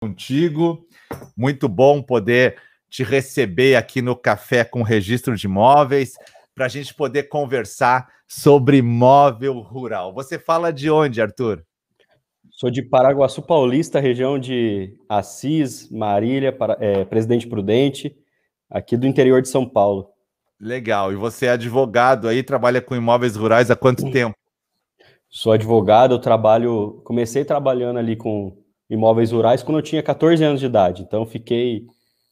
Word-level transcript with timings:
contigo. 0.00 0.86
Muito 1.36 1.68
bom 1.68 2.02
poder 2.02 2.56
te 2.88 3.02
receber 3.02 3.76
aqui 3.76 4.00
no 4.00 4.16
Café 4.16 4.64
com 4.64 4.82
Registro 4.82 5.36
de 5.36 5.46
Imóveis 5.46 6.14
para 6.54 6.66
a 6.66 6.68
gente 6.68 6.94
poder 6.94 7.24
conversar 7.24 8.08
sobre 8.26 8.78
imóvel 8.78 9.58
rural. 9.60 10.12
Você 10.14 10.38
fala 10.38 10.72
de 10.72 10.90
onde, 10.90 11.20
Arthur? 11.20 11.64
Sou 12.50 12.70
de 12.70 12.82
Paraguaçu 12.82 13.42
Paulista, 13.42 14.00
região 14.00 14.38
de 14.38 14.94
Assis, 15.08 15.90
Marília, 15.90 16.52
para, 16.52 16.76
é, 16.80 17.04
Presidente 17.04 17.46
Prudente, 17.46 18.16
aqui 18.70 18.96
do 18.96 19.06
interior 19.06 19.42
de 19.42 19.48
São 19.48 19.68
Paulo. 19.68 20.08
Legal. 20.58 21.12
E 21.12 21.16
você 21.16 21.46
é 21.46 21.50
advogado 21.50 22.26
aí, 22.26 22.42
trabalha 22.42 22.80
com 22.80 22.96
imóveis 22.96 23.36
rurais 23.36 23.70
há 23.70 23.76
quanto 23.76 24.10
tempo? 24.10 24.34
Sou 25.28 25.52
advogado, 25.52 26.14
eu 26.14 26.18
trabalho, 26.18 27.02
comecei 27.04 27.44
trabalhando 27.44 27.98
ali 27.98 28.16
com 28.16 28.56
imóveis 28.88 29.32
rurais 29.32 29.62
quando 29.62 29.78
eu 29.78 29.82
tinha 29.82 30.02
14 30.02 30.42
anos 30.44 30.60
de 30.60 30.66
idade. 30.66 31.02
Então 31.02 31.26
fiquei, 31.26 31.86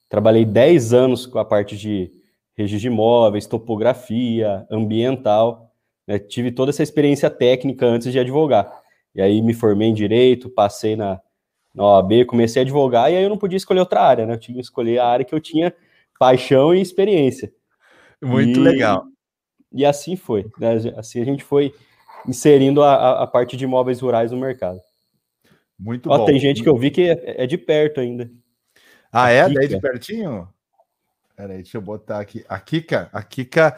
trabalhei 0.09 0.45
10 0.45 0.93
anos 0.93 1.27
com 1.27 1.39
a 1.39 1.45
parte 1.45 1.77
de 1.77 2.11
registro 2.57 2.81
de 2.81 2.87
imóveis, 2.89 3.47
topografia, 3.47 4.67
ambiental. 4.71 5.71
Né? 6.07 6.19
Tive 6.19 6.53
toda 6.53 6.71
essa 6.71 6.83
experiência 6.83 7.29
técnica 7.29 7.87
antes 7.87 8.13
de 8.13 8.19
advogar. 8.19 8.71
E 9.15 9.21
aí 9.21 9.41
me 9.43 9.55
formei 9.55 9.89
em 9.89 9.95
direito, 9.95 10.49
passei 10.49 10.97
na, 10.97 11.21
na 11.75 11.85
OAB, 11.85 12.25
comecei 12.27 12.63
a 12.63 12.65
advogar 12.65 13.11
e 13.11 13.17
aí 13.17 13.23
eu 13.23 13.31
não 13.31 13.39
podia 13.39 13.57
escolher 13.57 13.81
outra 13.81 14.01
área, 14.01 14.27
né? 14.27 14.35
Eu 14.35 14.39
tinha 14.39 14.55
que 14.55 14.61
escolher 14.61 14.99
a 14.99 15.07
área 15.07 15.25
que 15.25 15.35
eu 15.35 15.41
tinha 15.41 15.75
paixão 16.19 16.75
e 16.75 16.81
experiência. 16.81 17.53
Muito 18.23 18.61
e, 18.61 18.63
legal. 18.63 19.05
E 19.73 19.85
assim 19.85 20.17
foi. 20.17 20.47
Né? 20.59 20.75
Assim 20.97 21.21
a 21.21 21.25
gente 21.25 21.43
foi 21.43 21.75
inserindo 22.27 22.83
a, 22.83 23.23
a, 23.23 23.27
parte 23.27 23.57
de 23.57 23.65
imóveis 23.65 24.01
rurais 24.01 24.31
no 24.31 24.39
mercado. 24.39 24.81
Muito 25.79 26.11
Ó, 26.11 26.19
bom. 26.19 26.25
Tem 26.25 26.39
gente 26.39 26.63
que 26.63 26.69
eu 26.69 26.77
vi 26.77 26.91
que 26.91 27.11
é, 27.11 27.45
é 27.45 27.47
de 27.47 27.59
perto 27.59 28.01
ainda. 28.01 28.31
Ah, 29.13 29.31
é? 29.31 29.49
Daí 29.49 29.69
de 29.69 29.81
pertinho? 29.81 30.49
Peraí, 31.37 31.57
deixa 31.59 31.77
eu 31.77 31.83
botar 31.83 32.21
aqui. 32.21 32.45
A 32.49 32.59
Kika, 32.59 33.09
a 33.13 33.23
Kika. 33.23 33.77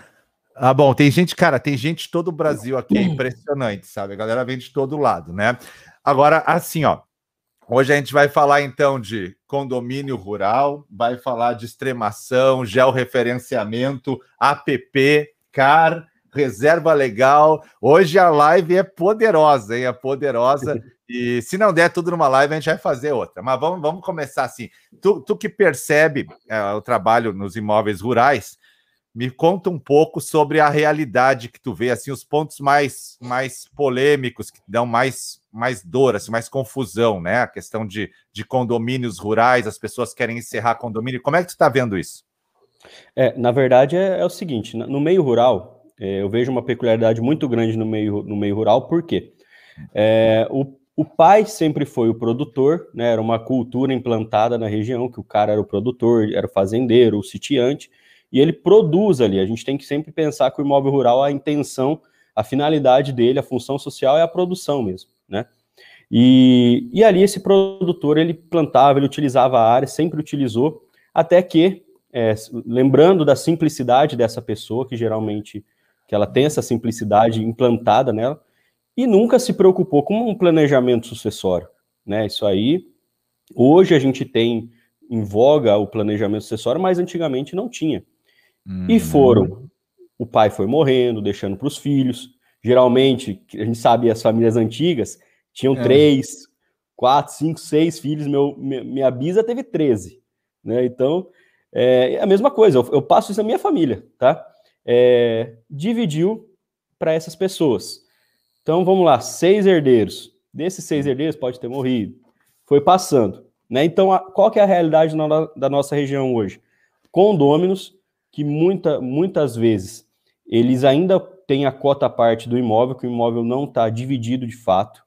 Ah, 0.55 0.73
bom, 0.73 0.95
tem 0.95 1.11
gente, 1.11 1.37
cara, 1.37 1.59
tem 1.59 1.77
gente 1.77 2.05
de 2.05 2.11
todo 2.11 2.29
o 2.29 2.33
Brasil 2.33 2.79
aqui, 2.79 2.97
é 2.97 3.03
impressionante, 3.03 3.87
sabe? 3.87 4.15
A 4.15 4.17
galera 4.17 4.45
vem 4.45 4.57
de 4.57 4.71
todo 4.71 4.97
lado, 4.97 5.33
né? 5.33 5.59
Agora, 6.03 6.43
assim, 6.47 6.85
ó. 6.85 7.01
Hoje 7.69 7.93
a 7.93 7.97
gente 7.97 8.13
vai 8.13 8.29
falar 8.29 8.63
então 8.63 9.01
de 9.01 9.37
condomínio 9.47 10.17
rural, 10.17 10.87
vai 10.89 11.19
falar 11.19 11.55
de 11.55 11.67
extremação, 11.67 12.65
georreferenciamento, 12.65 14.21
APP, 14.39 15.29
CAR, 15.51 16.07
reserva 16.33 16.93
legal. 16.93 17.63
Hoje 17.81 18.19
a 18.19 18.31
live 18.31 18.77
é 18.77 18.83
poderosa, 18.85 19.77
hein? 19.77 19.87
É 19.87 19.93
poderosa. 19.93 20.81
E 21.09 21.41
se 21.43 21.57
não 21.57 21.73
der 21.73 21.93
tudo 21.93 22.11
numa 22.11 22.29
live, 22.29 22.53
a 22.53 22.57
gente 22.57 22.67
vai 22.67 22.79
fazer 22.79 23.13
outra. 23.13 23.43
Mas 23.43 23.61
vamos, 23.61 23.81
vamos 23.81 24.05
começar 24.05 24.45
assim. 24.45 24.69
Tu, 25.01 25.21
tu 25.21 25.37
que 25.37 25.49
percebe 25.49 26.27
é, 26.49 26.61
o 26.73 26.81
trabalho 26.81 27.33
nos 27.33 27.55
imóveis 27.55 28.01
rurais, 28.01 28.59
me 29.15 29.31
conta 29.31 29.71
um 29.71 29.79
pouco 29.79 30.21
sobre 30.21 30.61
a 30.61 30.69
realidade 30.69 31.49
que 31.49 31.59
tu 31.59 31.73
vê, 31.73 31.91
assim, 31.91 32.11
os 32.11 32.23
pontos 32.23 32.61
mais, 32.61 33.17
mais 33.19 33.67
polêmicos, 33.75 34.51
que 34.51 34.61
dão 34.69 34.85
mais, 34.85 35.41
mais 35.51 35.83
dor, 35.83 36.15
assim, 36.15 36.31
mais 36.31 36.51
confusão, 36.51 37.19
né? 37.19 37.41
A 37.41 37.47
questão 37.47 37.87
de, 37.87 38.11
de 38.31 38.45
condomínios 38.45 39.19
rurais, 39.19 39.67
as 39.67 39.79
pessoas 39.79 40.13
querem 40.13 40.37
encerrar 40.37 40.75
condomínio. 40.75 41.23
Como 41.23 41.35
é 41.35 41.41
que 41.41 41.47
tu 41.47 41.51
está 41.53 41.69
vendo 41.69 41.97
isso? 41.97 42.25
É, 43.15 43.37
na 43.39 43.53
verdade, 43.53 43.97
é, 43.97 44.21
é, 44.21 44.25
o 44.25 44.29
seguinte: 44.29 44.77
no 44.77 45.01
meio 45.01 45.23
rural, 45.23 45.87
é, 45.99 46.21
eu 46.21 46.29
vejo 46.29 46.53
uma 46.53 46.63
peculiaridade 46.63 47.21
muito 47.23 47.49
grande 47.49 47.75
no 47.77 47.87
meio, 47.87 48.23
no 48.23 48.37
meio 48.37 48.55
rural, 48.55 48.87
por 48.87 49.03
quê? 49.03 49.33
É, 49.95 50.47
o, 50.51 50.79
o 50.97 51.05
pai 51.05 51.45
sempre 51.45 51.85
foi 51.85 52.09
o 52.09 52.15
produtor, 52.15 52.89
né? 52.95 53.13
Era 53.13 53.21
uma 53.21 53.39
cultura 53.39 53.93
implantada 53.93 54.57
na 54.57 54.67
região, 54.67 55.11
que 55.11 55.21
o 55.21 55.25
cara 55.25 55.53
era 55.53 55.61
o 55.61 55.65
produtor, 55.65 56.33
era 56.33 56.47
o 56.47 56.51
fazendeiro, 56.51 57.19
o 57.19 57.23
sitiante, 57.23 57.91
e 58.33 58.41
ele 58.41 58.53
produz 58.53 59.21
ali. 59.21 59.39
A 59.39 59.45
gente 59.45 59.63
tem 59.63 59.77
que 59.77 59.85
sempre 59.85 60.11
pensar 60.11 60.51
que 60.51 60.61
o 60.61 60.65
imóvel 60.65 60.91
rural, 60.91 61.23
a 61.23 61.31
intenção, 61.31 62.01
a 62.35 62.43
finalidade 62.43 63.13
dele, 63.13 63.39
a 63.39 63.43
função 63.43 63.79
social 63.79 64.17
é 64.17 64.23
a 64.23 64.29
produção 64.29 64.83
mesmo, 64.83 65.11
né? 65.29 65.45
E, 66.11 66.89
e 66.93 67.05
ali 67.05 67.23
esse 67.23 67.41
produtor, 67.41 68.17
ele 68.17 68.33
plantava, 68.33 68.99
ele 68.99 69.07
utilizava 69.07 69.59
a 69.59 69.71
área, 69.71 69.89
sempre 69.89 70.19
utilizou, 70.19 70.83
até 71.13 71.43
que, 71.43 71.85
é, 72.11 72.35
lembrando 72.65 73.23
da 73.23 73.37
simplicidade 73.37 74.17
dessa 74.17 74.41
pessoa, 74.41 74.87
que 74.89 74.97
geralmente 74.97 75.63
que 76.09 76.15
ela 76.15 76.27
tem 76.27 76.45
essa 76.45 76.63
simplicidade 76.63 77.45
implantada 77.45 78.13
nela, 78.13 78.41
e 78.97 79.07
nunca 79.07 79.39
se 79.39 79.53
preocupou 79.53 80.03
com 80.03 80.31
um 80.31 80.35
planejamento 80.35 81.07
sucessório. 81.07 81.69
Né? 82.05 82.27
Isso 82.27 82.47
aí, 82.47 82.87
hoje 83.55 83.95
a 83.95 83.99
gente 83.99 84.25
tem 84.25 84.71
em 85.11 85.23
voga 85.23 85.77
o 85.77 85.87
planejamento 85.87 86.43
sucessório, 86.43 86.81
mas 86.81 86.99
antigamente 86.99 87.55
não 87.55 87.69
tinha. 87.69 88.05
Hum. 88.67 88.87
E 88.89 88.99
foram. 88.99 89.69
O 90.19 90.27
pai 90.27 90.51
foi 90.51 90.67
morrendo, 90.67 91.21
deixando 91.21 91.57
para 91.57 91.69
os 91.69 91.77
filhos. 91.77 92.31
Geralmente, 92.63 93.45
a 93.55 93.65
gente 93.65 93.79
sabe, 93.79 94.11
as 94.11 94.23
famílias 94.23 94.57
antigas 94.57 95.19
tinham 95.53 95.77
é. 95.77 95.83
três, 95.83 96.49
quatro, 96.97 97.35
cinco, 97.35 97.61
seis 97.61 97.99
filhos. 97.99 98.27
Meu, 98.27 98.57
minha 98.57 99.11
bisa 99.11 99.45
teve 99.45 99.63
13. 99.63 100.21
Né? 100.65 100.85
Então, 100.87 101.29
é 101.73 102.19
a 102.21 102.27
mesma 102.27 102.51
coisa. 102.51 102.79
Eu, 102.79 102.89
eu 102.93 103.03
passo 103.03 103.31
isso 103.31 103.41
na 103.41 103.47
minha 103.47 103.59
família, 103.59 104.05
tá? 104.19 104.45
É, 104.85 105.57
dividiu 105.69 106.49
para 106.99 107.13
essas 107.13 107.37
pessoas. 107.37 108.06
Então 108.67 108.85
vamos 108.85 109.05
lá, 109.05 109.21
seis 109.21 109.65
herdeiros. 109.65 110.35
Desses 110.53 110.85
seis 110.85 111.07
herdeiros 111.07 111.37
pode 111.37 111.61
ter 111.61 111.69
morrido. 111.69 112.17
Foi 112.65 112.81
passando. 112.81 113.47
Né? 113.71 113.85
Então, 113.85 114.11
a, 114.11 114.19
qual 114.19 114.51
que 114.51 114.59
é 114.59 114.63
a 114.65 114.67
realidade 114.67 115.15
na, 115.15 115.47
da 115.57 115.71
nossa 115.71 115.95
região 115.95 116.35
hoje? 116.35 116.61
Condôminos 117.13 117.95
que 118.33 118.43
muita, 118.43 119.01
muitas 119.01 119.55
vezes 119.55 120.05
eles 120.45 120.83
ainda 120.83 121.21
têm 121.21 121.65
a 121.65 121.71
cota 121.71 122.11
parte 122.11 122.49
do 122.49 122.59
imóvel, 122.59 122.97
que 122.97 123.07
o 123.07 123.09
imóvel 123.09 123.45
não 123.45 123.67
está 123.67 123.89
dividido 123.89 124.45
de 124.45 124.57
fato, 124.57 125.01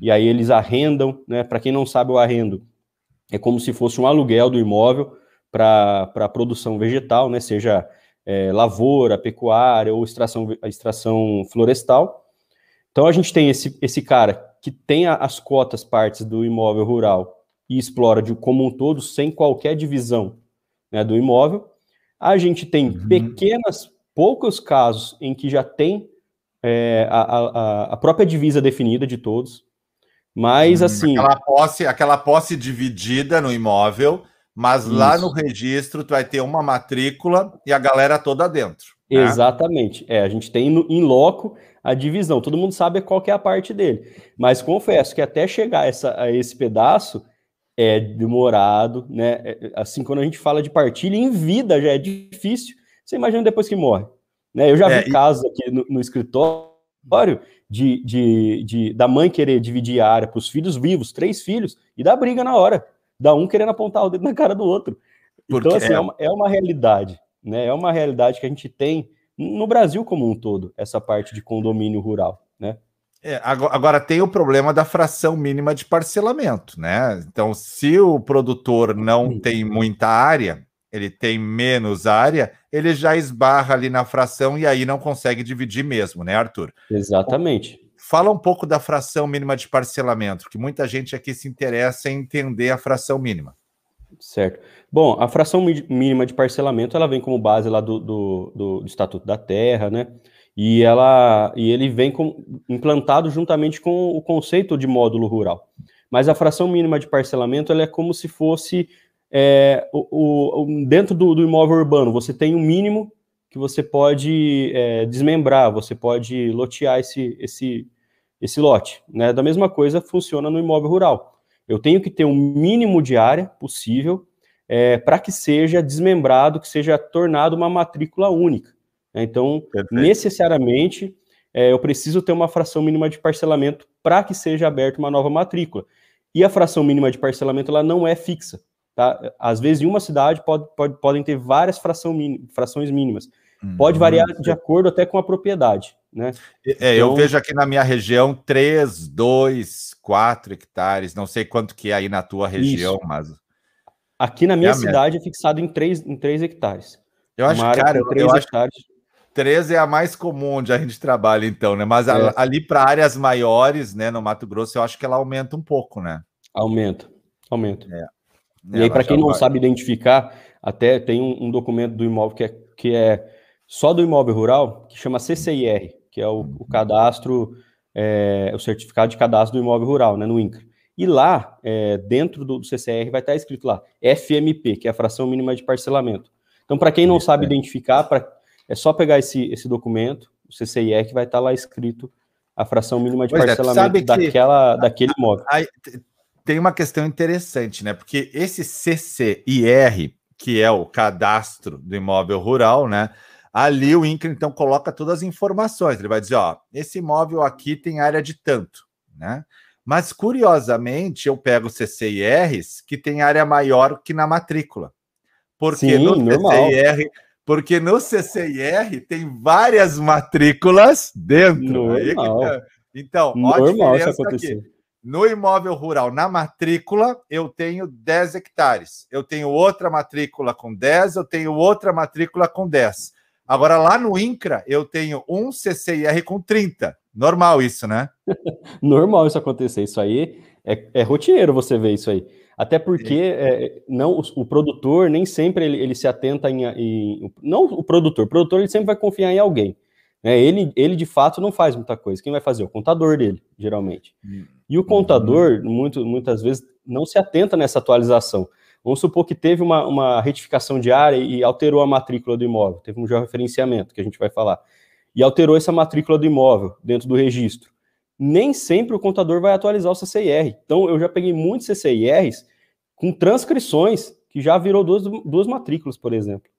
e 0.00 0.10
aí 0.10 0.26
eles 0.26 0.48
arrendam, 0.48 1.22
né? 1.28 1.44
Para 1.44 1.60
quem 1.60 1.70
não 1.70 1.84
sabe, 1.84 2.12
o 2.12 2.18
arrendo 2.18 2.62
é 3.30 3.36
como 3.36 3.60
se 3.60 3.74
fosse 3.74 4.00
um 4.00 4.06
aluguel 4.06 4.48
do 4.48 4.58
imóvel 4.58 5.18
para 5.50 6.30
produção 6.32 6.78
vegetal, 6.78 7.28
né? 7.28 7.40
Seja 7.40 7.86
é, 8.24 8.50
lavoura, 8.50 9.18
pecuária 9.18 9.92
ou 9.92 10.02
extração, 10.02 10.48
extração 10.64 11.42
florestal. 11.52 12.21
Então 12.92 13.06
a 13.06 13.12
gente 13.12 13.32
tem 13.32 13.48
esse, 13.48 13.76
esse 13.82 14.02
cara 14.02 14.34
que 14.62 14.70
tem 14.70 15.06
as 15.06 15.40
cotas 15.40 15.82
partes 15.82 16.24
do 16.24 16.44
imóvel 16.44 16.84
rural 16.84 17.34
e 17.68 17.78
explora 17.78 18.22
de 18.22 18.34
como 18.34 18.66
um 18.66 18.70
todo 18.70 19.00
sem 19.00 19.30
qualquer 19.30 19.74
divisão 19.74 20.38
né, 20.90 21.02
do 21.02 21.16
imóvel. 21.16 21.68
A 22.20 22.36
gente 22.36 22.64
tem 22.64 22.90
uhum. 22.90 23.08
pequenas, 23.08 23.90
poucos 24.14 24.60
casos 24.60 25.16
em 25.20 25.34
que 25.34 25.48
já 25.48 25.64
tem 25.64 26.08
é, 26.62 27.08
a, 27.10 27.22
a, 27.22 27.82
a, 27.94 27.96
própria 27.96 28.24
divisa 28.24 28.60
definida 28.60 29.06
de 29.06 29.18
todos. 29.18 29.64
Mas 30.34 30.80
hum, 30.80 30.84
assim. 30.84 31.18
Aquela 31.18 31.40
posse, 31.40 31.86
aquela 31.86 32.16
posse 32.16 32.56
dividida 32.56 33.40
no 33.40 33.52
imóvel, 33.52 34.22
mas 34.54 34.84
isso. 34.84 34.94
lá 34.94 35.18
no 35.18 35.30
registro 35.32 36.04
tu 36.04 36.10
vai 36.10 36.24
ter 36.24 36.40
uma 36.40 36.62
matrícula 36.62 37.58
e 37.66 37.72
a 37.72 37.78
galera 37.78 38.18
toda 38.18 38.48
dentro. 38.48 38.86
Né? 39.12 39.24
Exatamente. 39.24 40.04
É, 40.08 40.20
a 40.20 40.28
gente 40.28 40.50
tem 40.50 40.70
no, 40.70 40.86
em 40.88 41.02
loco 41.02 41.56
a 41.82 41.94
divisão. 41.94 42.40
Todo 42.40 42.56
mundo 42.56 42.72
sabe 42.72 43.02
qual 43.02 43.22
é 43.26 43.30
a 43.30 43.38
parte 43.38 43.74
dele. 43.74 44.10
Mas 44.38 44.62
confesso 44.62 45.14
que 45.14 45.20
até 45.20 45.46
chegar 45.46 45.86
essa, 45.86 46.18
a 46.20 46.30
esse 46.30 46.56
pedaço 46.56 47.24
é 47.76 48.00
demorado, 48.00 49.06
né? 49.08 49.40
É, 49.44 49.72
assim, 49.76 50.02
quando 50.02 50.20
a 50.20 50.24
gente 50.24 50.38
fala 50.38 50.62
de 50.62 50.70
partilha 50.70 51.16
em 51.16 51.30
vida 51.30 51.80
já 51.80 51.90
é 51.90 51.98
difícil. 51.98 52.76
Você 53.04 53.16
imagina 53.16 53.42
depois 53.42 53.68
que 53.68 53.76
morre. 53.76 54.06
Né? 54.54 54.70
Eu 54.70 54.76
já 54.76 54.88
vi 54.88 54.94
é, 54.94 55.10
casos 55.10 55.44
aqui 55.44 55.70
no, 55.70 55.84
no 55.88 56.00
escritório 56.00 57.40
de, 57.68 58.04
de, 58.04 58.64
de, 58.64 58.92
da 58.92 59.08
mãe 59.08 59.28
querer 59.28 59.60
dividir 59.60 60.00
a 60.00 60.08
área 60.08 60.28
para 60.28 60.38
os 60.38 60.48
filhos 60.48 60.76
vivos, 60.76 61.12
três 61.12 61.42
filhos, 61.42 61.76
e 61.96 62.02
dar 62.02 62.16
briga 62.16 62.44
na 62.44 62.56
hora. 62.56 62.86
Da 63.18 63.34
um 63.34 63.46
querendo 63.46 63.70
apontar 63.70 64.04
o 64.04 64.10
dedo 64.10 64.24
na 64.24 64.34
cara 64.34 64.54
do 64.54 64.64
outro. 64.64 64.98
Então, 65.44 65.60
Porque 65.60 65.68
então, 65.68 65.76
assim, 65.76 65.92
é... 65.92 65.96
é 65.96 66.00
uma, 66.00 66.14
é 66.18 66.30
uma 66.30 66.48
realidade. 66.48 67.18
Né? 67.42 67.66
É 67.66 67.72
uma 67.72 67.92
realidade 67.92 68.40
que 68.40 68.46
a 68.46 68.48
gente 68.48 68.68
tem 68.68 69.10
no 69.36 69.66
Brasil 69.66 70.04
como 70.04 70.30
um 70.30 70.38
todo, 70.38 70.72
essa 70.76 71.00
parte 71.00 71.34
de 71.34 71.42
condomínio 71.42 72.00
rural, 72.00 72.46
né? 72.58 72.76
É, 73.24 73.40
agora 73.44 74.00
tem 74.00 74.20
o 74.20 74.26
problema 74.26 74.74
da 74.74 74.84
fração 74.84 75.36
mínima 75.36 75.76
de 75.76 75.84
parcelamento, 75.84 76.80
né? 76.80 77.24
Então, 77.28 77.54
se 77.54 77.98
o 78.00 78.18
produtor 78.18 78.96
não 78.96 79.38
tem 79.38 79.64
muita 79.64 80.08
área, 80.08 80.66
ele 80.90 81.08
tem 81.08 81.38
menos 81.38 82.04
área, 82.04 82.52
ele 82.72 82.92
já 82.92 83.16
esbarra 83.16 83.74
ali 83.74 83.88
na 83.88 84.04
fração 84.04 84.58
e 84.58 84.66
aí 84.66 84.84
não 84.84 84.98
consegue 84.98 85.44
dividir 85.44 85.84
mesmo, 85.84 86.24
né, 86.24 86.34
Arthur? 86.34 86.72
Exatamente. 86.90 87.80
Fala 87.96 88.28
um 88.28 88.38
pouco 88.38 88.66
da 88.66 88.80
fração 88.80 89.28
mínima 89.28 89.56
de 89.56 89.68
parcelamento, 89.68 90.50
que 90.50 90.58
muita 90.58 90.88
gente 90.88 91.14
aqui 91.14 91.32
se 91.32 91.46
interessa 91.46 92.10
em 92.10 92.18
entender 92.18 92.70
a 92.70 92.78
fração 92.78 93.20
mínima. 93.20 93.56
Certo. 94.18 94.60
Bom, 94.92 95.16
a 95.18 95.26
fração 95.26 95.64
mínima 95.88 96.26
de 96.26 96.34
parcelamento 96.34 96.94
ela 96.94 97.06
vem 97.06 97.18
como 97.18 97.38
base 97.38 97.66
lá 97.66 97.80
do, 97.80 97.98
do, 97.98 98.52
do, 98.54 98.80
do 98.80 98.86
Estatuto 98.86 99.26
da 99.26 99.38
Terra, 99.38 99.88
né? 99.88 100.08
E, 100.54 100.82
ela, 100.82 101.50
e 101.56 101.70
ele 101.70 101.88
vem 101.88 102.12
com, 102.12 102.44
implantado 102.68 103.30
juntamente 103.30 103.80
com 103.80 104.10
o 104.10 104.20
conceito 104.20 104.76
de 104.76 104.86
módulo 104.86 105.26
rural. 105.26 105.72
mas 106.10 106.28
a 106.28 106.34
fração 106.34 106.68
mínima 106.68 106.98
de 106.98 107.06
parcelamento 107.06 107.72
ela 107.72 107.82
é 107.82 107.86
como 107.86 108.12
se 108.12 108.28
fosse 108.28 108.86
é, 109.30 109.88
o, 109.94 110.62
o, 110.62 110.86
dentro 110.86 111.14
do, 111.14 111.34
do, 111.34 111.42
imóvel 111.42 111.76
urbano, 111.76 112.12
você 112.12 112.34
tem 112.34 112.54
um 112.54 112.60
mínimo 112.60 113.10
que 113.50 113.58
você 113.58 113.82
pode 113.82 114.72
é, 114.74 115.06
desmembrar, 115.06 115.72
você 115.72 115.94
pode 115.94 116.50
lotear 116.52 117.00
esse, 117.00 117.34
esse, 117.40 117.88
esse 118.38 118.60
lote. 118.60 119.02
Né? 119.08 119.32
Da 119.32 119.42
mesma 119.42 119.70
coisa 119.70 120.02
funciona 120.02 120.50
no 120.50 120.58
imóvel 120.58 120.90
rural. 120.90 121.40
Eu 121.66 121.78
tenho 121.78 122.00
que 122.00 122.10
ter 122.10 122.26
um 122.26 122.34
mínimo 122.34 123.00
de 123.00 123.16
área 123.16 123.46
possível 123.46 124.26
é, 124.74 124.96
para 124.96 125.18
que 125.18 125.30
seja 125.30 125.82
desmembrado, 125.82 126.58
que 126.58 126.66
seja 126.66 126.96
tornado 126.96 127.54
uma 127.54 127.68
matrícula 127.68 128.30
única. 128.30 128.70
Né? 129.12 129.22
Então, 129.22 129.62
Perfeito. 129.70 129.94
necessariamente, 129.94 131.14
é, 131.52 131.70
eu 131.70 131.78
preciso 131.78 132.22
ter 132.22 132.32
uma 132.32 132.48
fração 132.48 132.80
mínima 132.80 133.10
de 133.10 133.18
parcelamento 133.18 133.86
para 134.02 134.24
que 134.24 134.32
seja 134.32 134.66
aberta 134.66 134.98
uma 134.98 135.10
nova 135.10 135.28
matrícula. 135.28 135.84
E 136.34 136.42
a 136.42 136.48
fração 136.48 136.82
mínima 136.82 137.10
de 137.10 137.18
parcelamento 137.18 137.70
ela 137.70 137.82
não 137.82 138.06
é 138.06 138.16
fixa. 138.16 138.62
Tá? 138.94 139.34
Às 139.38 139.60
vezes, 139.60 139.82
em 139.82 139.86
uma 139.86 140.00
cidade, 140.00 140.42
pode, 140.42 140.64
pode, 140.74 140.98
podem 141.02 141.22
ter 141.22 141.36
várias 141.36 141.76
fração 141.76 142.16
frações 142.54 142.90
mínimas. 142.90 143.28
Pode 143.76 143.98
variar 143.98 144.26
uhum. 144.26 144.40
de 144.40 144.50
acordo 144.50 144.88
até 144.88 145.04
com 145.04 145.18
a 145.18 145.22
propriedade. 145.22 145.94
Né? 146.10 146.32
É, 146.66 146.96
então, 146.96 147.10
eu 147.10 147.14
vejo 147.14 147.36
aqui 147.36 147.52
na 147.52 147.66
minha 147.66 147.82
região 147.82 148.34
3, 148.34 149.06
2, 149.06 149.94
4 150.00 150.54
hectares. 150.54 151.14
Não 151.14 151.26
sei 151.26 151.44
quanto 151.44 151.76
que 151.76 151.90
é 151.90 151.94
aí 151.94 152.08
na 152.08 152.22
tua 152.22 152.48
região, 152.48 152.94
isso. 152.94 153.06
mas. 153.06 153.41
Aqui 154.22 154.46
na 154.46 154.54
minha 154.54 154.70
é 154.70 154.74
cidade 154.74 155.16
minha... 155.16 155.20
é 155.20 155.24
fixado 155.24 155.60
em 155.60 155.66
3, 155.66 156.06
em 156.06 156.16
3 156.16 156.42
hectares. 156.42 156.96
Eu 157.36 157.44
acho, 157.44 157.60
cara, 157.60 157.98
eu, 157.98 158.06
eu 158.14 158.36
hectares. 158.36 158.72
acho 158.72 158.86
13 159.34 159.74
é 159.74 159.78
a 159.78 159.86
mais 159.86 160.14
comum 160.14 160.58
onde 160.58 160.72
a 160.72 160.78
gente 160.78 161.00
trabalha, 161.00 161.44
então, 161.44 161.74
né? 161.74 161.84
Mas 161.84 162.06
é. 162.06 162.32
ali 162.36 162.64
para 162.64 162.84
áreas 162.84 163.16
maiores, 163.16 163.96
né, 163.96 164.12
no 164.12 164.22
Mato 164.22 164.46
Grosso, 164.46 164.78
eu 164.78 164.82
acho 164.84 164.96
que 164.96 165.04
ela 165.04 165.16
aumenta 165.16 165.56
um 165.56 165.60
pouco, 165.60 166.00
né? 166.00 166.22
Aumenta, 166.54 167.10
aumenta. 167.50 167.88
É. 167.92 168.06
E 168.78 168.82
aí, 168.84 168.90
para 168.90 169.02
quem 169.02 169.16
não 169.16 169.30
vai... 169.30 169.38
sabe 169.38 169.58
identificar, 169.58 170.32
até 170.62 171.00
tem 171.00 171.20
um, 171.20 171.46
um, 171.46 171.50
documento 171.50 171.96
do 171.96 172.04
imóvel 172.04 172.36
que 172.36 172.44
é, 172.44 172.56
que 172.76 172.94
é 172.94 173.28
só 173.66 173.92
do 173.92 174.02
imóvel 174.02 174.36
rural, 174.36 174.86
que 174.86 174.96
chama 174.96 175.18
CCIR, 175.18 175.96
que 176.12 176.20
é 176.20 176.28
o, 176.28 176.42
o 176.60 176.64
cadastro, 176.68 177.56
é, 177.92 178.52
o 178.54 178.58
certificado 178.60 179.10
de 179.10 179.16
cadastro 179.16 179.58
do 179.58 179.64
imóvel 179.64 179.88
rural, 179.88 180.16
né, 180.16 180.26
no 180.26 180.38
INCRA. 180.38 180.62
E 180.96 181.06
lá, 181.06 181.58
é, 181.62 181.96
dentro 181.98 182.44
do, 182.44 182.58
do 182.58 182.66
CCR, 182.66 183.10
vai 183.10 183.20
estar 183.20 183.34
escrito 183.34 183.66
lá, 183.66 183.82
FMP, 184.00 184.76
que 184.76 184.86
é 184.86 184.90
a 184.90 184.94
fração 184.94 185.26
mínima 185.26 185.54
de 185.56 185.62
parcelamento. 185.62 186.30
Então, 186.64 186.76
para 186.78 186.92
quem 186.92 187.06
não 187.06 187.18
sabe 187.18 187.46
identificar, 187.46 188.04
pra, 188.04 188.26
é 188.68 188.74
só 188.74 188.92
pegar 188.92 189.18
esse, 189.18 189.50
esse 189.52 189.68
documento, 189.68 190.30
o 190.48 190.52
CCIR, 190.52 191.06
que 191.06 191.14
vai 191.14 191.24
estar 191.24 191.40
lá 191.40 191.52
escrito 191.52 192.10
a 192.54 192.64
fração 192.64 193.00
mínima 193.00 193.26
de 193.26 193.30
pois 193.32 193.44
é, 193.44 193.46
parcelamento 193.46 193.96
é, 193.96 194.02
daquela, 194.02 194.76
daquele 194.76 195.12
imóvel. 195.16 195.44
Tem 196.44 196.58
uma 196.58 196.72
questão 196.72 197.06
interessante, 197.06 197.84
né? 197.84 197.94
Porque 197.94 198.30
esse 198.34 198.64
CCIR, 198.64 200.14
que 200.36 200.60
é 200.60 200.70
o 200.70 200.84
cadastro 200.84 201.78
do 201.78 201.94
imóvel 201.94 202.38
rural, 202.40 202.88
né? 202.88 203.10
Ali 203.52 203.94
o 203.94 204.04
INCRA, 204.04 204.30
então, 204.30 204.50
coloca 204.50 204.90
todas 204.90 205.18
as 205.18 205.22
informações. 205.22 205.98
Ele 205.98 206.08
vai 206.08 206.20
dizer, 206.20 206.34
ó, 206.34 206.56
esse 206.72 206.98
imóvel 206.98 207.42
aqui 207.42 207.76
tem 207.76 208.00
área 208.00 208.22
de 208.22 208.34
tanto, 208.34 208.80
né? 209.16 209.44
Mas, 209.84 210.12
curiosamente, 210.12 211.28
eu 211.28 211.36
pego 211.36 211.68
CCIRs 211.68 212.80
que 212.86 212.96
tem 212.96 213.22
área 213.22 213.44
maior 213.44 214.00
que 214.02 214.14
na 214.14 214.26
matrícula. 214.26 214.92
Porque 215.58 215.96
Sim, 215.96 216.04
no 216.04 216.16
normal. 216.16 216.68
CCIR... 216.68 217.10
Porque 217.44 217.80
no 217.80 218.00
CCIR 218.00 219.04
tem 219.08 219.28
várias 219.42 219.98
matrículas 219.98 221.10
dentro. 221.12 221.98
Então, 222.94 223.34
normal 223.34 223.88
ó 223.88 223.94
a 223.94 223.98
diferença 223.98 224.22
aqui. 224.28 224.72
No 225.02 225.26
imóvel 225.26 225.74
rural, 225.74 226.12
na 226.12 226.28
matrícula, 226.28 227.20
eu 227.28 227.48
tenho 227.48 227.88
10 227.88 228.36
hectares. 228.36 229.08
Eu 229.10 229.24
tenho 229.24 229.48
outra 229.48 229.90
matrícula 229.90 230.54
com 230.54 230.72
10, 230.72 231.16
eu 231.16 231.24
tenho 231.24 231.52
outra 231.52 231.92
matrícula 231.92 232.46
com 232.46 232.68
10. 232.68 233.12
Agora, 233.52 233.76
lá 233.76 233.98
no 233.98 234.18
INCRA, 234.18 234.64
eu 234.66 234.82
tenho 234.82 235.22
um 235.28 235.52
CCIR 235.52 236.24
com 236.24 236.40
30. 236.40 236.96
Normal 237.14 237.60
isso, 237.60 237.86
né? 237.86 238.08
Normal 238.80 239.26
isso 239.26 239.36
acontecer. 239.36 239.82
Isso 239.82 240.00
aí 240.00 240.40
é, 240.64 240.88
é 240.94 241.02
rotineiro 241.02 241.52
você 241.52 241.76
ver 241.76 241.92
isso 241.92 242.10
aí. 242.10 242.26
Até 242.56 242.78
porque 242.78 243.12
é, 243.14 243.82
não 243.86 244.12
o, 244.12 244.22
o, 244.36 244.46
produtor 244.46 245.10
nem 245.10 245.26
sempre 245.26 245.66
ele, 245.66 245.78
ele 245.78 245.94
se 245.94 246.08
atenta 246.08 246.50
em, 246.50 246.64
em, 246.64 247.30
Não 247.42 247.64
o 247.64 247.84
produtor, 247.84 248.24
o 248.24 248.28
produtor 248.28 248.60
ele 248.60 248.70
sempre 248.70 248.86
vai 248.86 248.96
confiar 248.96 249.30
em 249.30 249.38
alguém. 249.38 249.76
Né? 250.22 250.40
Ele, 250.40 250.72
ele 250.74 250.96
de 250.96 251.04
fato 251.04 251.38
não 251.38 251.52
faz 251.52 251.76
muita 251.76 251.94
coisa. 251.94 252.22
Quem 252.22 252.32
vai 252.32 252.40
fazer? 252.40 252.64
O 252.64 252.70
contador 252.70 253.18
dele, 253.18 253.42
geralmente. 253.58 254.14
Hum. 254.24 254.46
E 254.66 254.78
o 254.78 254.84
contador, 254.84 255.60
uhum. 255.62 255.70
muito, 255.70 256.06
muitas 256.06 256.40
vezes, 256.40 256.64
não 256.86 257.04
se 257.04 257.18
atenta 257.18 257.54
nessa 257.54 257.80
atualização. 257.80 258.48
Vamos 258.84 259.00
supor 259.00 259.24
que 259.24 259.34
teve 259.34 259.62
uma, 259.62 259.86
uma 259.86 260.20
retificação 260.20 260.80
de 260.80 260.90
área 260.90 261.16
e 261.16 261.42
alterou 261.42 261.80
a 261.80 261.86
matrícula 261.86 262.36
do 262.36 262.44
imóvel, 262.44 262.80
teve 262.80 263.00
um 263.00 263.06
georreferenciamento, 263.06 263.94
que 263.94 264.00
a 264.00 264.04
gente 264.04 264.18
vai 264.18 264.28
falar, 264.28 264.60
e 265.14 265.22
alterou 265.22 265.56
essa 265.56 265.70
matrícula 265.70 266.18
do 266.18 266.26
imóvel 266.26 266.76
dentro 266.82 267.08
do 267.08 267.14
registro. 267.14 267.70
Nem 268.18 268.52
sempre 268.52 268.94
o 268.94 269.00
contador 269.00 269.40
vai 269.40 269.52
atualizar 269.52 269.92
o 269.92 269.94
CCIR. 269.94 270.58
Então, 270.64 270.88
eu 270.88 270.98
já 270.98 271.08
peguei 271.08 271.32
muitos 271.32 271.66
CCIRs 271.66 272.46
com 272.94 273.12
transcrições 273.12 274.14
que 274.28 274.40
já 274.40 274.58
virou 274.58 274.82
duas, 274.82 275.02
duas 275.24 275.46
matrículas, 275.46 275.96
por 275.96 276.12
exemplo. 276.12 276.50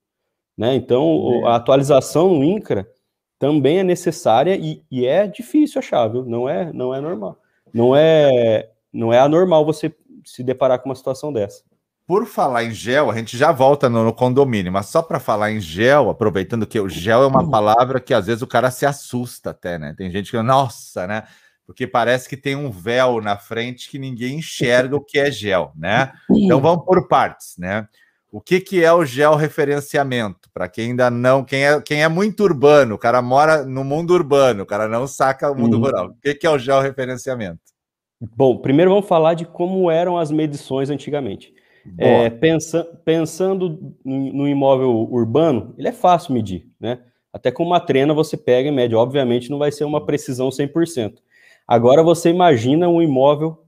Né? 0.57 0.75
Então, 0.75 1.45
a 1.47 1.55
atualização 1.55 2.33
no 2.33 2.43
INCRA 2.43 2.87
também 3.39 3.79
é 3.79 3.83
necessária 3.83 4.55
e, 4.55 4.83
e 4.91 5.05
é 5.05 5.25
difícil 5.27 5.79
achar, 5.79 6.07
viu? 6.07 6.23
Não 6.23 6.47
é, 6.47 6.71
não 6.71 6.93
é 6.93 7.01
normal 7.01 7.37
não 7.73 7.95
é, 7.95 8.69
não 8.91 9.11
é 9.11 9.19
anormal 9.19 9.65
você 9.65 9.93
se 10.23 10.43
deparar 10.43 10.79
com 10.79 10.87
uma 10.87 10.95
situação 10.95 11.33
dessa. 11.33 11.63
Por 12.13 12.27
falar 12.27 12.63
em 12.63 12.69
gel, 12.69 13.09
a 13.09 13.15
gente 13.15 13.35
já 13.35 13.51
volta 13.51 13.89
no, 13.89 14.03
no 14.03 14.13
condomínio, 14.13 14.71
mas 14.71 14.85
só 14.85 15.01
para 15.01 15.19
falar 15.19 15.51
em 15.51 15.59
gel, 15.59 16.11
aproveitando 16.11 16.67
que 16.67 16.79
o 16.79 16.87
gel 16.87 17.23
é 17.23 17.25
uma 17.25 17.49
palavra 17.49 17.99
que 17.99 18.13
às 18.13 18.27
vezes 18.27 18.43
o 18.43 18.47
cara 18.47 18.69
se 18.69 18.85
assusta 18.85 19.49
até, 19.49 19.79
né? 19.79 19.95
Tem 19.97 20.11
gente 20.11 20.29
que, 20.29 20.39
nossa, 20.43 21.07
né? 21.07 21.23
Porque 21.65 21.87
parece 21.87 22.29
que 22.29 22.37
tem 22.37 22.55
um 22.55 22.69
véu 22.69 23.19
na 23.19 23.35
frente 23.35 23.89
que 23.89 23.97
ninguém 23.97 24.37
enxerga 24.37 24.95
o 24.95 25.03
que 25.03 25.17
é 25.17 25.31
gel, 25.31 25.71
né? 25.75 26.13
Então 26.29 26.61
vamos 26.61 26.85
por 26.85 27.07
partes, 27.07 27.55
né? 27.57 27.87
O 28.31 28.39
que, 28.39 28.61
que 28.61 28.83
é 28.83 28.93
o 28.93 29.03
georreferenciamento? 29.03 30.51
Para 30.53 30.69
quem 30.69 30.91
ainda 30.91 31.09
não, 31.09 31.43
quem 31.43 31.65
é, 31.65 31.81
quem 31.81 32.03
é 32.03 32.07
muito 32.07 32.43
urbano, 32.43 32.93
o 32.93 32.99
cara 32.99 33.23
mora 33.23 33.65
no 33.65 33.83
mundo 33.83 34.13
urbano, 34.13 34.61
o 34.61 34.67
cara 34.67 34.87
não 34.87 35.07
saca 35.07 35.49
o 35.49 35.55
mundo 35.55 35.77
uhum. 35.77 35.83
rural. 35.83 36.07
O 36.09 36.21
que, 36.21 36.35
que 36.35 36.45
é 36.45 36.49
o 36.51 36.59
georreferenciamento? 36.59 37.73
Bom, 38.21 38.59
primeiro 38.59 38.91
vamos 38.91 39.07
falar 39.07 39.33
de 39.33 39.45
como 39.45 39.89
eram 39.89 40.15
as 40.15 40.29
medições 40.29 40.91
antigamente. 40.91 41.51
É, 41.97 42.29
pensa, 42.29 42.83
pensando 43.03 43.95
no 44.03 44.47
imóvel 44.47 44.91
urbano, 45.11 45.73
ele 45.77 45.87
é 45.87 45.91
fácil 45.91 46.33
medir, 46.33 46.69
né? 46.79 46.99
Até 47.31 47.51
com 47.51 47.63
uma 47.63 47.79
trena 47.79 48.13
você 48.13 48.37
pega 48.37 48.69
e 48.69 48.71
mede. 48.71 48.95
Obviamente 48.95 49.49
não 49.49 49.57
vai 49.57 49.71
ser 49.71 49.83
uma 49.83 50.05
precisão 50.05 50.49
100%. 50.49 51.15
Agora 51.67 52.03
você 52.03 52.29
imagina 52.29 52.87
um 52.87 53.01
imóvel 53.01 53.63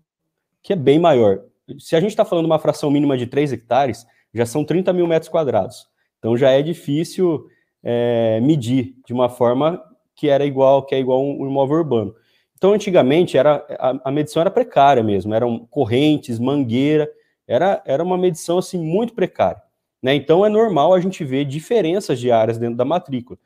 que 0.61 0.73
é 0.73 0.75
bem 0.75 0.99
maior. 0.99 1.41
Se 1.79 1.95
a 1.95 1.99
gente 1.99 2.11
está 2.11 2.23
falando 2.23 2.45
de 2.45 2.51
uma 2.51 2.59
fração 2.59 2.91
mínima 2.91 3.17
de 3.17 3.25
3 3.25 3.53
hectares, 3.53 4.05
já 4.33 4.45
são 4.45 4.63
30 4.63 4.93
mil 4.93 5.07
metros 5.07 5.29
quadrados. 5.29 5.87
Então 6.19 6.37
já 6.37 6.51
é 6.51 6.61
difícil 6.61 7.47
é, 7.83 8.39
medir 8.41 8.95
de 9.05 9.13
uma 9.13 9.29
forma 9.29 9.81
que 10.15 10.29
era 10.29 10.45
igual, 10.45 10.83
que 10.83 10.95
é 10.95 10.99
igual 10.99 11.23
um, 11.23 11.47
imóvel 11.47 11.77
urbano. 11.77 12.15
Então 12.57 12.73
antigamente 12.73 13.37
era 13.37 13.65
a, 13.79 14.09
a, 14.09 14.11
medição 14.11 14.41
era 14.41 14.49
precária 14.49 15.03
mesmo, 15.03 15.33
eram 15.33 15.65
correntes, 15.69 16.39
mangueira, 16.39 17.09
era, 17.47 17.81
era 17.85 18.03
uma 18.03 18.17
medição 18.17 18.57
assim 18.57 18.77
muito 18.77 19.13
precária. 19.13 19.61
Né? 20.01 20.15
Então 20.15 20.45
é 20.45 20.49
normal 20.49 20.93
a 20.93 20.99
gente 20.99 21.23
ver 21.23 21.45
diferenças 21.45 22.19
de 22.19 22.31
áreas 22.31 22.57
dentro 22.57 22.75
da 22.75 22.85
matrícula. 22.85 23.39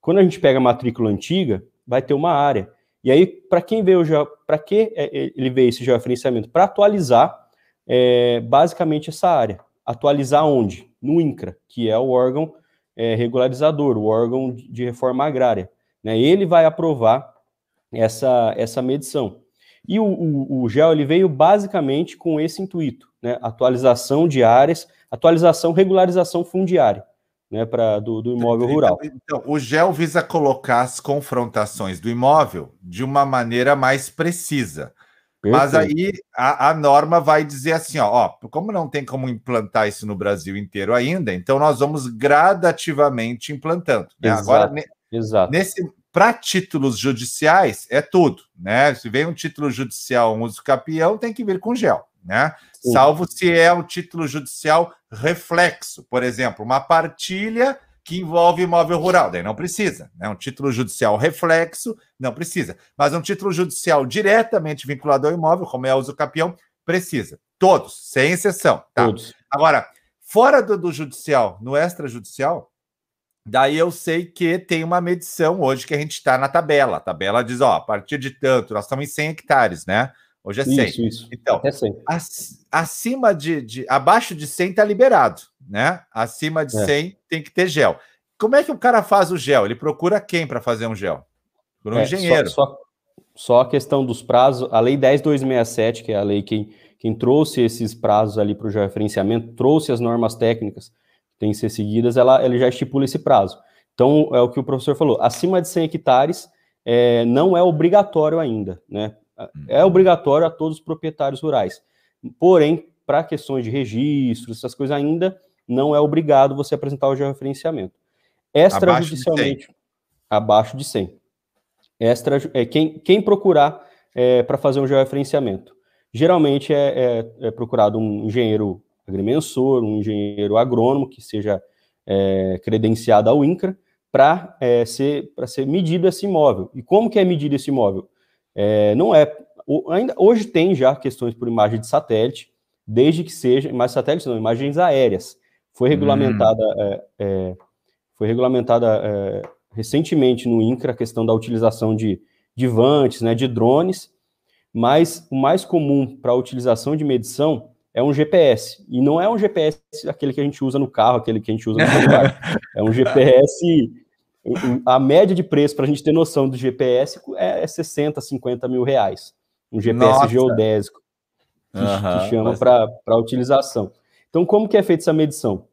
Quando 0.00 0.18
a 0.18 0.22
gente 0.22 0.40
pega 0.40 0.58
a 0.58 0.62
matrícula 0.62 1.10
antiga, 1.10 1.64
vai 1.86 2.00
ter 2.00 2.14
uma 2.14 2.32
área. 2.32 2.70
E 3.02 3.10
aí, 3.10 3.26
para 3.26 3.60
quem 3.60 3.82
vê 3.82 3.94
o 3.96 4.04
para 4.46 4.58
que 4.58 4.92
é, 4.94 5.04
é, 5.04 5.32
ele 5.36 5.50
vê 5.50 5.68
esse 5.68 5.84
georreferenciamento? 5.84 6.48
Para 6.48 6.64
atualizar 6.64 7.48
é, 7.86 8.40
basicamente 8.40 9.10
essa 9.10 9.28
área 9.28 9.60
atualizar 9.86 10.44
onde? 10.44 10.90
No 11.00 11.20
INCRA, 11.20 11.56
que 11.68 11.88
é 11.88 11.96
o 11.96 12.10
órgão 12.10 12.54
é, 12.96 13.14
regularizador, 13.14 13.96
o 13.96 14.06
órgão 14.06 14.52
de 14.52 14.84
reforma 14.84 15.24
agrária. 15.24 15.70
Né? 16.02 16.18
Ele 16.18 16.44
vai 16.44 16.64
aprovar 16.64 17.32
essa, 17.92 18.52
essa 18.56 18.82
medição. 18.82 19.40
E 19.86 20.00
o, 20.00 20.04
o, 20.04 20.62
o 20.62 20.68
GEL 20.68 20.90
ele 20.90 21.04
veio 21.04 21.28
basicamente 21.28 22.16
com 22.16 22.40
esse 22.40 22.60
intuito, 22.60 23.08
né? 23.26 23.38
atualização 23.42 24.28
de 24.28 24.44
áreas, 24.44 24.86
atualização, 25.10 25.72
regularização 25.72 26.44
fundiária. 26.44 27.04
Né, 27.48 27.64
pra, 27.64 28.00
do, 28.00 28.20
do 28.20 28.32
imóvel 28.32 28.64
então, 28.64 28.74
rural. 28.74 28.98
Então, 29.04 29.42
o 29.46 29.56
GEL 29.56 29.92
visa 29.92 30.20
colocar 30.20 30.80
as 30.80 30.98
confrontações 30.98 32.00
do 32.00 32.10
imóvel 32.10 32.74
de 32.82 33.04
uma 33.04 33.24
maneira 33.24 33.76
mais 33.76 34.10
precisa. 34.10 34.92
Mas 35.44 35.72
aí 35.72 36.12
a, 36.36 36.70
a, 36.70 36.74
norma 36.74 37.20
vai 37.20 37.44
dizer 37.44 37.70
assim: 37.72 37.98
ó, 37.98 38.10
ó, 38.10 38.48
como 38.48 38.72
não 38.72 38.88
tem 38.88 39.04
como 39.04 39.28
implantar 39.28 39.86
isso 39.86 40.04
no 40.04 40.16
Brasil 40.16 40.56
inteiro 40.56 40.92
ainda, 40.92 41.32
então 41.32 41.56
nós 41.56 41.78
vamos 41.78 42.08
gradativamente 42.08 43.52
implantando. 43.52 44.08
Né? 44.20 44.30
Exato, 44.30 44.42
Agora, 44.42 44.72
ne, 44.72 44.84
exato. 45.12 45.52
nesse 45.52 45.88
para 46.16 46.32
títulos 46.32 46.98
judiciais, 46.98 47.86
é 47.90 48.00
tudo, 48.00 48.42
né? 48.58 48.94
Se 48.94 49.06
vem 49.10 49.26
um 49.26 49.34
título 49.34 49.70
judicial, 49.70 50.34
um 50.34 50.44
uso 50.44 50.64
capião, 50.64 51.18
tem 51.18 51.30
que 51.30 51.44
vir 51.44 51.60
com 51.60 51.74
gel, 51.74 52.08
né? 52.24 52.54
Sim. 52.80 52.92
Salvo 52.94 53.30
se 53.30 53.52
é 53.52 53.70
um 53.70 53.82
título 53.82 54.26
judicial 54.26 54.94
reflexo, 55.12 56.02
por 56.04 56.22
exemplo, 56.22 56.64
uma 56.64 56.80
partilha 56.80 57.78
que 58.02 58.18
envolve 58.18 58.62
imóvel 58.62 58.98
rural, 58.98 59.30
daí 59.30 59.42
não 59.42 59.54
precisa. 59.54 60.10
Né? 60.16 60.26
Um 60.26 60.34
título 60.34 60.72
judicial 60.72 61.18
reflexo, 61.18 61.94
não 62.18 62.32
precisa. 62.32 62.78
Mas 62.96 63.12
um 63.12 63.20
título 63.20 63.52
judicial 63.52 64.06
diretamente 64.06 64.86
vinculado 64.86 65.26
ao 65.26 65.34
imóvel, 65.34 65.66
como 65.66 65.86
é 65.86 65.94
o 65.94 65.98
uso 65.98 66.16
capião, 66.16 66.56
precisa. 66.82 67.38
Todos, 67.58 68.10
sem 68.10 68.32
exceção. 68.32 68.82
Tá? 68.94 69.04
Todos. 69.04 69.34
Agora, 69.50 69.86
fora 70.22 70.62
do, 70.62 70.78
do 70.78 70.90
judicial, 70.90 71.58
no 71.60 71.76
extrajudicial, 71.76 72.72
Daí 73.48 73.78
eu 73.78 73.92
sei 73.92 74.24
que 74.24 74.58
tem 74.58 74.82
uma 74.82 75.00
medição 75.00 75.60
hoje 75.60 75.86
que 75.86 75.94
a 75.94 75.98
gente 75.98 76.14
está 76.14 76.36
na 76.36 76.48
tabela. 76.48 76.96
A 76.96 77.00
tabela 77.00 77.44
diz, 77.44 77.60
ó, 77.60 77.74
a 77.74 77.80
partir 77.80 78.18
de 78.18 78.32
tanto, 78.32 78.74
nós 78.74 78.86
estamos 78.86 79.04
em 79.04 79.08
100 79.08 79.28
hectares, 79.28 79.86
né? 79.86 80.10
Hoje 80.42 80.62
é 80.62 80.64
100. 80.64 80.84
Isso, 80.84 81.02
isso. 81.02 81.28
Então, 81.32 81.60
é 81.64 81.70
100. 81.70 81.96
acima 82.72 83.32
de, 83.32 83.62
de, 83.62 83.86
abaixo 83.88 84.34
de 84.34 84.48
100 84.48 84.70
está 84.70 84.84
liberado, 84.84 85.42
né? 85.68 86.00
Acima 86.12 86.66
de 86.66 86.76
é. 86.76 86.86
100 86.86 87.18
tem 87.28 87.40
que 87.40 87.52
ter 87.52 87.68
gel. 87.68 88.00
Como 88.36 88.56
é 88.56 88.64
que 88.64 88.72
o 88.72 88.78
cara 88.78 89.00
faz 89.00 89.30
o 89.30 89.38
gel? 89.38 89.64
Ele 89.64 89.76
procura 89.76 90.20
quem 90.20 90.44
para 90.44 90.60
fazer 90.60 90.88
um 90.88 90.94
gel? 90.94 91.24
Por 91.80 91.94
um 91.94 91.98
é, 91.98 92.02
engenheiro. 92.02 92.50
Só, 92.50 92.66
só, 92.66 92.78
só, 93.36 93.60
a 93.60 93.68
questão 93.68 94.04
dos 94.04 94.22
prazos, 94.22 94.68
a 94.72 94.80
lei 94.80 94.96
10267, 94.96 96.02
que 96.02 96.10
é 96.10 96.16
a 96.16 96.22
lei 96.22 96.42
que 96.42 96.76
quem 96.98 97.14
trouxe 97.14 97.60
esses 97.60 97.94
prazos 97.94 98.38
ali 98.38 98.56
para 98.56 98.66
o 98.66 98.70
georreferenciamento, 98.70 99.52
trouxe 99.54 99.92
as 99.92 100.00
normas 100.00 100.34
técnicas 100.34 100.90
têm 101.38 101.50
que 101.50 101.56
ser 101.56 101.70
seguidas, 101.70 102.16
ela, 102.16 102.42
ela 102.42 102.56
já 102.58 102.68
estipula 102.68 103.04
esse 103.04 103.18
prazo. 103.18 103.58
Então, 103.94 104.30
é 104.32 104.40
o 104.40 104.48
que 104.48 104.60
o 104.60 104.64
professor 104.64 104.94
falou, 104.94 105.18
acima 105.20 105.60
de 105.60 105.68
100 105.68 105.84
hectares 105.84 106.48
é, 106.84 107.24
não 107.24 107.56
é 107.56 107.62
obrigatório 107.62 108.38
ainda, 108.38 108.80
né? 108.88 109.16
É 109.68 109.82
uhum. 109.82 109.88
obrigatório 109.88 110.46
a 110.46 110.50
todos 110.50 110.78
os 110.78 110.84
proprietários 110.84 111.42
rurais. 111.42 111.82
Porém, 112.38 112.88
para 113.04 113.22
questões 113.22 113.64
de 113.64 113.70
registro, 113.70 114.52
essas 114.52 114.74
coisas 114.74 114.96
ainda, 114.96 115.38
não 115.68 115.94
é 115.94 116.00
obrigado 116.00 116.56
você 116.56 116.74
apresentar 116.74 117.08
o 117.08 117.16
georreferenciamento. 117.16 117.94
Extrajudicialmente, 118.54 119.68
abaixo 120.30 120.76
de 120.76 120.84
100. 120.84 121.18
Extra, 121.98 122.38
é, 122.54 122.64
quem, 122.64 122.98
quem 122.98 123.20
procurar 123.20 123.86
é, 124.14 124.42
para 124.42 124.56
fazer 124.56 124.80
um 124.80 124.86
georreferenciamento? 124.86 125.74
Geralmente 126.12 126.72
é, 126.72 127.26
é, 127.40 127.46
é 127.48 127.50
procurado 127.50 127.98
um 127.98 128.24
engenheiro 128.24 128.82
agrimensor, 129.06 129.82
um 129.82 129.98
engenheiro 129.98 130.56
agrônomo 130.56 131.08
que 131.08 131.20
seja 131.20 131.62
é, 132.06 132.60
credenciado 132.62 133.30
ao 133.30 133.44
INCRA 133.44 133.76
para 134.10 134.56
é, 134.60 134.84
ser, 134.84 135.30
ser 135.46 135.66
medido 135.66 136.08
esse 136.08 136.24
imóvel. 136.26 136.70
E 136.74 136.82
como 136.82 137.10
que 137.10 137.18
é 137.18 137.24
medido 137.24 137.54
esse 137.54 137.70
imóvel? 137.70 138.08
É, 138.54 138.94
não 138.94 139.14
é. 139.14 139.30
Ainda, 139.90 140.14
hoje 140.16 140.46
tem 140.46 140.74
já 140.74 140.94
questões 140.96 141.34
por 141.34 141.48
imagem 141.48 141.80
de 141.80 141.86
satélite, 141.86 142.50
desde 142.86 143.24
que 143.24 143.32
seja, 143.32 143.68
imagens 143.68 143.92
satélites 143.92 144.26
não, 144.26 144.36
imagens 144.36 144.78
aéreas. 144.78 145.36
Foi 145.72 145.88
regulamentada, 145.88 146.62
hum. 146.62 146.80
é, 146.80 147.04
é, 147.18 147.56
foi 148.14 148.26
regulamentada 148.26 149.00
é, 149.04 149.42
recentemente 149.72 150.48
no 150.48 150.62
INCRA 150.62 150.92
a 150.92 150.96
questão 150.96 151.26
da 151.26 151.34
utilização 151.34 151.94
de, 151.94 152.20
de 152.54 152.66
vantes, 152.66 153.20
né, 153.20 153.34
de 153.34 153.46
drones, 153.46 154.10
mas 154.72 155.26
o 155.30 155.36
mais 155.36 155.64
comum 155.64 156.16
para 156.16 156.32
a 156.32 156.34
utilização 156.34 156.96
de 156.96 157.04
medição 157.04 157.70
é 157.96 158.02
um 158.02 158.12
GPS. 158.12 158.84
E 158.90 159.00
não 159.00 159.18
é 159.18 159.26
um 159.26 159.38
GPS 159.38 159.80
aquele 160.06 160.34
que 160.34 160.40
a 160.40 160.44
gente 160.44 160.62
usa 160.62 160.78
no 160.78 160.86
carro, 160.86 161.16
aquele 161.16 161.40
que 161.40 161.50
a 161.50 161.54
gente 161.54 161.66
usa 161.66 161.78
no 161.78 161.90
celular. 161.90 162.60
é 162.76 162.82
um 162.82 162.92
GPS. 162.92 163.90
A 164.84 165.00
média 165.00 165.34
de 165.34 165.42
preço, 165.42 165.74
para 165.74 165.86
a 165.86 165.88
gente 165.88 166.02
ter 166.02 166.12
noção 166.12 166.46
do 166.46 166.58
GPS, 166.58 167.18
é 167.36 167.66
60, 167.66 168.20
50 168.20 168.68
mil 168.68 168.82
reais. 168.82 169.34
Um 169.72 169.80
GPS 169.80 170.12
Nossa. 170.12 170.28
geodésico, 170.28 171.00
que, 171.72 171.80
uhum, 171.80 172.18
que 172.18 172.28
chama 172.28 172.50
mas... 172.50 172.58
para 172.58 173.16
utilização. 173.16 173.90
Então, 174.28 174.44
como 174.44 174.68
que 174.68 174.76
é 174.76 174.82
feita 174.82 175.02
essa 175.02 175.12
medição? 175.14 175.66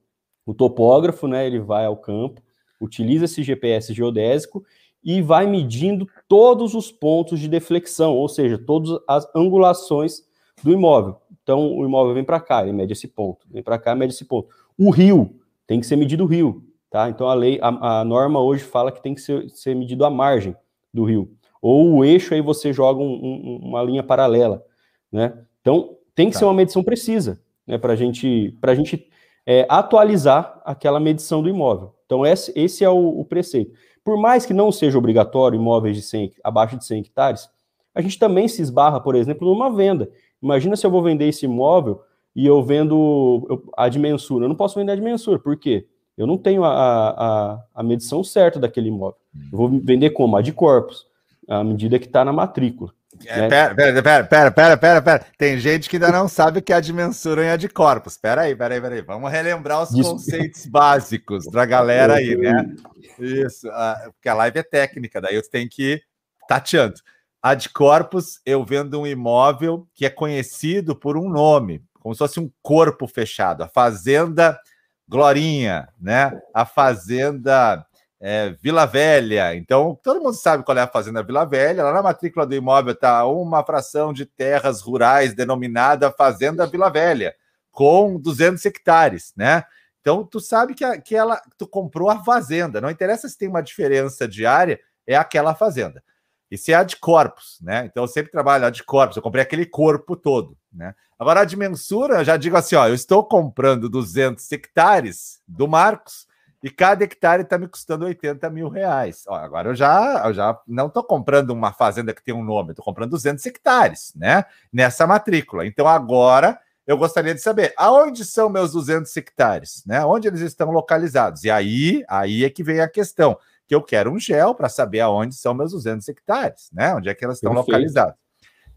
O 0.46 0.54
topógrafo, 0.54 1.28
né, 1.28 1.46
ele 1.46 1.60
vai 1.60 1.86
ao 1.86 1.98
campo, 1.98 2.42
utiliza 2.80 3.26
esse 3.26 3.44
GPS 3.44 3.94
geodésico 3.94 4.64
e 5.04 5.22
vai 5.22 5.46
medindo 5.46 6.08
todos 6.28 6.74
os 6.74 6.90
pontos 6.90 7.38
de 7.38 7.50
deflexão, 7.50 8.16
ou 8.16 8.30
seja, 8.30 8.58
todas 8.58 8.98
as 9.08 9.30
angulações 9.36 10.24
do 10.64 10.72
imóvel. 10.72 11.18
Então, 11.44 11.76
o 11.78 11.86
imóvel 11.86 12.14
vem 12.14 12.24
para 12.24 12.40
cá, 12.40 12.64
ele 12.64 12.72
mede 12.72 12.94
esse 12.94 13.08
ponto. 13.08 13.46
Vem 13.52 13.62
para 13.62 13.78
cá, 13.78 13.94
mede 13.94 14.14
esse 14.14 14.26
ponto. 14.26 14.50
O 14.78 14.90
rio, 14.90 15.40
tem 15.68 15.80
que 15.80 15.86
ser 15.86 15.98
medido 15.98 16.24
o 16.24 16.28
rio, 16.28 16.64
tá? 16.90 17.10
Então, 17.10 17.28
a 17.28 17.34
lei, 17.34 17.60
a, 17.62 18.00
a 18.00 18.06
norma 18.06 18.42
hoje 18.42 18.64
fala 18.64 18.92
que 18.92 19.02
tem 19.04 19.14
que 19.14 19.22
ser, 19.22 19.50
ser, 19.50 19.76
medido 19.76 20.06
a 20.06 20.10
margem 20.10 20.56
do 20.94 21.04
rio. 21.04 21.32
Ou 21.62 21.96
o 21.96 22.06
eixo, 22.06 22.34
aí 22.34 22.42
você 22.42 22.72
joga 22.74 23.02
um, 23.02 23.14
um, 23.14 23.60
uma 23.64 23.84
linha 23.84 24.04
paralela, 24.04 24.64
né? 25.12 25.34
Então, 25.62 25.98
tem 26.16 26.28
que 26.28 26.34
tá. 26.34 26.40
ser 26.40 26.46
uma 26.46 26.54
medição 26.54 26.84
precisa, 26.84 27.42
né? 27.68 27.78
Para 27.78 27.96
gente, 27.96 28.58
a 28.62 28.76
gente 28.76 29.10
é, 29.46 29.66
atualizar 29.70 30.62
aquela 30.66 31.00
medição 31.00 31.42
do 31.42 31.50
imóvel. 31.50 31.94
Então, 32.06 32.26
esse, 32.26 32.54
esse 32.56 32.84
é 32.84 32.90
o, 32.90 33.20
o, 33.20 33.26
preceito. 33.26 33.74
Por 34.04 34.18
mais 34.18 34.46
que 34.46 34.54
não 34.54 34.72
seja 34.72 34.98
obrigatório 34.98 35.60
imóveis 35.60 35.96
de 35.96 36.02
100, 36.02 36.34
abaixo 36.44 36.78
de 36.78 36.86
100 36.86 37.00
hectares, 37.02 37.50
a 37.94 38.02
gente 38.02 38.18
também 38.18 38.48
se 38.48 38.62
esbarra, 38.62 39.00
por 39.00 39.16
exemplo, 39.16 39.48
numa 39.48 39.74
venda. 39.74 40.10
Imagina 40.44 40.76
se 40.76 40.86
eu 40.86 40.92
vou 40.92 41.02
vender 41.02 41.28
esse 41.28 41.46
imóvel 41.46 42.04
e 42.36 42.46
eu 42.46 42.62
vendo 42.62 43.64
a 43.78 43.88
dimensura. 43.88 44.46
Eu 44.46 44.50
não 44.50 44.56
posso 44.56 44.78
vender 44.78 44.92
a 44.92 44.96
dimensura, 44.96 45.40
por 45.40 45.56
quê? 45.56 45.88
Eu 46.18 46.28
não 46.28 46.38
tenho 46.38 46.64
a, 46.64 46.70
a, 47.10 47.64
a 47.74 47.84
medição 47.84 48.24
certa 48.24 48.60
daquele 48.60 48.90
imóvel. 48.90 49.18
Eu 49.52 49.58
vou 49.58 49.70
vender 49.70 50.10
como? 50.12 50.36
A 50.36 50.42
de 50.42 50.52
corpos, 50.52 51.08
a 51.48 51.64
medida 51.64 51.98
que 51.98 52.06
está 52.06 52.26
na 52.26 52.34
matrícula. 52.34 52.92
É, 53.26 53.42
né? 53.42 53.48
pera, 53.48 53.76
pera, 53.76 54.04
pera, 54.04 54.24
pera, 54.26 54.52
pera, 54.52 54.78
pera, 54.78 55.02
pera. 55.02 55.26
Tem 55.38 55.58
gente 55.58 55.90
que 55.90 55.96
ainda 55.96 56.12
não 56.12 56.28
sabe 56.28 56.60
o 56.60 56.62
que 56.62 56.74
é 56.74 56.76
a 56.76 56.82
dimensura 56.82 57.46
e 57.46 57.50
a 57.50 57.56
de 57.56 57.70
corpos. 57.70 58.18
Pera 58.18 58.42
aí, 58.42 58.56
pera 58.56 58.76
aí, 58.76 58.82
pera 58.82 58.96
aí. 58.96 59.02
Vamos 59.02 59.32
relembrar 59.32 59.82
os 59.82 59.92
Isso. 59.92 60.12
conceitos 60.12 60.66
básicos 60.66 61.46
da 61.46 61.66
galera 61.66 62.16
aí, 62.16 62.36
né? 62.36 62.76
Isso, 63.20 63.68
uh, 63.68 64.12
porque 64.14 64.28
a 64.28 64.34
live 64.34 64.60
é 64.60 64.64
técnica, 64.64 65.22
daí 65.22 65.36
você 65.36 65.50
tem 65.50 65.68
que 65.70 65.94
ir 65.94 66.04
tateando. 66.48 66.96
A 67.44 67.56
de 67.56 67.68
Corpus, 67.68 68.40
eu 68.46 68.64
vendo 68.64 69.02
um 69.02 69.06
imóvel 69.06 69.86
que 69.94 70.06
é 70.06 70.10
conhecido 70.10 70.96
por 70.96 71.18
um 71.18 71.30
nome, 71.30 71.84
como 72.00 72.16
se 72.16 72.20
fosse 72.20 72.40
um 72.40 72.50
corpo 72.62 73.06
fechado. 73.06 73.64
A 73.64 73.68
Fazenda 73.68 74.58
Glorinha, 75.06 75.90
né? 76.00 76.40
A 76.54 76.66
Fazenda 76.66 77.86
é, 78.18 78.52
Vila 78.62 78.86
Velha. 78.86 79.54
Então, 79.58 80.00
todo 80.02 80.22
mundo 80.22 80.36
sabe 80.36 80.64
qual 80.64 80.78
é 80.78 80.82
a 80.84 80.88
Fazenda 80.88 81.22
Vila 81.22 81.44
Velha. 81.44 81.84
Lá 81.84 81.92
na 81.92 82.02
matrícula 82.02 82.48
do 82.48 82.56
imóvel 82.56 82.94
está 82.94 83.26
uma 83.26 83.62
fração 83.62 84.14
de 84.14 84.26
terras 84.26 84.80
rurais 84.80 85.36
denominada 85.36 86.14
Fazenda 86.14 86.66
Vila 86.66 86.90
Velha, 86.90 87.36
com 87.74 88.18
200 88.18 88.66
hectares, 88.66 89.34
né? 89.36 89.66
Então, 90.00 90.26
tu 90.26 90.40
sabe 90.40 90.74
que, 90.74 90.86
a, 90.86 90.98
que 90.98 91.14
ela, 91.14 91.42
tu 91.58 91.68
comprou 91.68 92.10
a 92.10 92.24
fazenda. 92.24 92.80
Não 92.80 92.90
interessa 92.90 93.28
se 93.28 93.38
tem 93.38 93.50
uma 93.50 93.62
diferença 93.62 94.30
de 94.30 94.46
área, 94.46 94.80
é 95.06 95.18
aquela 95.18 95.54
fazenda. 95.54 96.02
Se 96.58 96.72
é 96.72 96.76
a 96.76 96.84
de 96.84 96.98
corpos, 96.98 97.60
né? 97.62 97.86
Então 97.86 98.04
eu 98.04 98.08
sempre 98.08 98.32
trabalho 98.32 98.66
a 98.66 98.70
de 98.70 98.84
corpos, 98.84 99.18
eu 99.18 99.24
comprei 99.24 99.42
aquele 99.42 99.66
corpo 99.66 100.16
todo, 100.16 100.58
né? 100.72 100.94
Agora 101.18 101.42
a 101.42 101.46
de 101.46 101.56
mensura, 101.56 102.16
eu 102.20 102.26
já 102.26 102.36
digo 102.36 102.58
assim, 102.58 102.76
ó, 102.76 102.88
eu 102.88 102.94
estou 102.94 103.24
comprando 103.24 103.90
200 103.90 104.52
hectares 104.52 105.40
do 105.48 105.68
Marcos 105.68 106.28
e 106.64 106.70
cada 106.70 107.04
hectare 107.04 107.44
está 107.44 107.58
me 107.58 107.68
custando 107.68 108.06
80 108.06 108.50
mil 108.50 108.70
reais. 108.70 109.24
Ó, 109.28 109.36
agora 109.36 109.70
eu 109.70 109.76
já, 109.76 110.24
eu 110.26 110.34
já 110.34 110.58
não 110.68 110.88
estou 110.88 111.04
comprando 111.04 111.50
uma 111.50 111.74
fazenda 111.74 112.14
que 112.14 112.24
tem 112.24 112.34
um 112.34 112.44
nome, 112.44 112.72
estou 112.72 112.86
comprando 112.86 113.12
200 113.12 113.46
hectares, 113.46 114.14
né? 114.16 114.46
Nessa 114.72 115.06
matrícula. 115.06 115.66
Então 115.66 115.88
agora 115.88 116.58
eu 116.86 116.98
gostaria 116.98 117.34
de 117.34 117.42
saber 117.42 117.74
aonde 117.78 118.26
são 118.26 118.50
meus 118.50 118.72
200 118.72 119.16
hectares, 119.16 119.84
né? 119.86 120.06
Onde 120.06 120.28
eles 120.28 120.42
estão 120.42 120.72
localizados? 120.72 121.44
E 121.44 121.52
aí, 121.52 122.04
aí 122.08 122.44
é 122.44 122.50
que 122.50 122.64
vem 122.64 122.80
a 122.80 122.90
questão 122.90 123.38
que 123.68 123.74
eu 123.74 123.82
quero 123.82 124.12
um 124.12 124.20
gel 124.20 124.54
para 124.56 124.70
saber 124.70 125.00
aonde 125.02 125.36
são 125.36 125.54
meus 125.54 125.72
200 125.72 126.08
hectares, 126.10 126.70
né? 126.72 126.94
Onde 126.94 127.10
é 127.10 127.14
que 127.14 127.24
elas 127.24 127.38
estão 127.38 127.54
Perfeito. 127.54 127.72
localizadas. 127.72 128.16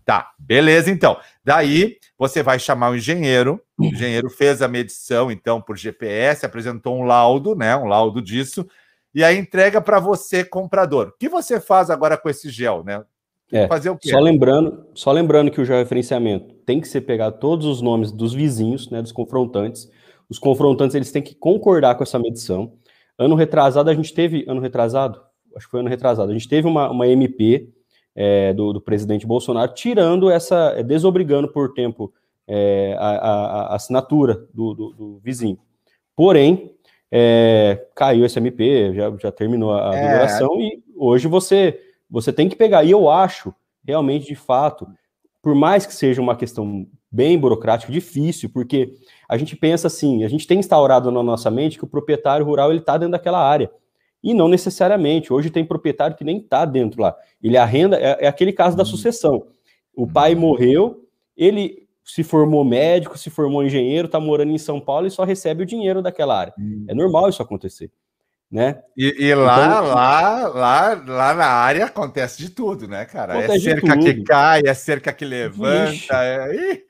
Tá, 0.05 0.31
beleza 0.39 0.89
então. 0.89 1.19
Daí 1.45 1.97
você 2.17 2.41
vai 2.41 2.61
chamar 2.61 2.91
o 2.91 2.97
engenheiro, 2.97 3.61
o 3.77 3.87
engenheiro 3.87 4.31
fez 4.31 4.63
a 4.63 4.69
medição 4.69 5.33
então 5.33 5.61
por 5.61 5.77
GPS, 5.77 6.47
apresentou 6.47 6.97
um 6.97 7.03
laudo, 7.03 7.57
né? 7.57 7.77
Um 7.77 7.87
laudo 7.87 8.23
disso, 8.23 8.65
e 9.13 9.25
aí 9.25 9.37
entrega 9.37 9.81
para 9.81 9.99
você, 9.99 10.45
comprador. 10.45 11.09
O 11.09 11.13
que 11.19 11.29
você 11.29 11.59
faz 11.59 11.91
agora 11.91 12.17
com 12.17 12.29
esse 12.29 12.51
gel, 12.51 12.85
né? 12.85 13.03
É, 13.51 13.67
fazer 13.67 13.91
o 13.91 13.97
quê? 13.97 14.11
Só 14.11 14.21
lembrando, 14.21 14.87
só 14.95 15.11
lembrando 15.11 15.51
que 15.51 15.61
o 15.61 15.65
georreferenciamento 15.65 16.55
tem 16.67 16.81
que 16.81 16.89
ser 16.89 17.01
pegar 17.01 17.33
todos 17.33 17.65
os 17.65 17.81
nomes 17.81 18.13
dos 18.13 18.35
vizinhos, 18.35 18.91
né, 18.91 19.01
dos 19.01 19.13
confrontantes. 19.13 19.91
Os 20.29 20.39
confrontantes 20.39 20.95
eles 20.95 21.11
têm 21.13 21.23
que 21.23 21.35
concordar 21.35 21.95
com 21.95 22.03
essa 22.03 22.19
medição. 22.19 22.73
Ano 23.19 23.35
retrasado, 23.35 23.91
a 23.91 23.95
gente 23.95 24.13
teve. 24.13 24.45
Ano 24.49 24.61
retrasado? 24.61 25.21
Acho 25.55 25.67
que 25.67 25.71
foi 25.71 25.81
ano 25.81 25.89
retrasado. 25.89 26.31
A 26.31 26.35
gente 26.35 26.49
teve 26.49 26.69
uma, 26.69 26.91
uma 26.91 27.09
MP 27.09 27.69
é, 28.15 28.53
do, 28.53 28.75
do, 28.75 28.81
presidente 28.81 29.27
Bolsonaro 29.27 29.73
tirando 29.73 30.31
essa. 30.31 30.75
É, 30.77 30.83
desobrigando 30.83 31.49
por 31.49 31.73
tempo 31.73 32.13
é, 32.47 32.95
a, 32.99 33.09
a, 33.09 33.63
a, 33.73 33.75
assinatura 33.75 34.47
do, 34.53 34.75
do, 34.75 34.93
do 34.93 35.19
vizinho. 35.19 35.59
Porém, 36.15 36.75
é, 37.11 37.87
caiu 37.95 38.25
esse 38.25 38.39
MP, 38.39 38.95
já, 38.95 39.15
já 39.19 39.33
terminou 39.33 39.73
a 39.75 39.95
é, 39.97 40.29
e 40.59 40.83
hoje 40.97 41.29
você 41.29 41.81
você 42.09 42.33
tem 42.33 42.49
que 42.49 42.57
pegar. 42.57 42.85
E 42.85 42.91
eu 42.91 43.11
acho, 43.11 43.55
realmente, 43.85 44.27
de 44.27 44.35
fato, 44.35 44.87
por 45.43 45.55
mais 45.55 45.87
que 45.87 45.95
seja 45.95 46.21
uma 46.21 46.37
questão 46.37 46.87
bem 47.11 47.39
burocrática, 47.39 47.93
difícil, 47.93 48.51
porque 48.51 48.93
a 49.29 49.37
gente 49.37 49.57
pensa 49.57 49.87
assim, 49.87 50.25
a 50.25 50.29
gente 50.29 50.47
tem 50.47 50.59
instaurado 50.59 51.11
na 51.11 51.23
nossa 51.23 51.51
mente 51.51 51.79
que 51.79 51.85
o 51.85 51.89
proprietário 51.89 52.45
rural 52.45 52.71
ele 52.71 52.81
está 52.81 52.97
dentro 52.97 53.13
daquela 53.13 53.41
área. 53.41 53.71
E 54.23 54.35
não 54.35 54.49
necessariamente. 54.49 55.33
Hoje 55.33 55.51
tem 55.51 55.65
proprietário 55.65 56.17
que 56.17 56.25
nem 56.25 56.39
está 56.39 56.65
dentro 56.65 57.01
lá. 57.01 57.15
Ele 57.43 57.57
arrenda, 57.57 57.97
é, 57.97 58.25
é 58.25 58.27
aquele 58.27 58.53
caso 58.53 58.77
da 58.77 58.83
uhum. 58.83 58.89
sucessão. 58.89 59.47
O 59.95 60.07
pai 60.07 60.35
uhum. 60.35 60.41
morreu, 60.41 61.05
ele 61.37 61.87
se 62.05 62.23
formou 62.23 62.65
médico, 62.65 63.17
se 63.19 63.31
formou 63.31 63.65
engenheiro, 63.65 64.07
está 64.07 64.19
morando 64.19 64.53
em 64.53 64.59
São 64.59 64.81
Paulo 64.81 65.07
e 65.07 65.11
só 65.11 65.25
recebe 65.25 65.63
o 65.63 65.67
dinheiro 65.67 66.03
daquela 66.03 66.39
área. 66.39 66.55
É 66.89 66.95
normal 66.95 67.29
isso 67.29 67.43
acontecer 67.43 67.91
né? 68.51 68.81
E, 68.97 69.27
e 69.27 69.35
lá, 69.35 69.67
então, 69.67 69.95
lá, 69.95 70.49
lá, 70.49 71.05
lá 71.07 71.35
na 71.35 71.47
área 71.47 71.87
acontece 71.87 72.39
de 72.39 72.51
tudo, 72.51 72.87
né, 72.87 73.05
cara? 73.05 73.43
É 73.43 73.59
cerca 73.59 73.99
que 73.99 74.23
cai, 74.23 74.63
é 74.65 74.75
cerca 74.75 75.13
que 75.13 75.25
levanta, 75.25 76.15
é... 76.23 76.83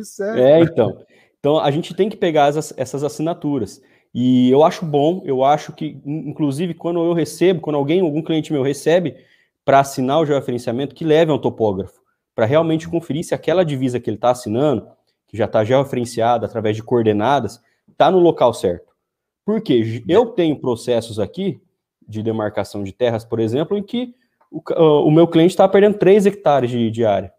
isso 0.00 0.22
é. 0.22 0.58
É, 0.58 0.60
então. 0.60 0.98
Então 1.38 1.58
a 1.58 1.70
gente 1.70 1.94
tem 1.94 2.08
que 2.08 2.16
pegar 2.16 2.46
as, 2.46 2.72
essas 2.76 3.02
assinaturas. 3.02 3.82
E 4.14 4.50
eu 4.50 4.62
acho 4.62 4.84
bom, 4.84 5.22
eu 5.24 5.42
acho 5.42 5.72
que, 5.72 6.00
inclusive, 6.04 6.74
quando 6.74 7.02
eu 7.02 7.14
recebo, 7.14 7.60
quando 7.60 7.76
alguém, 7.76 8.00
algum 8.00 8.22
cliente 8.22 8.52
meu 8.52 8.62
recebe 8.62 9.16
para 9.64 9.80
assinar 9.80 10.20
o 10.20 10.26
georreferenciamento, 10.26 10.94
que 10.94 11.04
leve 11.04 11.30
ao 11.30 11.38
topógrafo, 11.38 12.00
para 12.34 12.44
realmente 12.44 12.88
conferir 12.88 13.24
se 13.24 13.34
aquela 13.34 13.64
divisa 13.64 13.98
que 13.98 14.10
ele 14.10 14.16
está 14.16 14.30
assinando, 14.30 14.86
que 15.26 15.36
já 15.36 15.46
está 15.46 15.64
georreferenciada 15.64 16.44
através 16.44 16.76
de 16.76 16.82
coordenadas, 16.82 17.60
está 17.90 18.10
no 18.10 18.18
local 18.18 18.52
certo. 18.52 18.92
Porque 19.44 20.02
eu 20.06 20.26
tenho 20.26 20.60
processos 20.60 21.18
aqui 21.18 21.60
de 22.06 22.22
demarcação 22.22 22.82
de 22.84 22.92
terras, 22.92 23.24
por 23.24 23.40
exemplo, 23.40 23.76
em 23.76 23.82
que 23.82 24.14
o, 24.50 24.60
o 25.06 25.10
meu 25.10 25.26
cliente 25.26 25.52
está 25.52 25.66
perdendo 25.66 25.98
3 25.98 26.26
hectares 26.26 26.70
de, 26.70 26.90
de, 26.90 27.04
área, 27.04 27.32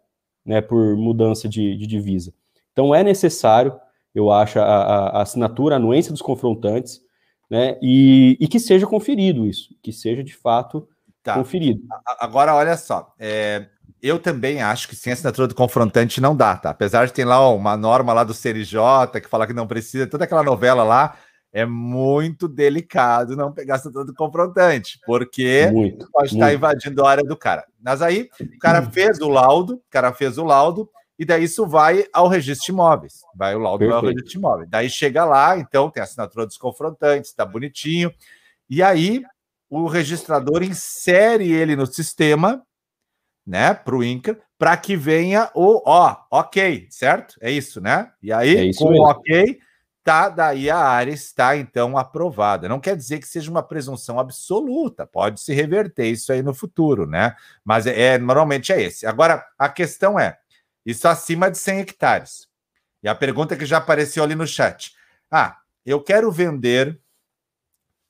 né, 0.44 0.60
por 0.60 0.96
mudança 0.96 1.48
de, 1.48 1.76
de, 1.76 1.86
divisa. 1.86 2.34
Então 2.74 2.94
é 2.94 3.02
necessário, 3.04 3.72
eu 4.12 4.30
acho, 4.30 4.58
a, 4.58 4.64
a, 4.64 5.22
assinatura, 5.22 5.76
a 5.76 5.78
anuência 5.78 6.12
dos 6.12 6.20
confrontantes, 6.20 7.00
né, 7.48 7.78
e, 7.80 8.36
e, 8.40 8.48
que 8.48 8.58
seja 8.58 8.86
conferido 8.86 9.46
isso, 9.46 9.76
que 9.80 9.92
seja 9.92 10.24
de 10.24 10.34
fato 10.34 10.88
tá. 11.22 11.34
conferido. 11.34 11.80
Agora, 12.18 12.54
olha 12.54 12.76
só, 12.76 13.14
é, 13.18 13.66
eu 14.02 14.18
também 14.18 14.60
acho 14.60 14.88
que 14.88 14.96
sem 14.96 15.12
assinatura 15.12 15.46
do 15.46 15.54
confrontante 15.54 16.20
não 16.20 16.34
dá, 16.34 16.56
tá? 16.56 16.70
Apesar 16.70 17.06
de 17.06 17.12
ter 17.12 17.24
lá 17.24 17.48
uma 17.48 17.76
norma 17.76 18.12
lá 18.12 18.24
do 18.24 18.34
CRJ 18.34 19.20
que 19.22 19.28
fala 19.28 19.46
que 19.46 19.52
não 19.52 19.68
precisa, 19.68 20.06
toda 20.06 20.24
aquela 20.24 20.42
novela 20.42 20.82
lá, 20.82 21.16
é 21.54 21.64
muito 21.64 22.48
delicado 22.48 23.36
não 23.36 23.52
pegar 23.52 23.76
essa 23.76 23.88
do 23.88 24.12
confrontante, 24.12 24.98
porque 25.06 25.70
muito, 25.72 26.10
pode 26.10 26.34
muito. 26.34 26.42
estar 26.42 26.52
invadindo 26.52 27.04
a 27.04 27.10
área 27.10 27.22
do 27.22 27.36
cara. 27.36 27.64
Mas 27.80 28.02
aí 28.02 28.28
o 28.40 28.58
cara 28.58 28.82
fez 28.90 29.20
o 29.20 29.28
laudo, 29.28 29.74
o 29.74 29.82
cara 29.88 30.12
fez 30.12 30.36
o 30.36 30.44
laudo, 30.44 30.90
e 31.18 31.24
daí 31.24 31.44
isso 31.44 31.66
vai 31.66 32.04
ao 32.12 32.28
registro 32.28 32.66
de 32.66 32.72
imóveis. 32.72 33.20
Vai 33.34 33.54
o 33.54 33.58
laudo 33.58 33.80
Perfeito. 33.80 33.96
ao 33.96 34.02
registro 34.02 34.30
de 34.30 34.36
imóveis. 34.36 34.68
Daí 34.68 34.90
chega 34.90 35.24
lá, 35.24 35.56
então 35.58 35.90
tem 35.90 36.00
a 36.00 36.04
assinatura 36.04 36.46
dos 36.46 36.56
confrontantes, 36.56 37.32
tá 37.32 37.44
bonitinho. 37.44 38.12
E 38.68 38.82
aí 38.82 39.22
o 39.68 39.86
registrador 39.86 40.62
insere 40.62 41.50
ele 41.50 41.76
no 41.76 41.86
sistema, 41.86 42.62
né, 43.46 43.74
para 43.74 43.96
o 43.96 44.02
INCA, 44.02 44.38
para 44.58 44.76
que 44.76 44.96
venha 44.96 45.50
o 45.54 45.82
ó, 45.84 46.16
ok, 46.30 46.86
certo? 46.90 47.36
É 47.40 47.50
isso, 47.50 47.80
né? 47.80 48.10
E 48.22 48.32
aí, 48.32 48.70
é 48.70 48.74
com 48.74 48.84
o 48.84 49.02
ok, 49.02 49.58
tá, 50.02 50.28
daí 50.28 50.70
a 50.70 50.78
área 50.78 51.12
está 51.12 51.56
então 51.56 51.98
aprovada. 51.98 52.68
Não 52.68 52.78
quer 52.78 52.96
dizer 52.96 53.18
que 53.18 53.26
seja 53.26 53.50
uma 53.50 53.62
presunção 53.62 54.18
absoluta, 54.18 55.06
pode 55.06 55.40
se 55.40 55.52
reverter 55.52 56.06
isso 56.06 56.32
aí 56.32 56.42
no 56.42 56.54
futuro, 56.54 57.06
né? 57.06 57.34
Mas 57.64 57.86
é, 57.86 58.14
é 58.14 58.18
normalmente 58.18 58.72
é 58.72 58.80
esse. 58.80 59.06
Agora, 59.06 59.44
a 59.58 59.68
questão 59.68 60.18
é: 60.18 60.38
isso 60.84 61.08
acima 61.08 61.50
de 61.50 61.58
100 61.58 61.80
hectares. 61.80 62.48
E 63.02 63.08
a 63.08 63.14
pergunta 63.14 63.56
que 63.56 63.66
já 63.66 63.78
apareceu 63.78 64.22
ali 64.22 64.34
no 64.34 64.46
chat: 64.46 64.94
ah, 65.30 65.58
eu 65.84 66.02
quero 66.02 66.30
vender 66.30 67.00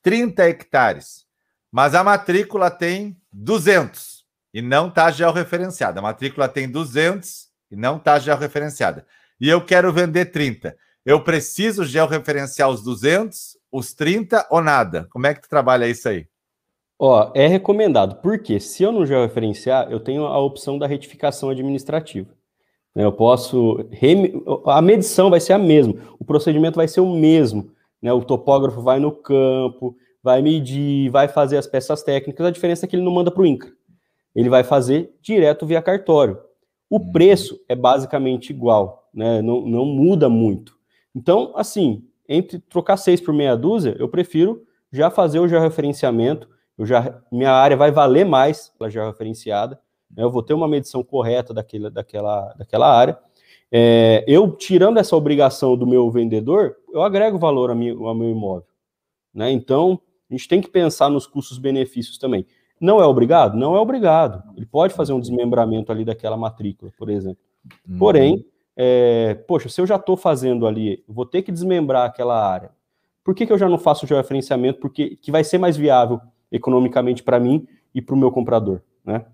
30 0.03 0.49
hectares, 0.49 1.27
mas 1.71 1.95
a 1.95 2.05
matrícula 2.05 2.71
tem 2.71 3.21
200 3.33 4.25
e 4.53 4.63
não 4.63 4.89
está 4.89 5.11
georreferenciada. 5.11 5.99
A 5.99 6.03
matrícula 6.03 6.49
tem 6.49 6.71
200 6.71 7.49
e 7.71 7.77
não 7.77 7.97
está 7.97 8.19
georreferenciada. 8.19 9.07
E 9.41 9.49
eu 9.49 9.65
quero 9.65 9.93
vender 9.93 10.27
30. 10.27 10.77
Eu 11.05 11.23
preciso 11.23 11.85
georreferenciar 11.85 12.71
os 12.71 12.83
200, 12.83 13.59
os 13.71 13.93
30 13.93 14.47
ou 14.51 14.63
nada? 14.63 15.07
Como 15.11 15.27
é 15.27 15.35
que 15.35 15.43
tu 15.43 15.49
trabalha 15.49 15.89
isso 15.89 16.09
aí? 16.09 16.27
Ó, 16.99 17.33
é 17.35 17.49
recomendado, 17.49 18.17
porque 18.23 18.61
se 18.61 18.85
eu 18.85 18.93
não 18.93 19.05
georreferenciar, 19.05 19.91
eu 19.91 19.99
tenho 19.99 20.25
a 20.25 20.39
opção 20.39 20.79
da 20.79 20.87
retificação 20.87 21.51
administrativa. 21.51 22.33
Eu 22.95 23.13
posso. 23.13 23.87
Rem... 23.91 24.43
A 24.67 24.81
medição 24.81 25.31
vai 25.31 25.41
ser 25.41 25.53
a 25.53 25.59
mesma, 25.59 25.95
o 26.19 26.25
procedimento 26.25 26.77
vai 26.77 26.87
ser 26.87 27.01
o 27.01 27.15
mesmo. 27.15 27.71
Né? 28.01 28.13
O 28.13 28.23
topógrafo 28.23 28.81
vai 28.81 29.01
no 29.01 29.11
campo, 29.11 29.97
vai 30.23 30.41
medir, 30.43 31.11
vai 31.11 31.27
fazer 31.27 31.57
as 31.57 31.67
peças 31.67 32.03
técnicas. 32.03 32.47
A 32.47 32.51
diferença 32.51 32.85
é 32.85 32.89
que 32.89 32.97
ele 32.97 33.03
não 33.03 33.13
manda 33.13 33.31
para 33.31 33.43
o 33.43 33.47
INCRA. 33.47 33.73
Ele 34.35 34.49
vai 34.49 34.63
fazer 34.63 35.15
direto 35.21 35.67
via 35.67 35.83
cartório. 35.83 36.39
O 36.89 36.99
uhum. 36.99 37.13
preço 37.13 37.61
é 37.69 37.75
basicamente 37.75 38.51
igual, 38.51 39.09
né? 39.13 39.41
não, 39.43 39.63
não 39.63 39.85
muda 39.85 40.29
muito. 40.29 40.77
Então, 41.15 41.53
assim, 41.57 42.05
entre 42.29 42.59
trocar 42.59 42.97
seis 42.97 43.21
por 43.21 43.33
meia 43.33 43.57
dúzia, 43.57 43.97
eu 43.99 44.09
prefiro 44.09 44.63
já 44.93 45.11
fazer 45.11 45.39
o 45.39 45.49
georreferenciamento, 45.49 46.49
eu 46.77 46.87
já, 46.87 47.21
minha 47.31 47.53
área 47.53 47.77
vai 47.77 47.91
valer 47.91 48.25
mais 48.25 48.73
pela 48.79 48.91
georreferenciada, 48.91 49.75
né, 49.75 49.81
eu 50.17 50.31
vou 50.31 50.43
ter 50.43 50.55
uma 50.55 50.69
medição 50.69 51.03
correta 51.03 51.53
daquele, 51.53 51.91
daquela, 51.91 52.55
daquela 52.55 52.93
área. 52.93 53.19
É, 53.71 54.25
eu, 54.27 54.53
tirando 54.53 54.99
essa 54.99 55.17
obrigação 55.17 55.77
do 55.77 55.87
meu 55.87 56.11
vendedor, 56.11 56.77
eu 56.93 57.03
agrego 57.03 57.39
valor 57.39 57.71
ao 57.71 57.77
meu, 57.77 58.07
ao 58.07 58.15
meu 58.15 58.31
imóvel. 58.31 58.69
Né? 59.35 59.51
Então, 59.51 60.01
a 60.31 60.35
gente 60.35 60.49
tem 60.49 60.61
que 60.61 60.69
pensar 60.69 61.11
nos 61.11 61.27
custos-benefícios 61.27 62.19
também. 62.19 62.47
Não 62.81 63.01
é 63.01 63.07
obrigado? 63.07 63.57
Não 63.57 63.75
é 63.75 63.81
obrigado. 63.81 64.43
Ele 64.57 64.67
pode 64.67 64.95
fazer 64.95 65.13
um 65.13 65.21
desmembramento 65.21 65.91
ali 65.91 66.05
daquela 66.05 66.37
matrícula, 66.37 66.93
por 66.97 67.09
exemplo. 67.09 67.43
Uhum. 67.89 67.99
Porém, 67.99 68.47
é, 68.77 69.35
poxa, 69.47 69.69
se 69.69 69.81
eu 69.81 69.87
já 69.87 69.97
estou 69.97 70.17
fazendo 70.17 70.67
ali, 70.67 71.03
vou 71.09 71.25
ter 71.25 71.43
que 71.43 71.53
desmembrar 71.53 72.07
aquela 72.07 72.47
área. 72.47 72.71
Por 73.23 73.35
que, 73.35 73.47
que 73.47 73.53
eu 73.53 73.59
já 73.59 73.69
não 73.69 73.79
faço 73.79 74.05
o 74.05 74.09
georreferenciamento? 74.09 74.81
Porque 74.81 75.17
que 75.17 75.33
vai 75.33 75.43
ser 75.43 75.59
mais 75.59 75.77
viável 75.77 76.21
economicamente 76.53 77.23
para 77.23 77.41
mim 77.41 77.67
e 77.95 78.03
para 78.03 78.15
o 78.15 78.19
meu 78.19 78.31
comprador, 78.31 78.83
né? 79.05 79.25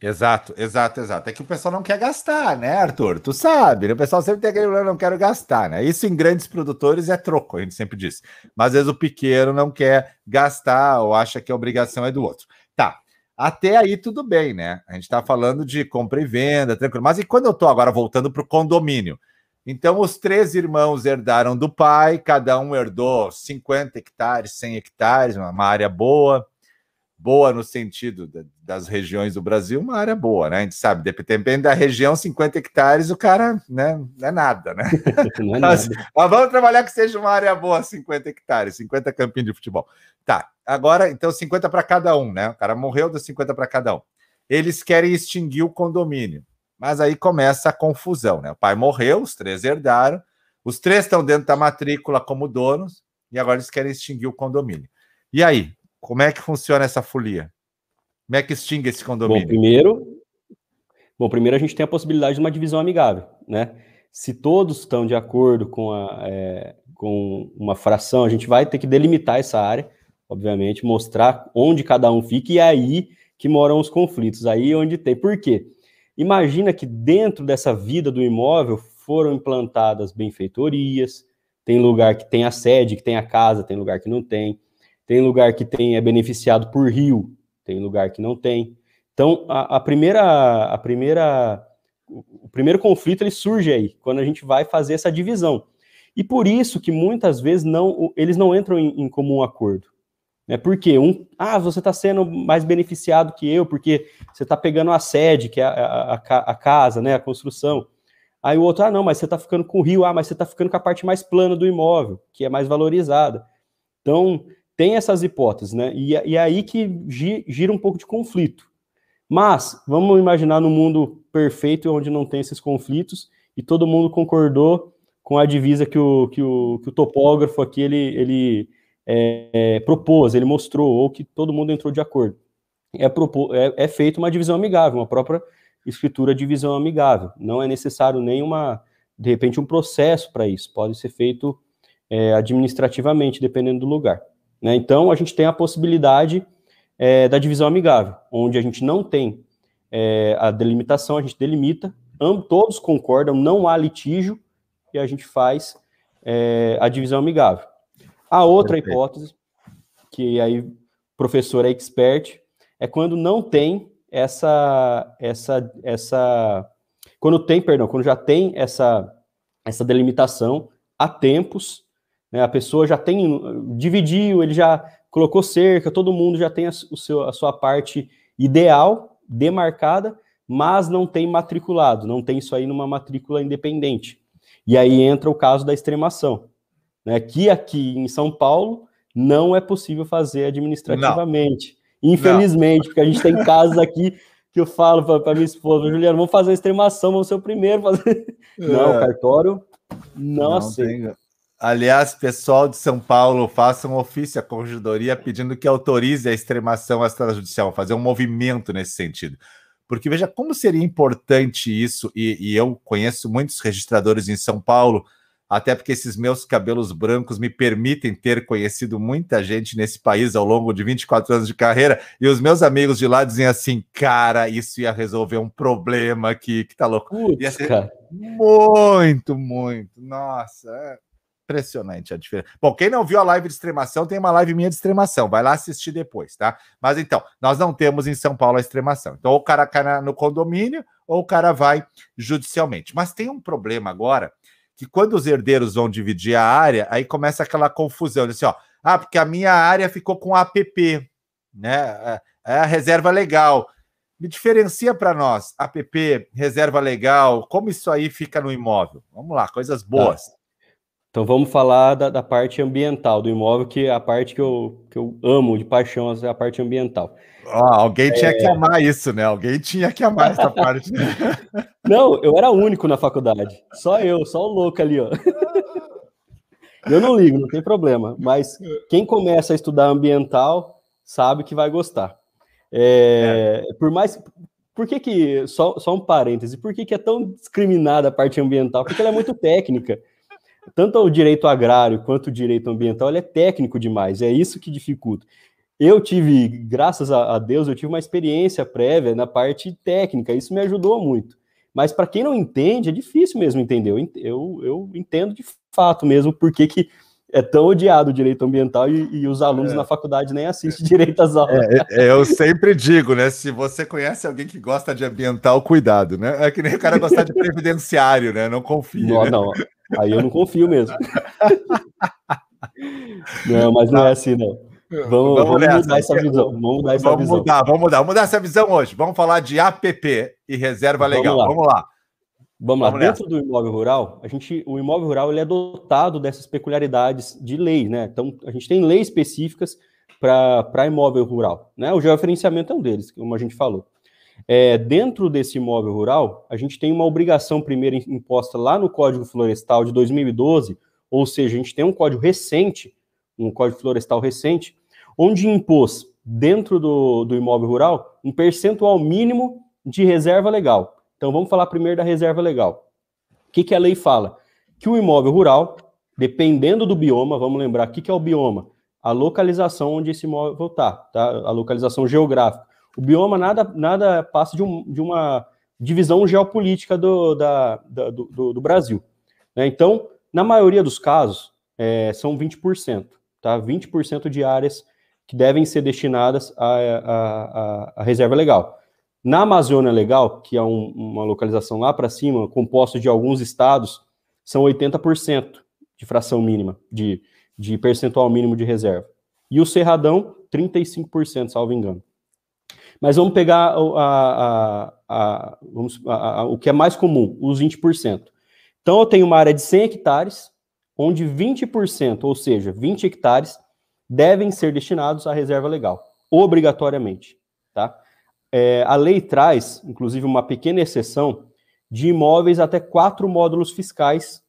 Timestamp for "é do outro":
12.04-12.46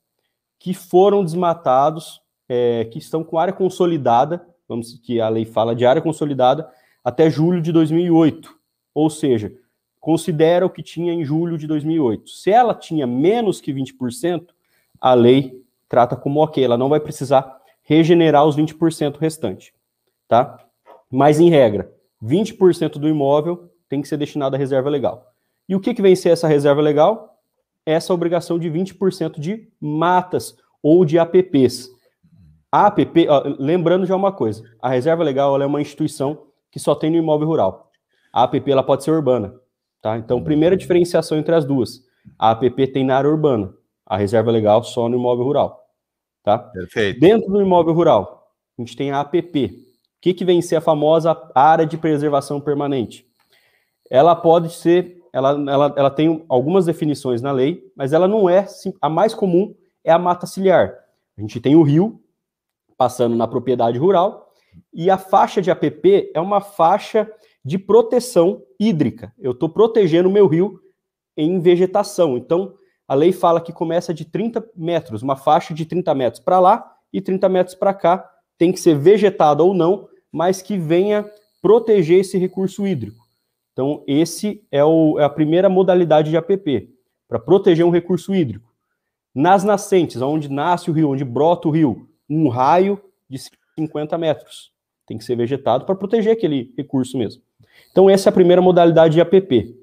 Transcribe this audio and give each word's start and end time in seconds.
que 0.57 0.73
foram 0.73 1.25
desmatados, 1.25 2.21
é, 2.47 2.85
que 2.85 2.99
estão 2.99 3.21
com 3.21 3.37
área 3.37 3.53
consolidada, 3.53 4.47
vamos 4.65 4.97
que 5.03 5.19
a 5.19 5.27
lei 5.27 5.43
fala 5.43 5.75
de 5.75 5.85
área 5.85 6.01
consolidada, 6.01 6.71
até 7.05 7.29
julho 7.29 7.61
de 7.61 7.71
2008. 7.71 8.51
Ou 8.95 9.11
seja, 9.11 9.53
considera 9.99 10.65
o 10.65 10.69
que 10.69 10.81
tinha 10.81 11.13
em 11.13 11.23
julho 11.23 11.55
de 11.55 11.67
2008. 11.67 12.31
Se 12.31 12.49
ela 12.49 12.73
tinha 12.73 13.05
menos 13.05 13.61
que 13.61 13.71
20%, 13.71 14.47
a 14.99 15.13
lei 15.13 15.63
trata 15.87 16.15
como 16.15 16.39
ok, 16.39 16.63
ela 16.63 16.77
não 16.77 16.89
vai 16.89 16.99
precisar 16.99 17.61
regenerar 17.83 18.45
os 18.45 18.57
20% 18.57 19.17
restante, 19.17 19.71
tá? 20.27 20.65
Mas 21.11 21.39
em 21.39 21.49
regra, 21.49 21.93
20% 22.23 22.93
do 22.93 23.07
imóvel 23.07 23.69
tem 23.87 24.01
que 24.01 24.07
ser 24.07 24.17
destinado 24.17 24.55
à 24.55 24.59
reserva 24.59 24.89
legal. 24.89 25.31
E 25.69 25.75
o 25.75 25.79
que, 25.79 25.93
que 25.93 26.01
vem 26.01 26.15
ser 26.15 26.29
essa 26.29 26.47
reserva 26.47 26.81
legal? 26.81 27.39
Essa 27.85 28.13
obrigação 28.13 28.57
de 28.57 28.69
20% 28.69 29.39
de 29.39 29.69
matas 29.79 30.57
ou 30.81 31.05
de 31.05 31.19
APPs. 31.19 31.89
A 32.71 32.87
APP, 32.87 33.27
ó, 33.29 33.43
lembrando 33.59 34.07
já 34.07 34.15
uma 34.15 34.31
coisa, 34.31 34.63
a 34.81 34.89
reserva 34.89 35.23
legal 35.23 35.61
é 35.61 35.65
uma 35.65 35.81
instituição 35.81 36.44
que 36.75 36.79
só 36.81 36.93
tem 36.93 37.09
no 37.09 37.15
imóvel 37.15 37.47
rural. 37.47 37.89
A 38.33 38.43
APP 38.43 38.69
ela 38.69 38.83
pode 38.83 39.01
ser 39.01 39.11
urbana, 39.11 39.55
tá? 40.01 40.17
Então, 40.17 40.43
primeira 40.43 40.75
diferenciação 40.75 41.37
entre 41.37 41.55
as 41.55 41.63
duas. 41.63 42.03
A 42.37 42.51
APP 42.51 42.87
tem 42.87 43.05
na 43.05 43.15
área 43.15 43.29
urbana, 43.29 43.73
a 44.05 44.17
reserva 44.17 44.51
legal 44.51 44.83
só 44.83 45.07
no 45.07 45.15
imóvel 45.15 45.45
rural. 45.45 45.87
Tá? 46.43 46.57
Perfeito. 46.59 47.17
Dentro 47.17 47.49
do 47.49 47.61
imóvel 47.61 47.93
rural, 47.93 48.51
a 48.77 48.81
gente 48.81 48.97
tem 48.97 49.09
a 49.09 49.21
APP. 49.21 49.67
O 49.67 50.19
que, 50.19 50.33
que 50.33 50.43
vem 50.43 50.61
ser 50.61 50.75
a 50.75 50.81
famosa 50.81 51.49
área 51.55 51.85
de 51.85 51.97
preservação 51.97 52.59
permanente? 52.59 53.25
Ela 54.09 54.35
pode 54.35 54.73
ser, 54.73 55.23
ela, 55.31 55.51
ela, 55.51 55.93
ela 55.95 56.11
tem 56.11 56.43
algumas 56.49 56.87
definições 56.87 57.41
na 57.41 57.53
lei, 57.53 57.89
mas 57.95 58.11
ela 58.11 58.27
não 58.27 58.49
é, 58.49 58.67
a 59.01 59.07
mais 59.07 59.33
comum 59.33 59.73
é 60.03 60.11
a 60.11 60.19
mata 60.19 60.45
ciliar. 60.45 60.93
A 61.37 61.41
gente 61.41 61.61
tem 61.61 61.73
o 61.77 61.83
rio 61.83 62.21
passando 62.97 63.33
na 63.33 63.47
propriedade 63.47 63.97
rural 63.97 64.44
e 64.93 65.09
a 65.09 65.17
faixa 65.17 65.61
de 65.61 65.69
APP 65.69 66.31
é 66.33 66.39
uma 66.39 66.61
faixa 66.61 67.29
de 67.63 67.77
proteção 67.77 68.61
hídrica. 68.79 69.33
Eu 69.37 69.51
estou 69.51 69.69
protegendo 69.69 70.29
o 70.29 70.31
meu 70.31 70.47
rio 70.47 70.79
em 71.35 71.59
vegetação. 71.59 72.37
Então, 72.37 72.75
a 73.07 73.13
lei 73.13 73.31
fala 73.31 73.61
que 73.61 73.73
começa 73.73 74.13
de 74.13 74.25
30 74.25 74.63
metros, 74.75 75.21
uma 75.21 75.35
faixa 75.35 75.73
de 75.73 75.85
30 75.85 76.13
metros 76.15 76.43
para 76.43 76.59
lá 76.59 76.91
e 77.11 77.21
30 77.21 77.49
metros 77.49 77.75
para 77.75 77.93
cá, 77.93 78.29
tem 78.57 78.71
que 78.71 78.79
ser 78.79 78.97
vegetado 78.97 79.65
ou 79.65 79.73
não, 79.73 80.07
mas 80.31 80.61
que 80.61 80.77
venha 80.77 81.29
proteger 81.61 82.19
esse 82.19 82.37
recurso 82.37 82.87
hídrico. 82.87 83.25
Então, 83.73 84.03
esse 84.07 84.65
é, 84.71 84.83
o, 84.83 85.19
é 85.19 85.23
a 85.23 85.29
primeira 85.29 85.67
modalidade 85.67 86.29
de 86.29 86.37
APP, 86.37 86.89
para 87.27 87.39
proteger 87.39 87.85
um 87.85 87.89
recurso 87.89 88.33
hídrico. 88.33 88.73
Nas 89.33 89.63
nascentes, 89.63 90.21
onde 90.21 90.49
nasce 90.49 90.89
o 90.89 90.93
rio, 90.93 91.09
onde 91.09 91.25
brota 91.25 91.67
o 91.67 91.71
rio, 91.71 92.07
um 92.29 92.47
raio 92.47 93.01
de 93.29 93.37
50 93.77 94.17
metros. 94.17 94.71
Tem 95.07 95.17
que 95.17 95.23
ser 95.23 95.35
vegetado 95.35 95.85
para 95.85 95.95
proteger 95.95 96.33
aquele 96.33 96.73
recurso 96.77 97.17
mesmo. 97.17 97.41
Então, 97.91 98.09
essa 98.09 98.29
é 98.29 98.31
a 98.31 98.33
primeira 98.33 98.61
modalidade 98.61 99.13
de 99.13 99.21
APP. 99.21 99.75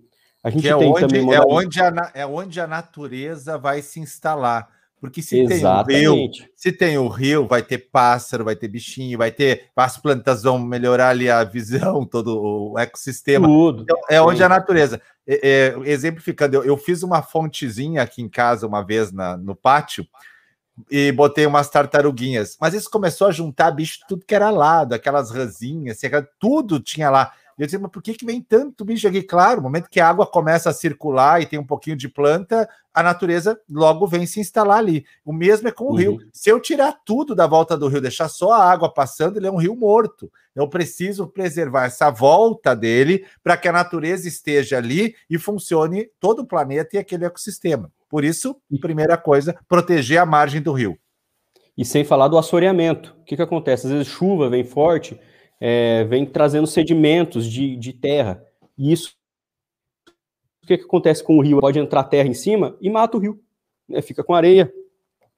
A 0.43 0.51
gente 0.51 0.69
é 0.69 0.77
tem 0.77 0.91
onde, 0.91 1.01
também 1.01 1.33
é 1.33 1.41
onde, 1.41 1.81
a, 1.81 2.11
é 2.15 2.27
onde 2.27 2.61
a 2.61 2.67
natureza 2.67 3.57
vai 3.57 3.81
se 3.81 4.01
instalar. 4.01 4.69
Porque 5.01 5.21
se 5.21 5.41
Exatamente. 5.41 5.99
tem 5.99 6.09
o 6.09 6.15
rio, 6.15 6.31
se 6.55 6.73
tem 6.73 6.99
o 6.99 7.09
rio, 7.09 7.47
vai 7.49 7.61
ter 7.61 7.79
pássaro, 7.91 8.45
vai 8.45 8.55
ter 8.55 8.69
bichinho, 8.69 9.19
vai 9.19 9.33
ter. 9.33 9.65
As 9.75 9.99
plantas 9.99 10.45
vão 10.45 10.59
melhorar 10.61 11.09
ali 11.09 11.29
a 11.29 11.43
visão, 11.43 12.07
todo 12.07 12.41
o 12.41 12.79
ecossistema. 12.79 13.47
Tudo. 13.49 13.83
Então, 13.83 13.99
é 14.09 14.23
onde 14.23 14.43
a 14.43 14.49
natureza. 14.49 15.01
É, 15.27 15.75
é, 15.77 15.91
exemplificando, 15.91 16.57
eu, 16.57 16.65
eu, 16.65 16.77
fiz 16.77 17.05
uma 17.05 17.23
fontezinha 17.23 18.03
aqui 18.03 18.21
em 18.21 18.29
casa 18.29 18.67
uma 18.67 18.85
vez 18.85 19.13
na, 19.13 19.37
no 19.37 19.55
pátio 19.55 20.05
e 20.91 21.13
botei 21.13 21.47
umas 21.47 21.69
tartaruguinhas. 21.69 22.57
Mas 22.61 22.75
isso 22.75 22.91
começou 22.91 23.29
a 23.29 23.33
juntar 23.33 23.71
bicho 23.71 24.01
tudo 24.09 24.25
que 24.27 24.35
era 24.35 24.51
lado, 24.51 24.95
aquelas 24.95 25.31
ranzinhas, 25.31 25.97
assim, 25.97 26.07
tudo 26.39 26.81
tinha 26.81 27.11
lá. 27.11 27.33
E 27.63 27.65
eu 27.65 27.67
disse, 27.67 27.79
mas 27.79 27.93
por 27.93 28.03
que, 28.03 28.15
que 28.15 28.27
vem 28.27 28.43
tanto 28.43 28.85
bicho 28.85 29.07
aqui? 29.07 29.23
Claro, 29.23 29.59
no 29.59 29.63
momento 29.63 29.89
que 29.89 30.01
a 30.01 30.09
água 30.09 30.27
começa 30.27 30.69
a 30.69 30.73
circular 30.73 31.41
e 31.41 31.47
tem 31.47 31.61
um 31.61 31.65
pouquinho 31.65 31.95
de 31.95 32.09
planta, 32.09 32.69
a 32.93 33.05
natureza 33.05 33.57
logo 33.71 34.05
vem 34.05 34.27
se 34.27 34.41
instalar 34.41 34.79
ali. 34.79 35.07
O 35.25 35.33
mesmo 35.33 35.69
é 35.69 35.71
com 35.71 35.85
o 35.85 35.91
uhum. 35.91 35.95
rio. 35.95 36.19
Se 36.33 36.51
eu 36.51 36.59
tirar 36.59 36.99
tudo 37.07 37.37
da 37.37 37.47
volta 37.47 37.79
do 37.79 37.87
rio, 37.87 38.01
deixar 38.01 38.29
só 38.29 38.51
a 38.51 38.69
água 38.69 38.93
passando, 38.93 39.37
ele 39.37 39.47
é 39.47 39.53
um 39.53 39.59
rio 39.59 39.77
morto. 39.77 40.29
Eu 40.57 40.67
preciso 40.67 41.29
preservar 41.29 41.85
essa 41.85 42.11
volta 42.11 42.75
dele 42.75 43.25
para 43.45 43.57
que 43.57 43.69
a 43.69 43.73
natureza 43.73 44.27
esteja 44.27 44.79
ali 44.79 45.15
e 45.31 45.39
funcione 45.39 46.11
todo 46.19 46.41
o 46.41 46.47
planeta 46.47 46.97
e 46.97 46.99
aquele 46.99 47.27
ecossistema. 47.27 47.93
Por 48.09 48.25
isso, 48.25 48.57
primeira 48.81 49.17
coisa, 49.17 49.57
proteger 49.69 50.19
a 50.19 50.27
margem 50.27 50.61
do 50.61 50.73
rio. 50.73 50.99
E 51.79 51.85
sem 51.85 52.03
falar 52.03 52.27
do 52.27 52.37
assoreamento. 52.37 53.15
O 53.21 53.25
que, 53.25 53.37
que 53.37 53.43
acontece? 53.43 53.87
Às 53.87 53.93
vezes 53.93 54.09
chuva 54.09 54.51
vem 54.51 54.65
forte, 54.65 55.17
é, 55.65 56.03
vem 56.03 56.27
trazendo 56.27 56.67
sedimentos 56.67 57.47
de, 57.47 57.77
de 57.77 57.93
terra. 57.93 58.45
E 58.77 58.93
isso, 58.93 59.15
o 60.61 60.67
que, 60.67 60.77
que 60.77 60.85
acontece 60.85 61.23
com 61.23 61.39
o 61.39 61.41
rio? 61.41 61.61
Pode 61.61 61.79
entrar 61.79 62.03
terra 62.03 62.29
em 62.29 62.35
cima 62.35 62.77
e 62.81 62.91
mata 62.91 63.17
o 63.17 63.21
rio, 63.21 63.41
né? 63.89 64.03
fica 64.03 64.25
com 64.25 64.35
areia. 64.35 64.73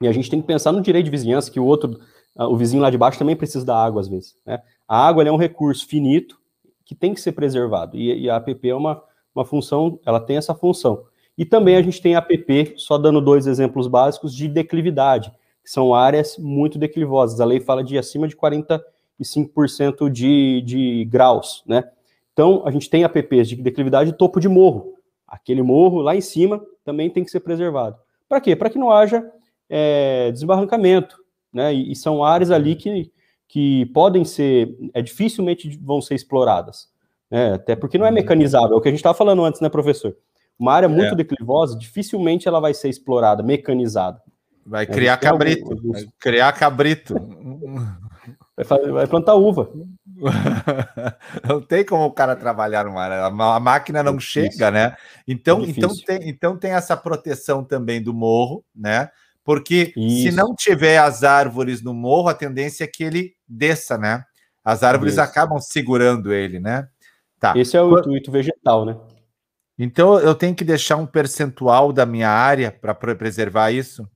E 0.00 0.08
a 0.08 0.12
gente 0.12 0.30
tem 0.30 0.40
que 0.40 0.46
pensar 0.46 0.72
no 0.72 0.80
direito 0.80 1.04
de 1.04 1.10
vizinhança, 1.10 1.50
que 1.50 1.60
o 1.60 1.66
outro, 1.66 2.00
o 2.34 2.56
vizinho 2.56 2.82
lá 2.82 2.88
de 2.88 2.96
baixo 2.96 3.18
também 3.18 3.36
precisa 3.36 3.66
da 3.66 3.76
água 3.76 4.00
às 4.00 4.08
vezes. 4.08 4.34
Né? 4.46 4.62
A 4.88 5.06
água 5.06 5.22
é 5.22 5.30
um 5.30 5.36
recurso 5.36 5.86
finito 5.86 6.40
que 6.86 6.94
tem 6.94 7.12
que 7.12 7.20
ser 7.20 7.32
preservado. 7.32 7.94
E, 7.94 8.22
e 8.22 8.30
a 8.30 8.36
APP 8.36 8.70
é 8.70 8.74
uma, 8.74 9.02
uma 9.34 9.44
função, 9.44 10.00
ela 10.06 10.20
tem 10.20 10.38
essa 10.38 10.54
função. 10.54 11.04
E 11.36 11.44
também 11.44 11.76
a 11.76 11.82
gente 11.82 12.00
tem 12.00 12.14
a 12.14 12.20
APP, 12.20 12.72
só 12.78 12.96
dando 12.96 13.20
dois 13.20 13.46
exemplos 13.46 13.86
básicos, 13.88 14.34
de 14.34 14.48
declividade, 14.48 15.30
são 15.62 15.94
áreas 15.94 16.38
muito 16.38 16.78
declivosas. 16.78 17.42
A 17.42 17.44
lei 17.44 17.60
fala 17.60 17.84
de 17.84 17.98
acima 17.98 18.26
de 18.26 18.34
40 18.34 18.82
e 19.18 19.24
5% 19.24 20.10
de, 20.10 20.62
de 20.62 21.04
graus, 21.06 21.62
né? 21.66 21.84
Então, 22.32 22.62
a 22.66 22.70
gente 22.70 22.90
tem 22.90 23.04
APPs 23.04 23.48
de 23.48 23.56
declividade 23.56 24.12
topo 24.12 24.40
de 24.40 24.48
morro. 24.48 24.94
Aquele 25.26 25.62
morro 25.62 26.00
lá 26.00 26.16
em 26.16 26.20
cima 26.20 26.60
também 26.84 27.08
tem 27.08 27.24
que 27.24 27.30
ser 27.30 27.40
preservado. 27.40 27.96
Para 28.28 28.40
quê? 28.40 28.56
Para 28.56 28.70
que 28.70 28.78
não 28.78 28.90
haja 28.90 29.24
é, 29.70 30.32
desbarrancamento, 30.32 31.16
né? 31.52 31.72
E, 31.72 31.92
e, 31.92 31.96
são 31.96 32.24
áreas 32.24 32.50
ali 32.50 32.74
que, 32.74 33.12
que 33.48 33.86
podem 33.86 34.24
ser, 34.24 34.76
é, 34.92 35.00
dificilmente 35.00 35.78
vão 35.80 36.00
ser 36.00 36.14
exploradas. 36.14 36.88
Né? 37.30 37.54
Até 37.54 37.76
porque 37.76 37.98
não 37.98 38.06
é 38.06 38.10
mecanizável, 38.10 38.74
é 38.74 38.78
o 38.78 38.80
que 38.80 38.88
a 38.88 38.90
gente 38.90 38.98
estava 38.98 39.16
falando 39.16 39.44
antes, 39.44 39.60
né, 39.60 39.68
professor? 39.68 40.16
Uma 40.58 40.72
área 40.72 40.88
muito 40.88 41.14
é. 41.14 41.16
declivosa, 41.16 41.78
dificilmente 41.78 42.46
ela 42.46 42.60
vai 42.60 42.74
ser 42.74 42.88
explorada, 42.88 43.42
mecanizada. 43.42 44.20
Vai 44.66 44.86
criar 44.86 45.16
cabrito. 45.18 45.72
Algum, 45.72 45.92
vai 45.92 46.06
criar 46.18 46.52
cabrito. 46.52 47.14
Vai, 48.56 48.64
fazer, 48.64 48.92
vai 48.92 49.06
plantar 49.06 49.34
uva. 49.34 49.68
não 51.48 51.60
tem 51.60 51.84
como 51.84 52.04
o 52.04 52.12
cara 52.12 52.36
trabalhar 52.36 52.84
numa 52.84 53.02
área, 53.02 53.24
a 53.24 53.60
máquina 53.60 54.02
não 54.02 54.20
chega, 54.20 54.70
né? 54.70 54.96
Então, 55.26 55.62
é 55.62 55.68
então, 55.68 55.90
tem, 56.06 56.28
então 56.28 56.56
tem 56.56 56.70
essa 56.70 56.96
proteção 56.96 57.64
também 57.64 58.00
do 58.00 58.14
morro, 58.14 58.64
né? 58.74 59.10
Porque 59.42 59.92
Isso. 59.96 60.30
se 60.30 60.36
não 60.36 60.54
tiver 60.54 60.98
as 60.98 61.24
árvores 61.24 61.82
no 61.82 61.92
morro, 61.92 62.28
a 62.28 62.34
tendência 62.34 62.84
é 62.84 62.86
que 62.86 63.02
ele 63.02 63.34
desça, 63.46 63.98
né? 63.98 64.24
As 64.64 64.82
árvores 64.82 65.14
Isso. 65.14 65.22
acabam 65.22 65.58
segurando 65.60 66.32
ele, 66.32 66.60
né? 66.60 66.88
Tá. 67.40 67.52
Esse 67.56 67.76
é 67.76 67.82
o 67.82 67.98
intuito 67.98 68.30
vegetal, 68.30 68.86
né? 68.86 68.96
Então 69.76 70.18
eu 70.20 70.34
tenho 70.34 70.54
que 70.54 70.64
deixar 70.64 70.96
um 70.96 71.04
percentual 71.04 71.92
da 71.92 72.06
minha 72.06 72.30
área 72.30 72.70
para 72.70 72.94
preservar 72.94 73.72
isso? 73.72 74.08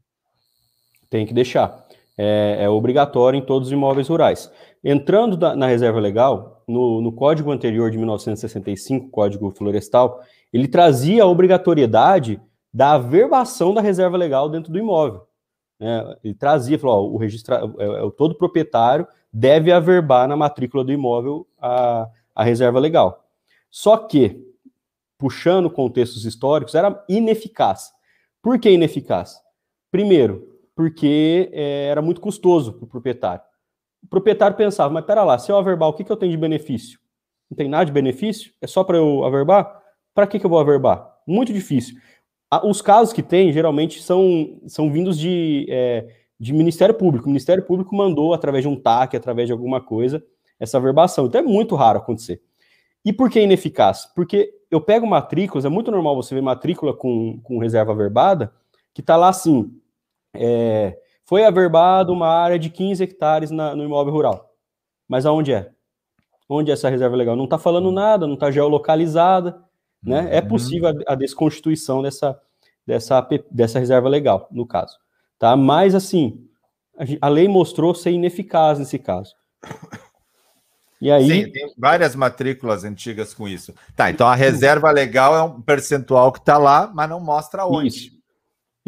Tem 1.10 1.26
que 1.26 1.34
deixar 1.34 1.87
é, 2.18 2.64
é 2.64 2.68
obrigatório 2.68 3.38
em 3.38 3.42
todos 3.42 3.68
os 3.68 3.72
imóveis 3.72 4.08
rurais. 4.08 4.52
Entrando 4.82 5.36
da, 5.36 5.54
na 5.54 5.66
reserva 5.68 6.00
legal, 6.00 6.64
no, 6.66 7.00
no, 7.00 7.12
código 7.12 7.52
anterior 7.52 7.90
de 7.90 7.96
1965, 7.96 9.08
Código 9.08 9.50
Florestal, 9.52 10.20
ele 10.52 10.66
trazia 10.66 11.22
a 11.22 11.26
obrigatoriedade 11.26 12.40
da 12.74 12.92
averbação 12.92 13.72
da 13.72 13.80
reserva 13.80 14.16
legal 14.16 14.48
dentro 14.48 14.72
do 14.72 14.78
imóvel. 14.78 15.26
É, 15.80 16.18
ele 16.24 16.34
trazia, 16.34 16.78
falou, 16.78 17.06
ó, 17.06 17.14
o 17.14 17.16
registro, 17.16 17.54
é, 17.54 18.06
é, 18.06 18.10
todo 18.16 18.34
proprietário 18.34 19.06
deve 19.32 19.70
averbar 19.70 20.26
na 20.26 20.36
matrícula 20.36 20.82
do 20.82 20.92
imóvel 20.92 21.46
a, 21.60 22.08
a 22.34 22.42
reserva 22.42 22.80
legal. 22.80 23.24
Só 23.70 23.96
que, 23.96 24.44
puxando 25.16 25.70
contextos 25.70 26.24
históricos, 26.24 26.74
era 26.74 27.04
ineficaz. 27.08 27.92
Por 28.42 28.58
que 28.58 28.70
ineficaz? 28.70 29.40
Primeiro, 29.90 30.47
porque 30.78 31.50
é, 31.52 31.86
era 31.86 32.00
muito 32.00 32.20
custoso 32.20 32.72
para 32.72 32.84
o 32.84 32.86
proprietário. 32.86 33.42
O 34.00 34.06
proprietário 34.06 34.56
pensava, 34.56 34.94
mas 34.94 35.04
pera 35.04 35.24
lá, 35.24 35.36
se 35.36 35.50
eu 35.50 35.56
averbar, 35.56 35.88
o 35.88 35.92
que, 35.92 36.04
que 36.04 36.12
eu 36.12 36.16
tenho 36.16 36.30
de 36.30 36.38
benefício? 36.38 37.00
Não 37.50 37.56
tem 37.56 37.68
nada 37.68 37.86
de 37.86 37.90
benefício? 37.90 38.52
É 38.62 38.66
só 38.68 38.84
para 38.84 38.96
eu 38.96 39.24
averbar? 39.24 39.82
Para 40.14 40.24
que, 40.24 40.38
que 40.38 40.46
eu 40.46 40.48
vou 40.48 40.60
averbar? 40.60 41.16
Muito 41.26 41.52
difícil. 41.52 41.96
Os 42.62 42.80
casos 42.80 43.12
que 43.12 43.24
tem, 43.24 43.52
geralmente, 43.52 44.00
são, 44.00 44.60
são 44.68 44.88
vindos 44.88 45.18
de, 45.18 45.66
é, 45.68 46.06
de 46.38 46.52
Ministério 46.52 46.94
Público. 46.94 47.24
O 47.26 47.28
Ministério 47.28 47.64
Público 47.64 47.96
mandou, 47.96 48.32
através 48.32 48.62
de 48.62 48.68
um 48.68 48.76
TAC, 48.76 49.16
através 49.16 49.48
de 49.48 49.52
alguma 49.52 49.80
coisa, 49.80 50.24
essa 50.60 50.78
averbação. 50.78 51.26
Então 51.26 51.40
é 51.40 51.44
muito 51.44 51.74
raro 51.74 51.98
acontecer. 51.98 52.40
E 53.04 53.12
por 53.12 53.28
que 53.28 53.40
ineficaz? 53.40 54.06
Porque 54.14 54.48
eu 54.70 54.80
pego 54.80 55.08
matrículas, 55.08 55.64
é 55.64 55.68
muito 55.68 55.90
normal 55.90 56.14
você 56.14 56.36
ver 56.36 56.40
matrícula 56.40 56.94
com, 56.94 57.40
com 57.42 57.58
reserva 57.58 57.90
averbada, 57.90 58.52
que 58.94 59.00
está 59.00 59.16
lá 59.16 59.28
assim, 59.28 59.72
é, 60.34 60.96
foi 61.24 61.44
averbado 61.44 62.12
uma 62.12 62.28
área 62.28 62.58
de 62.58 62.70
15 62.70 63.02
hectares 63.02 63.50
na, 63.50 63.76
no 63.76 63.84
imóvel 63.84 64.12
rural. 64.12 64.50
Mas 65.06 65.26
aonde 65.26 65.52
é? 65.52 65.70
Onde 66.48 66.70
é 66.70 66.74
essa 66.74 66.88
reserva 66.88 67.16
legal? 67.16 67.36
Não 67.36 67.44
está 67.44 67.58
falando 67.58 67.92
nada, 67.92 68.26
não 68.26 68.34
está 68.34 68.50
geolocalizada, 68.50 69.62
né? 70.02 70.28
É 70.30 70.40
uhum. 70.40 70.48
possível 70.48 70.88
a, 70.88 71.12
a 71.12 71.14
desconstituição 71.14 72.02
dessa, 72.02 72.38
dessa, 72.86 73.26
dessa 73.50 73.78
reserva 73.78 74.08
legal, 74.08 74.48
no 74.50 74.66
caso. 74.66 74.96
Tá? 75.38 75.56
Mas, 75.56 75.94
assim, 75.94 76.48
a, 76.98 77.26
a 77.26 77.28
lei 77.28 77.46
mostrou 77.46 77.94
ser 77.94 78.10
ineficaz 78.10 78.78
nesse 78.78 78.98
caso. 78.98 79.34
E 81.00 81.12
aí... 81.12 81.28
Sim, 81.28 81.52
tem 81.52 81.72
várias 81.78 82.16
matrículas 82.16 82.82
antigas 82.82 83.32
com 83.32 83.46
isso. 83.46 83.72
Tá, 83.94 84.10
então 84.10 84.26
a 84.26 84.34
reserva 84.34 84.90
legal 84.90 85.36
é 85.36 85.42
um 85.42 85.62
percentual 85.62 86.32
que 86.32 86.40
está 86.40 86.58
lá, 86.58 86.90
mas 86.92 87.08
não 87.08 87.20
mostra 87.20 87.66
onde. 87.66 87.88
Isso. 87.88 88.17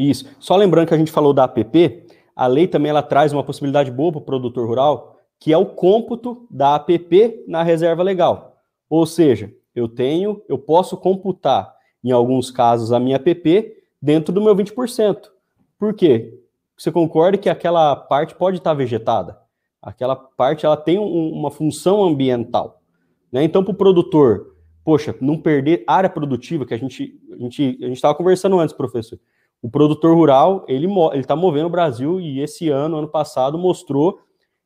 Isso. 0.01 0.25
Só 0.39 0.57
lembrando 0.57 0.89
que 0.89 0.95
a 0.95 0.99
gente 0.99 1.13
falou 1.13 1.35
da 1.35 1.45
APP, 1.45 2.07
a 2.35 2.47
lei 2.47 2.67
também 2.67 2.89
ela 2.89 3.03
traz 3.03 3.35
uma 3.35 3.45
possibilidade 3.45 3.91
boa 3.91 4.11
para 4.11 4.21
o 4.21 4.25
produtor 4.25 4.67
rural, 4.67 5.21
que 5.39 5.53
é 5.53 5.59
o 5.59 5.67
cômputo 5.67 6.47
da 6.51 6.75
APP 6.77 7.45
na 7.47 7.63
reserva 7.63 8.03
legal. 8.03 8.57
Ou 8.89 9.05
seja, 9.05 9.53
eu 9.75 9.87
tenho, 9.87 10.43
eu 10.49 10.59
posso 10.59 10.97
computar, 10.97 11.75
em 12.03 12.13
alguns 12.13 12.51
casos, 12.51 12.93
a 12.93 12.99
minha 12.99 13.17
APP 13.17 13.77
dentro 14.01 14.33
do 14.33 14.41
meu 14.41 14.57
20%. 14.57 15.29
Por 15.79 15.93
quê? 15.93 16.33
Você 16.79 16.91
concorda 16.91 17.37
que 17.37 17.51
aquela 17.51 17.95
parte 17.95 18.35
pode 18.35 18.57
estar 18.57 18.73
vegetada? 18.73 19.39
Aquela 19.83 20.17
parte 20.17 20.65
ela 20.65 20.79
tem 20.79 20.99
um, 20.99 21.31
uma 21.31 21.51
função 21.51 22.03
ambiental. 22.03 22.81
Né? 23.31 23.45
Então, 23.45 23.63
para 23.63 23.73
o 23.73 23.77
produtor, 23.77 24.57
poxa, 24.83 25.15
não 25.21 25.39
perder 25.39 25.85
área 25.87 26.09
produtiva, 26.09 26.65
que 26.65 26.73
a 26.73 26.79
gente 26.79 27.21
a 27.33 27.37
gente 27.37 27.79
a 27.83 27.89
estava 27.89 28.15
conversando 28.15 28.59
antes, 28.59 28.75
professor. 28.75 29.19
O 29.63 29.71
produtor 29.71 30.15
rural, 30.15 30.65
ele 30.69 30.89
está 31.15 31.37
movendo 31.37 31.67
o 31.67 31.71
Brasil 31.71 32.21
e 32.21 32.41
esse 32.41 32.71
ano, 32.71 32.97
ano 32.97 33.09
passado, 33.09 33.59
mostrou 33.59 34.21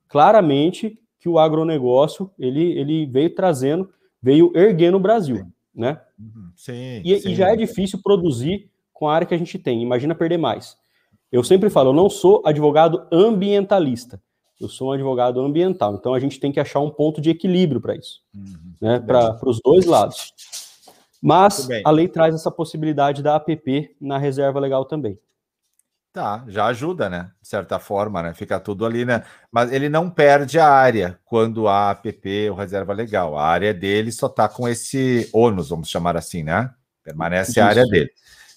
claramente 0.09 0.99
que 1.19 1.29
o 1.29 1.39
agronegócio 1.39 2.31
ele, 2.39 2.79
ele 2.79 3.07
veio 3.07 3.35
trazendo, 3.35 3.91
veio 4.23 4.53
erguendo 4.55 4.97
o 4.97 5.01
Brasil, 5.01 5.47
né? 5.75 6.01
Uhum. 6.19 6.51
Sim, 6.55 7.03
e, 7.05 7.19
sim. 7.19 7.31
e 7.31 7.35
já 7.35 7.49
é 7.49 7.57
difícil 7.57 7.99
produzir 8.03 8.71
com 8.93 9.09
a 9.09 9.15
área 9.15 9.27
que 9.27 9.35
a 9.35 9.39
gente 9.39 9.59
tem. 9.59 9.83
Imagina 9.83 10.15
perder 10.15 10.39
mais. 10.39 10.77
Eu 11.33 11.43
sempre 11.43 11.69
falo, 11.71 11.91
eu 11.91 11.95
não 11.95 12.09
sou 12.09 12.43
advogado 12.45 13.09
ambientalista, 13.11 14.23
eu 14.61 14.69
sou 14.69 14.91
um 14.91 14.93
advogado 14.93 15.41
ambiental. 15.41 15.95
Então 15.95 16.15
a 16.15 16.21
gente 16.21 16.39
tem 16.39 16.53
que 16.53 16.61
achar 16.61 16.79
um 16.79 16.91
ponto 16.91 17.21
de 17.21 17.31
equilíbrio 17.31 17.81
para 17.81 17.97
isso, 17.97 18.21
uhum. 18.33 18.75
né? 18.81 19.01
Para 19.01 19.41
os 19.45 19.61
dois 19.61 19.87
lados. 19.87 20.33
Mas 21.27 21.67
a 21.87 21.91
lei 21.91 22.07
traz 22.07 22.35
essa 22.35 22.51
possibilidade 22.51 23.23
da 23.23 23.37
APP 23.37 23.97
na 23.99 24.19
reserva 24.19 24.61
legal 24.61 24.85
também. 24.85 25.19
Tá, 26.13 26.45
já 26.47 26.67
ajuda, 26.67 27.09
né? 27.09 27.31
De 27.41 27.49
certa 27.49 27.79
forma, 27.79 28.23
né? 28.23 28.35
Fica 28.35 28.61
tudo 28.61 28.85
ali, 28.85 29.07
né? 29.07 29.25
Mas 29.51 29.73
ele 29.73 29.89
não 29.89 30.11
perde 30.11 30.59
a 30.59 30.69
área 30.69 31.19
quando 31.25 31.67
há 31.67 31.91
APP 31.91 32.51
ou 32.51 32.57
reserva 32.57 32.93
legal. 32.93 33.37
A 33.39 33.47
área 33.47 33.73
dele 33.73 34.13
só 34.13 34.29
tá 34.29 34.49
com 34.49 34.69
esse 34.69 35.29
ônus, 35.33 35.71
vamos 35.71 35.89
chamar 35.89 36.15
assim, 36.15 36.43
né? 36.43 36.71
Permanece 37.03 37.53
Isso. 37.53 37.61
a 37.63 37.65
área 37.65 37.85
dele. 37.87 38.11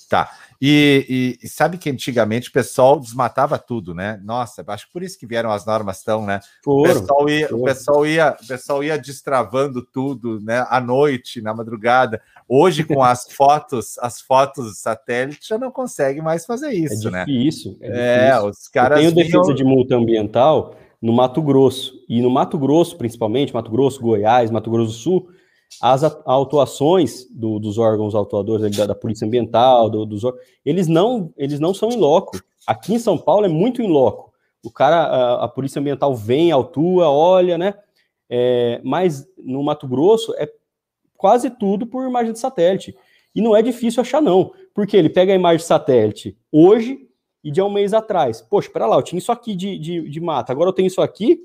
Tá. 0.10 0.30
E, 0.62 1.38
e, 1.42 1.48
sabe 1.48 1.78
que 1.78 1.90
antigamente 1.90 2.50
o 2.50 2.52
pessoal 2.52 3.00
desmatava 3.00 3.60
tudo, 3.60 3.94
né? 3.94 4.20
Nossa, 4.24 4.64
acho 4.68 4.88
que 4.88 4.94
por 4.94 5.04
isso 5.04 5.18
que 5.18 5.28
vieram 5.28 5.52
as 5.52 5.66
normas 5.66 6.04
tão, 6.04 6.26
né? 6.26 6.40
o 6.66 6.84
pessoal 6.84 7.30
ia, 7.30 7.56
o 7.56 7.64
pessoal 7.64 8.06
ia, 8.08 8.38
o 8.42 8.48
pessoal 8.48 8.84
ia 8.84 8.98
destravando 8.98 9.82
tudo, 9.84 10.40
né? 10.42 10.66
À 10.70 10.82
noite, 10.82 11.42
na 11.42 11.54
madrugada. 11.54 12.22
Hoje 12.50 12.84
com 12.84 13.04
as 13.04 13.28
fotos, 13.32 13.98
as 14.00 14.20
fotos 14.20 14.80
satélite 14.80 15.48
já 15.48 15.58
não 15.58 15.72
consegue 15.72 16.22
mais 16.22 16.46
fazer 16.46 16.72
isso, 16.72 17.08
é 17.10 17.12
né? 17.12 17.26
Difícil, 17.26 17.78
é, 17.82 18.30
é 18.30 18.42
os 18.42 18.68
caras. 18.68 18.98
Eu 19.04 19.12
tenho 19.12 19.16
defesa 19.16 19.44
vinham... 19.44 19.56
de 19.56 19.64
multa 19.64 19.96
ambiental 19.96 20.76
no 21.00 21.14
Mato 21.14 21.42
Grosso 21.42 21.94
e 22.10 22.20
no 22.22 22.30
Mato 22.30 22.58
Grosso, 22.58 22.98
principalmente 22.98 23.54
Mato 23.54 23.70
Grosso, 23.70 24.02
Goiás, 24.02 24.50
Mato 24.50 24.72
Grosso 24.72 24.92
do 24.92 24.98
Sul 24.98 25.37
as 25.82 26.04
autuações 26.26 27.28
do, 27.30 27.60
dos 27.60 27.78
órgãos 27.78 28.16
autuadores 28.16 28.76
da, 28.76 28.86
da 28.86 28.96
Polícia 28.96 29.28
Ambiental, 29.28 29.90
do, 29.90 30.06
dos, 30.06 30.24
eles 30.66 30.88
não 30.88 31.34
eles 31.38 31.60
não 31.60 31.74
são 31.74 31.90
em 31.90 31.98
loco. 31.98 32.40
Aqui 32.66 32.94
em 32.94 33.00
São 33.00 33.18
Paulo 33.18 33.46
é 33.46 33.50
muito 33.50 33.82
em 33.82 33.88
loco. 33.88 34.34
O 34.64 34.72
cara, 34.72 35.04
a, 35.04 35.46
a 35.46 35.48
Polícia 35.48 35.80
Ambiental 35.80 36.16
vem, 36.16 36.52
autua, 36.52 37.10
olha, 37.10 37.58
né? 37.58 37.76
É, 38.30 38.82
mas 38.84 39.26
no 39.38 39.64
Mato 39.64 39.88
Grosso 39.88 40.34
é 40.36 40.52
quase 41.16 41.50
tudo 41.50 41.86
por 41.88 42.08
imagem 42.08 42.34
de 42.34 42.40
satélite. 42.40 42.96
E 43.34 43.42
não 43.42 43.56
é 43.56 43.62
difícil 43.62 44.02
achar, 44.02 44.22
não. 44.22 44.52
Porque 44.74 44.98
ele 44.98 45.10
pega 45.10 45.32
a 45.32 45.36
imagem 45.36 45.60
de 45.60 45.66
satélite 45.66 46.38
hoje 46.52 47.08
e 47.44 47.52
de 47.52 47.62
um 47.62 47.70
mês 47.70 47.94
atrás. 47.94 48.42
Poxa, 48.42 48.68
espera 48.68 48.88
lá, 48.88 48.96
eu 48.98 49.04
tinha 49.04 49.20
isso 49.20 49.32
aqui 49.32 49.56
de, 49.56 49.78
de, 49.78 50.10
de 50.10 50.20
mata, 50.20 50.52
agora 50.52 50.70
eu 50.70 50.74
tenho 50.74 50.88
isso 50.88 51.02
aqui. 51.02 51.40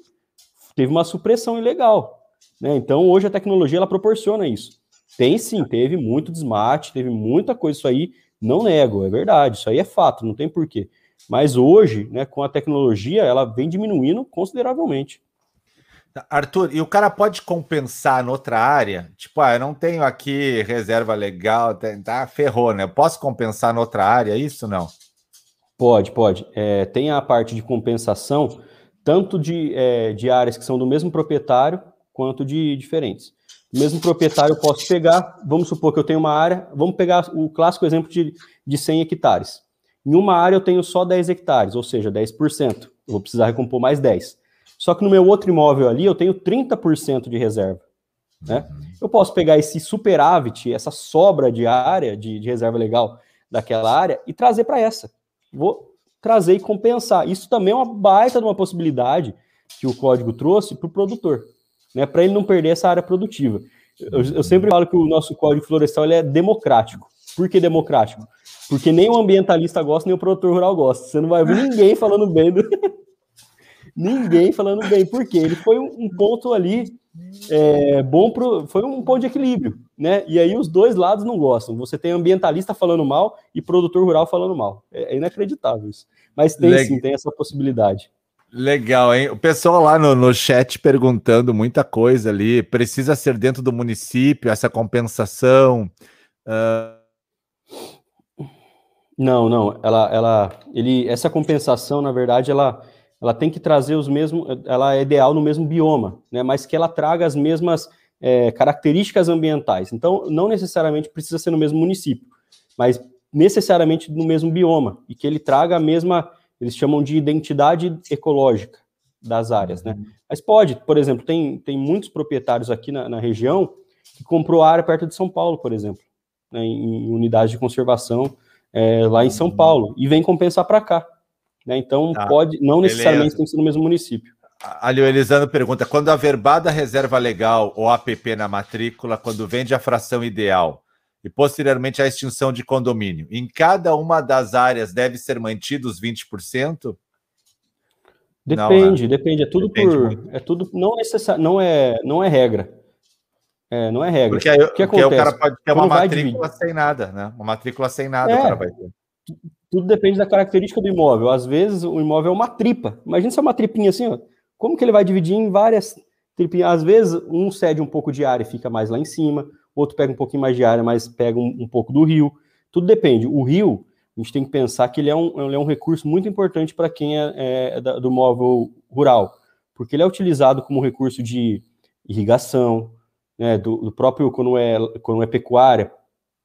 Teve 0.74 0.90
uma 0.90 1.04
supressão 1.04 1.58
ilegal. 1.58 2.21
Né? 2.60 2.76
Então, 2.76 3.08
hoje 3.08 3.26
a 3.26 3.30
tecnologia 3.30 3.78
ela 3.78 3.86
proporciona 3.86 4.46
isso. 4.46 4.80
Tem 5.16 5.36
sim, 5.36 5.64
teve 5.64 5.96
muito 5.96 6.32
desmate, 6.32 6.92
teve 6.92 7.10
muita 7.10 7.54
coisa, 7.54 7.78
isso 7.78 7.88
aí 7.88 8.12
não 8.40 8.62
nego, 8.62 9.04
é 9.04 9.10
verdade, 9.10 9.58
isso 9.58 9.68
aí 9.68 9.78
é 9.78 9.84
fato, 9.84 10.24
não 10.24 10.34
tem 10.34 10.48
porquê. 10.48 10.88
Mas 11.28 11.56
hoje, 11.56 12.08
né, 12.10 12.24
com 12.24 12.42
a 12.42 12.48
tecnologia, 12.48 13.22
ela 13.22 13.44
vem 13.44 13.68
diminuindo 13.68 14.24
consideravelmente. 14.24 15.20
Arthur, 16.28 16.74
e 16.74 16.80
o 16.80 16.86
cara 16.86 17.08
pode 17.08 17.40
compensar 17.40 18.22
noutra 18.22 18.58
área? 18.58 19.10
Tipo, 19.16 19.40
ah, 19.40 19.54
eu 19.54 19.60
não 19.60 19.72
tenho 19.72 20.02
aqui 20.02 20.62
reserva 20.62 21.14
legal, 21.14 21.78
tá, 22.04 22.26
ferrou, 22.26 22.74
né? 22.74 22.84
Eu 22.84 22.88
posso 22.88 23.18
compensar 23.18 23.72
noutra 23.72 24.04
área, 24.04 24.32
é 24.32 24.36
isso 24.36 24.68
não? 24.68 24.88
Pode, 25.78 26.12
pode. 26.12 26.46
É, 26.54 26.84
tem 26.84 27.10
a 27.10 27.22
parte 27.22 27.54
de 27.54 27.62
compensação, 27.62 28.60
tanto 29.02 29.38
de, 29.38 29.72
é, 29.74 30.12
de 30.12 30.28
áreas 30.28 30.58
que 30.58 30.64
são 30.64 30.78
do 30.78 30.86
mesmo 30.86 31.10
proprietário, 31.10 31.80
quanto 32.12 32.44
de 32.44 32.76
diferentes. 32.76 33.32
Mesmo 33.72 34.00
proprietário 34.00 34.52
eu 34.52 34.60
posso 34.60 34.86
pegar, 34.86 35.38
vamos 35.46 35.68
supor 35.68 35.92
que 35.92 35.98
eu 35.98 36.04
tenho 36.04 36.18
uma 36.18 36.32
área, 36.32 36.68
vamos 36.74 36.94
pegar 36.94 37.30
o 37.34 37.48
clássico 37.48 37.86
exemplo 37.86 38.10
de, 38.10 38.34
de 38.66 38.78
100 38.78 39.00
hectares. 39.00 39.62
Em 40.04 40.14
uma 40.14 40.36
área 40.36 40.56
eu 40.56 40.60
tenho 40.60 40.82
só 40.82 41.04
10 41.04 41.30
hectares, 41.30 41.74
ou 41.74 41.82
seja, 41.82 42.12
10%. 42.12 42.84
Eu 42.84 42.90
vou 43.06 43.20
precisar 43.20 43.46
recompor 43.46 43.80
mais 43.80 43.98
10. 43.98 44.36
Só 44.78 44.94
que 44.94 45.02
no 45.02 45.10
meu 45.10 45.26
outro 45.26 45.50
imóvel 45.50 45.88
ali 45.88 46.04
eu 46.04 46.14
tenho 46.14 46.34
30% 46.34 47.30
de 47.30 47.38
reserva. 47.38 47.80
Né? 48.42 48.68
Eu 49.00 49.08
posso 49.08 49.32
pegar 49.32 49.56
esse 49.56 49.80
superávit, 49.80 50.72
essa 50.72 50.90
sobra 50.90 51.50
de 51.50 51.66
área, 51.66 52.16
de, 52.16 52.40
de 52.40 52.48
reserva 52.48 52.76
legal 52.76 53.18
daquela 53.50 53.96
área 53.96 54.20
e 54.26 54.34
trazer 54.34 54.64
para 54.64 54.80
essa. 54.80 55.10
Vou 55.52 55.94
trazer 56.20 56.54
e 56.54 56.60
compensar. 56.60 57.28
Isso 57.28 57.48
também 57.48 57.72
é 57.72 57.76
uma 57.76 57.94
baita 57.94 58.38
de 58.38 58.44
uma 58.44 58.54
possibilidade 58.54 59.34
que 59.80 59.86
o 59.86 59.96
código 59.96 60.32
trouxe 60.32 60.74
para 60.74 60.86
o 60.86 60.90
produtor 60.90 61.44
né, 61.94 62.06
para 62.06 62.24
ele 62.24 62.32
não 62.32 62.44
perder 62.44 62.70
essa 62.70 62.88
área 62.88 63.02
produtiva. 63.02 63.60
Eu, 64.00 64.22
eu, 64.36 64.42
sempre 64.42 64.70
falo 64.70 64.86
que 64.86 64.96
o 64.96 65.04
nosso 65.04 65.34
código 65.34 65.66
florestal 65.66 66.04
ele 66.04 66.14
é 66.14 66.22
democrático. 66.22 67.08
Por 67.36 67.48
que 67.48 67.60
democrático? 67.60 68.26
Porque 68.68 68.90
nem 68.90 69.08
o 69.08 69.16
ambientalista 69.16 69.82
gosta, 69.82 70.08
nem 70.08 70.14
o 70.14 70.18
produtor 70.18 70.52
rural 70.52 70.74
gosta. 70.74 71.06
Você 71.06 71.20
não 71.20 71.28
vai 71.28 71.42
ouvir 71.42 71.54
ninguém 71.54 71.94
falando 71.94 72.26
bem 72.26 72.50
do. 72.50 72.62
ninguém 73.94 74.52
falando 74.52 74.86
bem. 74.88 75.04
Por 75.06 75.26
quê? 75.26 75.38
Ele 75.38 75.54
foi 75.56 75.78
um, 75.78 76.08
ponto 76.16 76.52
ali 76.52 76.84
é, 77.50 78.02
bom 78.02 78.30
pro, 78.30 78.66
foi 78.66 78.82
um 78.82 79.02
ponto 79.02 79.20
de 79.20 79.26
equilíbrio, 79.26 79.78
né? 79.96 80.24
E 80.26 80.38
aí 80.38 80.56
os 80.56 80.68
dois 80.68 80.94
lados 80.94 81.24
não 81.24 81.38
gostam. 81.38 81.76
Você 81.76 81.98
tem 81.98 82.12
ambientalista 82.12 82.74
falando 82.74 83.04
mal 83.04 83.36
e 83.54 83.60
produtor 83.60 84.04
rural 84.04 84.26
falando 84.26 84.56
mal. 84.56 84.84
É, 84.90 85.14
é 85.14 85.16
inacreditável 85.16 85.88
isso. 85.88 86.06
Mas 86.34 86.56
tem 86.56 86.76
sim, 86.78 87.00
tem 87.00 87.12
essa 87.12 87.30
possibilidade. 87.30 88.10
Legal, 88.52 89.14
hein? 89.14 89.30
O 89.30 89.36
pessoal 89.36 89.82
lá 89.82 89.98
no, 89.98 90.14
no 90.14 90.34
chat 90.34 90.78
perguntando 90.78 91.54
muita 91.54 91.82
coisa 91.82 92.28
ali. 92.28 92.62
Precisa 92.62 93.16
ser 93.16 93.38
dentro 93.38 93.62
do 93.62 93.72
município 93.72 94.50
essa 94.50 94.68
compensação? 94.68 95.90
Uh... 96.46 97.00
Não, 99.16 99.48
não. 99.48 99.80
Ela, 99.82 100.10
ela, 100.12 100.60
ele, 100.74 101.08
essa 101.08 101.30
compensação, 101.30 102.02
na 102.02 102.12
verdade, 102.12 102.50
ela, 102.50 102.82
ela 103.22 103.32
tem 103.32 103.48
que 103.48 103.58
trazer 103.58 103.94
os 103.94 104.06
mesmos, 104.06 104.46
ela 104.66 104.96
é 104.96 105.00
ideal 105.00 105.32
no 105.32 105.40
mesmo 105.40 105.66
bioma, 105.66 106.18
né? 106.30 106.42
Mas 106.42 106.66
que 106.66 106.76
ela 106.76 106.88
traga 106.88 107.24
as 107.24 107.34
mesmas 107.34 107.88
é, 108.20 108.52
características 108.52 109.28
ambientais. 109.28 109.92
Então, 109.92 110.26
não 110.28 110.46
necessariamente 110.46 111.08
precisa 111.08 111.38
ser 111.38 111.50
no 111.50 111.58
mesmo 111.58 111.78
município, 111.78 112.26
mas 112.76 113.00
necessariamente 113.32 114.12
no 114.12 114.26
mesmo 114.26 114.50
bioma 114.50 114.98
e 115.08 115.14
que 115.14 115.26
ele 115.26 115.38
traga 115.38 115.76
a 115.76 115.80
mesma, 115.80 116.30
eles 116.62 116.76
chamam 116.76 117.02
de 117.02 117.16
identidade 117.16 117.98
ecológica 118.08 118.78
das 119.20 119.50
áreas, 119.50 119.82
né? 119.82 119.98
Mas 120.28 120.40
pode, 120.40 120.76
por 120.76 120.96
exemplo, 120.96 121.26
tem, 121.26 121.58
tem 121.58 121.76
muitos 121.76 122.08
proprietários 122.08 122.70
aqui 122.70 122.92
na, 122.92 123.08
na 123.08 123.18
região 123.18 123.74
que 124.16 124.22
comprou 124.22 124.62
área 124.62 124.84
perto 124.84 125.06
de 125.06 125.14
São 125.14 125.28
Paulo, 125.28 125.58
por 125.58 125.72
exemplo, 125.72 126.02
né, 126.52 126.60
em, 126.60 127.08
em 127.08 127.12
unidade 127.12 127.50
de 127.50 127.58
conservação 127.58 128.36
é, 128.72 129.04
lá 129.08 129.24
em 129.24 129.30
São 129.30 129.48
uhum. 129.48 129.56
Paulo 129.56 129.94
e 129.98 130.06
vem 130.06 130.22
compensar 130.22 130.64
para 130.64 130.80
cá. 130.80 131.04
Né? 131.66 131.76
Então, 131.78 132.12
tá. 132.12 132.26
pode, 132.28 132.60
não 132.60 132.80
necessariamente 132.80 133.18
Beleza. 133.18 133.36
tem 133.36 133.44
que 133.44 133.50
ser 133.50 133.56
no 133.56 133.64
mesmo 133.64 133.82
município. 133.82 134.32
A 134.80 134.92
Elisandro 134.92 135.48
pergunta: 135.48 135.84
quando 135.84 136.10
a 136.10 136.16
verbada 136.16 136.70
reserva 136.70 137.18
legal 137.18 137.72
ou 137.74 137.88
APP 137.88 138.36
na 138.36 138.46
matrícula, 138.46 139.18
quando 139.18 139.48
vende 139.48 139.74
a 139.74 139.80
fração 139.80 140.22
ideal 140.22 140.81
e 141.24 141.30
posteriormente 141.30 142.02
a 142.02 142.06
extinção 142.06 142.52
de 142.52 142.64
condomínio, 142.64 143.26
em 143.30 143.46
cada 143.46 143.94
uma 143.94 144.20
das 144.20 144.54
áreas 144.54 144.92
deve 144.92 145.16
ser 145.18 145.38
mantido 145.38 145.88
os 145.88 146.00
20%? 146.00 146.96
Depende, 148.44 149.04
não, 149.04 149.10
né? 149.10 149.16
depende. 149.16 149.42
É 149.42 149.46
tudo 149.46 149.68
depende 149.68 149.96
por. 149.96 150.06
Muito. 150.06 150.30
É 150.32 150.40
tudo. 150.40 150.70
Não, 150.72 150.96
necessar, 150.96 151.38
não, 151.38 151.60
é, 151.60 151.98
não 152.02 152.22
é 152.22 152.28
regra. 152.28 152.82
É, 153.70 153.90
não 153.90 154.04
é 154.04 154.10
regra. 154.10 154.36
Porque, 154.36 154.48
aí, 154.48 154.60
o 154.60 154.74
que 154.74 154.82
acontece? 154.82 155.06
o 155.06 155.10
cara 155.10 155.32
pode 155.32 155.56
ter 155.64 155.72
uma 155.72 155.86
matrícula 155.86 156.48
sem 156.48 156.74
nada, 156.74 157.12
né? 157.12 157.32
Uma 157.36 157.44
matrícula 157.44 157.88
sem 157.88 158.08
nada 158.08 158.32
é, 158.32 158.38
o 158.38 158.42
cara 158.42 158.54
vai 158.56 158.68
ter. 158.68 158.90
Tudo 159.70 159.86
depende 159.86 160.18
da 160.18 160.26
característica 160.26 160.80
do 160.80 160.88
imóvel. 160.88 161.30
Às 161.30 161.46
vezes 161.46 161.84
o 161.84 161.98
imóvel 162.00 162.32
é 162.32 162.34
uma 162.34 162.48
tripa. 162.48 163.00
Imagina 163.06 163.30
se 163.30 163.38
é 163.38 163.42
uma 163.42 163.54
tripinha 163.54 163.88
assim, 163.88 164.08
ó. 164.08 164.18
Como 164.58 164.76
que 164.76 164.84
ele 164.84 164.92
vai 164.92 165.04
dividir 165.04 165.34
em 165.34 165.50
várias 165.50 165.94
tripinhas? 166.36 166.70
Às 166.72 166.82
vezes 166.82 167.14
um 167.28 167.50
cede 167.50 167.80
um 167.80 167.86
pouco 167.86 168.12
de 168.12 168.24
área 168.24 168.42
e 168.42 168.46
fica 168.46 168.68
mais 168.68 168.90
lá 168.90 168.98
em 168.98 169.04
cima, 169.04 169.46
outro 169.74 169.96
pega 169.96 170.12
um 170.12 170.16
pouquinho 170.16 170.40
mais 170.40 170.56
de 170.56 170.64
área, 170.64 170.82
mas 170.82 171.08
pega 171.08 171.38
um, 171.38 171.56
um 171.60 171.68
pouco 171.68 171.92
do 171.92 172.04
rio. 172.04 172.32
Tudo 172.70 172.86
depende. 172.86 173.26
O 173.26 173.42
rio, 173.42 173.84
a 174.16 174.20
gente 174.20 174.32
tem 174.32 174.44
que 174.44 174.50
pensar 174.50 174.88
que 174.88 175.00
ele 175.00 175.10
é 175.10 175.16
um, 175.16 175.46
ele 175.46 175.54
é 175.54 175.58
um 175.58 175.64
recurso 175.64 176.06
muito 176.06 176.28
importante 176.28 176.74
para 176.74 176.90
quem 176.90 177.18
é, 177.18 177.32
é, 177.36 177.80
do 177.80 178.10
móvel 178.10 178.70
rural, 178.90 179.34
porque 179.74 179.96
ele 179.96 180.02
é 180.02 180.06
utilizado 180.06 180.62
como 180.62 180.82
recurso 180.82 181.22
de 181.22 181.62
irrigação, 182.08 182.90
né, 183.38 183.56
do, 183.56 183.76
do, 183.76 183.92
próprio 183.92 184.30
quando 184.30 184.56
é, 184.58 184.78
quando 185.00 185.22
é 185.22 185.26
pecuária, 185.26 185.90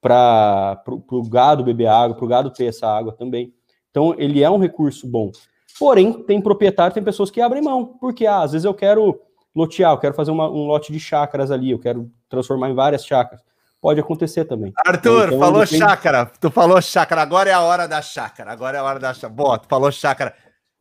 para 0.02 0.82
o 1.12 1.28
gado 1.28 1.64
beber 1.64 1.88
água, 1.88 2.16
para 2.16 2.26
o 2.26 2.28
gado 2.28 2.52
ter 2.52 2.66
essa 2.66 2.88
água 2.88 3.12
também. 3.12 3.54
Então, 3.90 4.16
ele 4.18 4.44
é 4.44 4.50
um 4.50 4.60
recurso 4.60 5.08
bom. 5.08 5.32
Porém, 5.80 6.24
tem 6.24 6.42
proprietário, 6.42 6.94
tem 6.94 7.04
pessoas 7.04 7.30
que 7.30 7.42
abrem 7.42 7.62
mão, 7.62 7.98
porque 8.00 8.26
ah, 8.26 8.42
às 8.42 8.52
vezes 8.52 8.66
eu 8.66 8.74
quero 8.74 9.20
lotear, 9.58 9.92
eu 9.92 9.98
quero 9.98 10.14
fazer 10.14 10.30
uma, 10.30 10.48
um 10.48 10.68
lote 10.68 10.94
de 10.94 11.00
chácaras 11.00 11.50
ali, 11.50 11.72
eu 11.72 11.80
quero 11.80 12.12
transformar 12.30 12.70
em 12.70 12.76
várias 12.76 13.04
chácaras. 13.04 13.44
Pode 13.82 14.00
acontecer 14.00 14.46
também. 14.46 14.72
Arthur, 14.86 15.28
então, 15.28 15.40
falou 15.40 15.66
tem... 15.66 15.80
chácara. 15.80 16.26
Tu 16.40 16.52
falou 16.52 16.82
chácara, 16.82 17.22
agora 17.22 17.50
é 17.50 17.54
a 17.54 17.62
hora 17.62 17.88
da 17.88 18.02
chácara. 18.02 18.52
Agora 18.52 18.78
é 18.78 18.80
a 18.80 18.84
hora 18.84 19.00
da 19.00 19.14
chácara. 19.14 19.34
Boa, 19.34 19.58
tu 19.58 19.68
falou 19.68 19.92
chácara. 19.92 20.34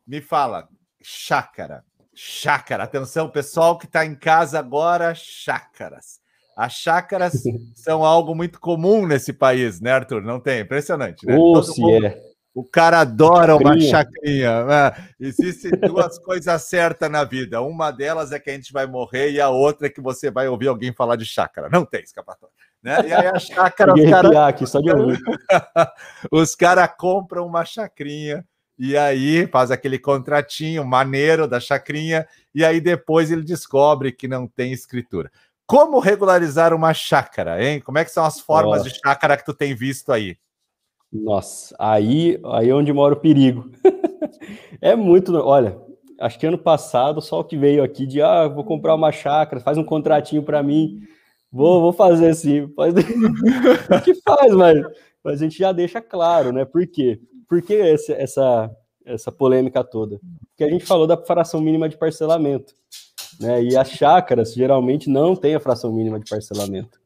Me 0.07 0.21
fala, 0.21 0.69
chácara. 1.03 1.85
Chácara. 2.15 2.85
Atenção, 2.85 3.29
pessoal 3.29 3.79
que 3.79 3.87
está 3.87 4.05
em 4.05 4.15
casa 4.15 4.59
agora, 4.59 5.15
chácaras. 5.15 6.21
As 6.57 6.73
chácaras 6.73 7.43
são 7.77 8.05
algo 8.05 8.35
muito 8.35 8.59
comum 8.59 9.07
nesse 9.07 9.33
país, 9.33 9.81
né, 9.81 9.93
Arthur? 9.93 10.23
Não 10.23 10.41
tem? 10.41 10.61
Impressionante, 10.61 11.27
né? 11.27 11.37
Oh, 11.39 11.63
se 11.63 11.81
mundo... 11.81 12.07
é. 12.07 12.19
O 12.57 12.65
cara 12.65 13.01
adora 13.01 13.55
uma 13.55 13.79
chacrinha. 13.79 14.65
Né? 14.65 14.93
Existem 15.21 15.73
duas 15.73 16.19
coisas 16.25 16.63
certas 16.63 17.11
na 17.11 17.23
vida. 17.23 17.61
Uma 17.61 17.91
delas 17.91 18.33
é 18.33 18.39
que 18.39 18.49
a 18.49 18.55
gente 18.55 18.73
vai 18.73 18.87
morrer 18.87 19.31
e 19.31 19.39
a 19.39 19.51
outra 19.51 19.89
é 19.89 19.91
que 19.91 20.01
você 20.01 20.31
vai 20.31 20.49
ouvir 20.49 20.69
alguém 20.69 20.91
falar 20.91 21.17
de 21.17 21.27
chácara. 21.27 21.69
Não 21.69 21.85
tem 21.85 22.03
escapatória. 22.03 22.55
Né? 22.83 23.09
E 23.09 23.13
aí 23.13 23.27
a 23.27 23.39
chácara. 23.39 23.93
os 26.33 26.57
cara... 26.57 26.87
caras 26.87 26.97
compram 26.97 27.47
uma 27.47 27.63
chacrinha 27.63 28.43
e 28.79 28.97
aí 28.97 29.47
faz 29.49 29.71
aquele 29.71 29.99
contratinho 29.99 30.83
maneiro 30.83 31.47
da 31.47 31.61
chacrinha 31.61 32.27
e 32.55 32.65
aí 32.65 32.81
depois 32.81 33.31
ele 33.31 33.43
descobre 33.43 34.11
que 34.11 34.27
não 34.27 34.49
tem 34.49 34.73
escritura. 34.73 35.31
Como 35.67 35.99
regularizar 35.99 36.73
uma 36.73 36.95
chácara, 36.95 37.63
hein? 37.63 37.83
Como 37.83 37.99
é 37.99 38.05
que 38.05 38.11
são 38.11 38.25
as 38.25 38.41
formas 38.41 38.79
Nossa. 38.79 38.91
de 38.91 38.99
chácara 38.99 39.37
que 39.37 39.45
tu 39.45 39.53
tem 39.53 39.75
visto 39.75 40.11
aí? 40.11 40.39
Nossa, 41.13 41.75
aí, 41.79 42.41
aí 42.45 42.69
é 42.69 42.75
onde 42.75 42.93
mora 42.93 43.15
o 43.15 43.21
perigo. 43.21 43.71
é 44.81 44.95
muito, 44.97 45.35
olha, 45.37 45.81
acho 46.21 46.39
que 46.39 46.47
ano 46.47 46.59
passado 46.59 47.21
só 47.21 47.41
o 47.41 47.45
que 47.45 47.57
veio 47.57 47.83
aqui 47.83 48.07
de 48.07 48.21
ah, 48.21 48.49
vou 48.49 48.65
comprar 48.65 48.95
uma 48.95 49.13
chácara, 49.13 49.61
faz 49.61 49.79
um 49.79 49.85
contratinho 49.85 50.43
para 50.43 50.63
mim. 50.63 51.01
Vou, 51.51 51.81
vou 51.81 51.93
fazer 51.93 52.29
assim. 52.29 52.69
Faz... 52.75 52.95
o 52.99 54.03
que 54.03 54.15
faz, 54.17 54.53
mas, 54.53 54.79
mas 55.23 55.41
a 55.41 55.45
gente 55.45 55.59
já 55.59 55.73
deixa 55.73 56.01
claro, 56.01 56.53
né? 56.53 56.65
Por 56.65 56.87
quê? 56.87 57.21
Por 57.49 57.63
que 57.63 57.75
essa, 57.75 58.13
essa, 58.13 58.71
essa 59.05 59.33
polêmica 59.33 59.83
toda? 59.85 60.21
Porque 60.51 60.65
a 60.65 60.71
gente 60.71 60.85
falou 60.85 61.07
da 61.07 61.17
fração 61.17 61.61
mínima 61.61 61.89
de 61.89 61.97
parcelamento. 61.97 62.75
Né? 63.41 63.65
E 63.65 63.77
as 63.77 63.91
chácaras 63.91 64.53
geralmente 64.55 65.09
não 65.09 65.37
têm 65.37 65.55
a 65.55 65.61
fração 65.61 65.93
mínima 65.93 66.19
de 66.19 66.29
parcelamento. 66.29 66.99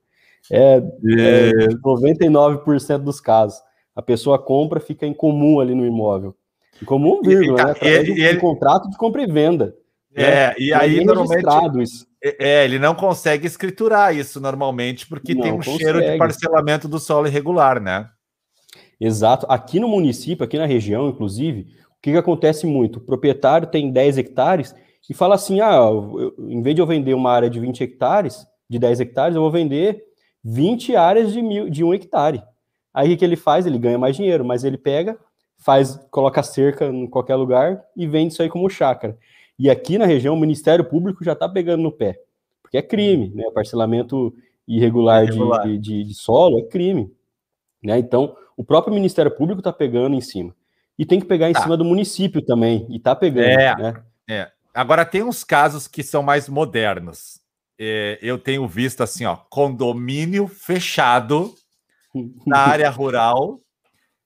É, 0.51 0.77
é 0.79 1.51
99% 1.85 2.99
dos 2.99 3.21
casos. 3.21 3.61
A 4.01 4.03
pessoa 4.03 4.39
compra, 4.39 4.81
fica 4.81 5.07
em 5.07 5.13
comum 5.13 5.61
ali 5.61 5.75
no 5.75 5.87
imóvel. 5.87 6.35
Em 6.81 6.87
comum, 6.87 7.21
vírgula, 7.23 7.65
né? 7.65 7.71
Através 7.73 8.07
de 8.07 8.13
um 8.13 8.17
ele... 8.17 8.41
contrato 8.41 8.89
de 8.89 8.97
compra 8.97 9.23
e 9.23 9.27
venda. 9.27 9.77
É, 10.15 10.23
né? 10.23 10.55
e 10.59 10.73
aí 10.73 11.05
normalmente. 11.05 11.83
Isso. 11.83 12.07
É, 12.23 12.65
ele 12.65 12.79
não 12.79 12.95
consegue 12.95 13.47
escriturar 13.47 14.17
isso 14.17 14.41
normalmente, 14.41 15.07
porque 15.07 15.35
não 15.35 15.43
tem 15.43 15.53
um 15.53 15.57
consegue. 15.57 15.79
cheiro 15.81 16.01
de 16.01 16.17
parcelamento 16.17 16.89
do 16.89 16.99
solo 16.99 17.27
irregular, 17.27 17.79
né? 17.79 18.09
Exato. 18.99 19.45
Aqui 19.51 19.79
no 19.79 19.87
município, 19.87 20.43
aqui 20.43 20.57
na 20.57 20.65
região, 20.65 21.11
inclusive, 21.11 21.67
o 21.91 22.01
que, 22.01 22.13
que 22.13 22.17
acontece 22.17 22.67
muito? 22.67 22.97
O 22.97 23.03
proprietário 23.03 23.69
tem 23.69 23.93
10 23.93 24.17
hectares 24.17 24.75
e 25.11 25.13
fala 25.13 25.35
assim: 25.35 25.61
ah, 25.61 25.75
eu, 25.75 26.35
em 26.39 26.63
vez 26.63 26.75
de 26.75 26.81
eu 26.81 26.87
vender 26.87 27.13
uma 27.13 27.31
área 27.31 27.51
de 27.51 27.61
20 27.61 27.85
hectares, 27.85 28.47
de 28.67 28.79
10 28.79 29.01
hectares, 29.01 29.37
eu 29.37 29.43
vou 29.43 29.51
vender 29.51 30.03
20 30.43 30.97
áreas 30.97 31.35
de, 31.35 31.43
mil, 31.43 31.69
de 31.69 31.85
um 31.85 31.93
hectare. 31.93 32.43
Aí 32.93 33.15
o 33.15 33.17
que 33.17 33.25
ele 33.25 33.37
faz? 33.37 33.67
Ele 33.67 33.79
ganha 33.79 33.99
mais 33.99 34.17
dinheiro, 34.17 34.45
mas 34.45 34.65
ele 34.65 34.77
pega, 34.77 35.17
faz, 35.59 35.97
coloca 36.11 36.43
cerca 36.43 36.87
em 36.87 37.07
qualquer 37.07 37.37
lugar 37.37 37.83
e 37.97 38.07
vende 38.07 38.33
isso 38.33 38.43
aí 38.43 38.49
como 38.49 38.69
chácara. 38.69 39.17
E 39.59 39.69
aqui 39.69 39.99
na 39.99 40.07
região, 40.07 40.35
o 40.35 40.41
Ministério 40.41 40.85
Público 40.85 41.23
já 41.23 41.33
está 41.33 41.49
pegando 41.49 41.83
no 41.83 41.93
pé, 41.93 42.19
porque 42.63 42.79
é 42.79 42.83
crime, 42.83 43.31
né? 43.35 43.45
Parcelamento 43.55 44.35
irregular, 44.67 45.25
irregular. 45.25 45.67
De, 45.67 45.79
de, 45.79 46.05
de, 46.05 46.15
solo 46.15 46.59
é 46.59 46.63
crime. 46.63 47.13
Né? 47.83 47.99
Então, 47.99 48.37
o 48.57 48.65
próprio 48.65 48.95
Ministério 48.95 49.31
Público 49.31 49.61
está 49.61 49.73
pegando 49.73 50.15
em 50.15 50.21
cima. 50.21 50.55
E 50.99 51.05
tem 51.05 51.21
que 51.21 51.27
pegar 51.27 51.51
em 51.51 51.53
tá. 51.53 51.63
cima 51.63 51.77
do 51.77 51.85
município 51.85 52.43
também, 52.43 52.87
e 52.89 52.97
está 52.97 53.15
pegando. 53.15 53.47
É, 53.47 53.77
né? 53.77 54.03
é. 54.29 54.51
Agora, 54.73 55.05
tem 55.05 55.23
uns 55.23 55.43
casos 55.43 55.89
que 55.89 56.03
são 56.03 56.23
mais 56.23 56.49
modernos. 56.49 57.41
É, 57.79 58.19
eu 58.23 58.39
tenho 58.39 58.67
visto 58.69 59.03
assim, 59.03 59.25
ó, 59.25 59.37
condomínio 59.49 60.47
fechado 60.47 61.55
na 62.47 62.59
área 62.59 62.91
rural 62.91 63.61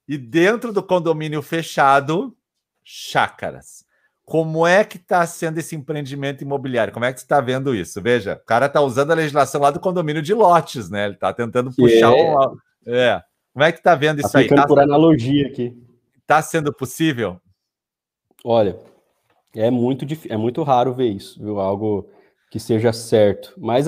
e 0.09 0.19
dentro 0.19 0.73
do 0.73 0.83
condomínio 0.83 1.43
fechado, 1.43 2.37
chácaras. 2.83 3.85
Como 4.25 4.67
é 4.67 4.85
que 4.85 4.97
está 4.97 5.27
sendo 5.27 5.59
esse 5.59 5.77
empreendimento 5.77 6.43
imobiliário? 6.43 6.93
Como 6.93 7.05
é 7.05 7.13
que 7.13 7.21
você 7.21 7.25
está 7.27 7.41
vendo 7.41 7.75
isso? 7.75 8.01
Veja, 8.01 8.41
o 8.43 8.47
cara 8.47 8.67
está 8.67 8.81
usando 8.81 9.11
a 9.11 9.15
legislação 9.15 9.61
lá 9.61 9.71
do 9.71 9.81
condomínio 9.81 10.23
de 10.23 10.33
lotes, 10.33 10.89
né? 10.89 11.05
Ele 11.05 11.15
está 11.15 11.33
tentando 11.33 11.75
puxar 11.75 12.11
é. 12.11 12.11
um. 12.11 12.57
É. 12.87 13.23
Como 13.53 13.65
é 13.65 13.71
que 13.71 13.79
está 13.79 13.95
vendo 13.95 14.23
tá 14.23 14.29
isso 14.29 14.39
aí? 14.39 14.49
Tá 14.49 14.67
por 14.67 14.81
analogia 14.81 15.47
aqui. 15.47 15.77
Está 16.19 16.41
sendo 16.41 16.73
possível? 16.73 17.39
Olha, 18.43 18.79
é 19.55 19.71
muito, 19.71 20.07
é 20.29 20.37
muito 20.37 20.63
raro 20.63 20.95
ver 20.95 21.09
isso, 21.09 21.43
viu? 21.43 21.61
Algo 21.61 22.09
que 22.51 22.59
seja 22.59 22.93
certo. 22.93 23.53
Mas, 23.59 23.87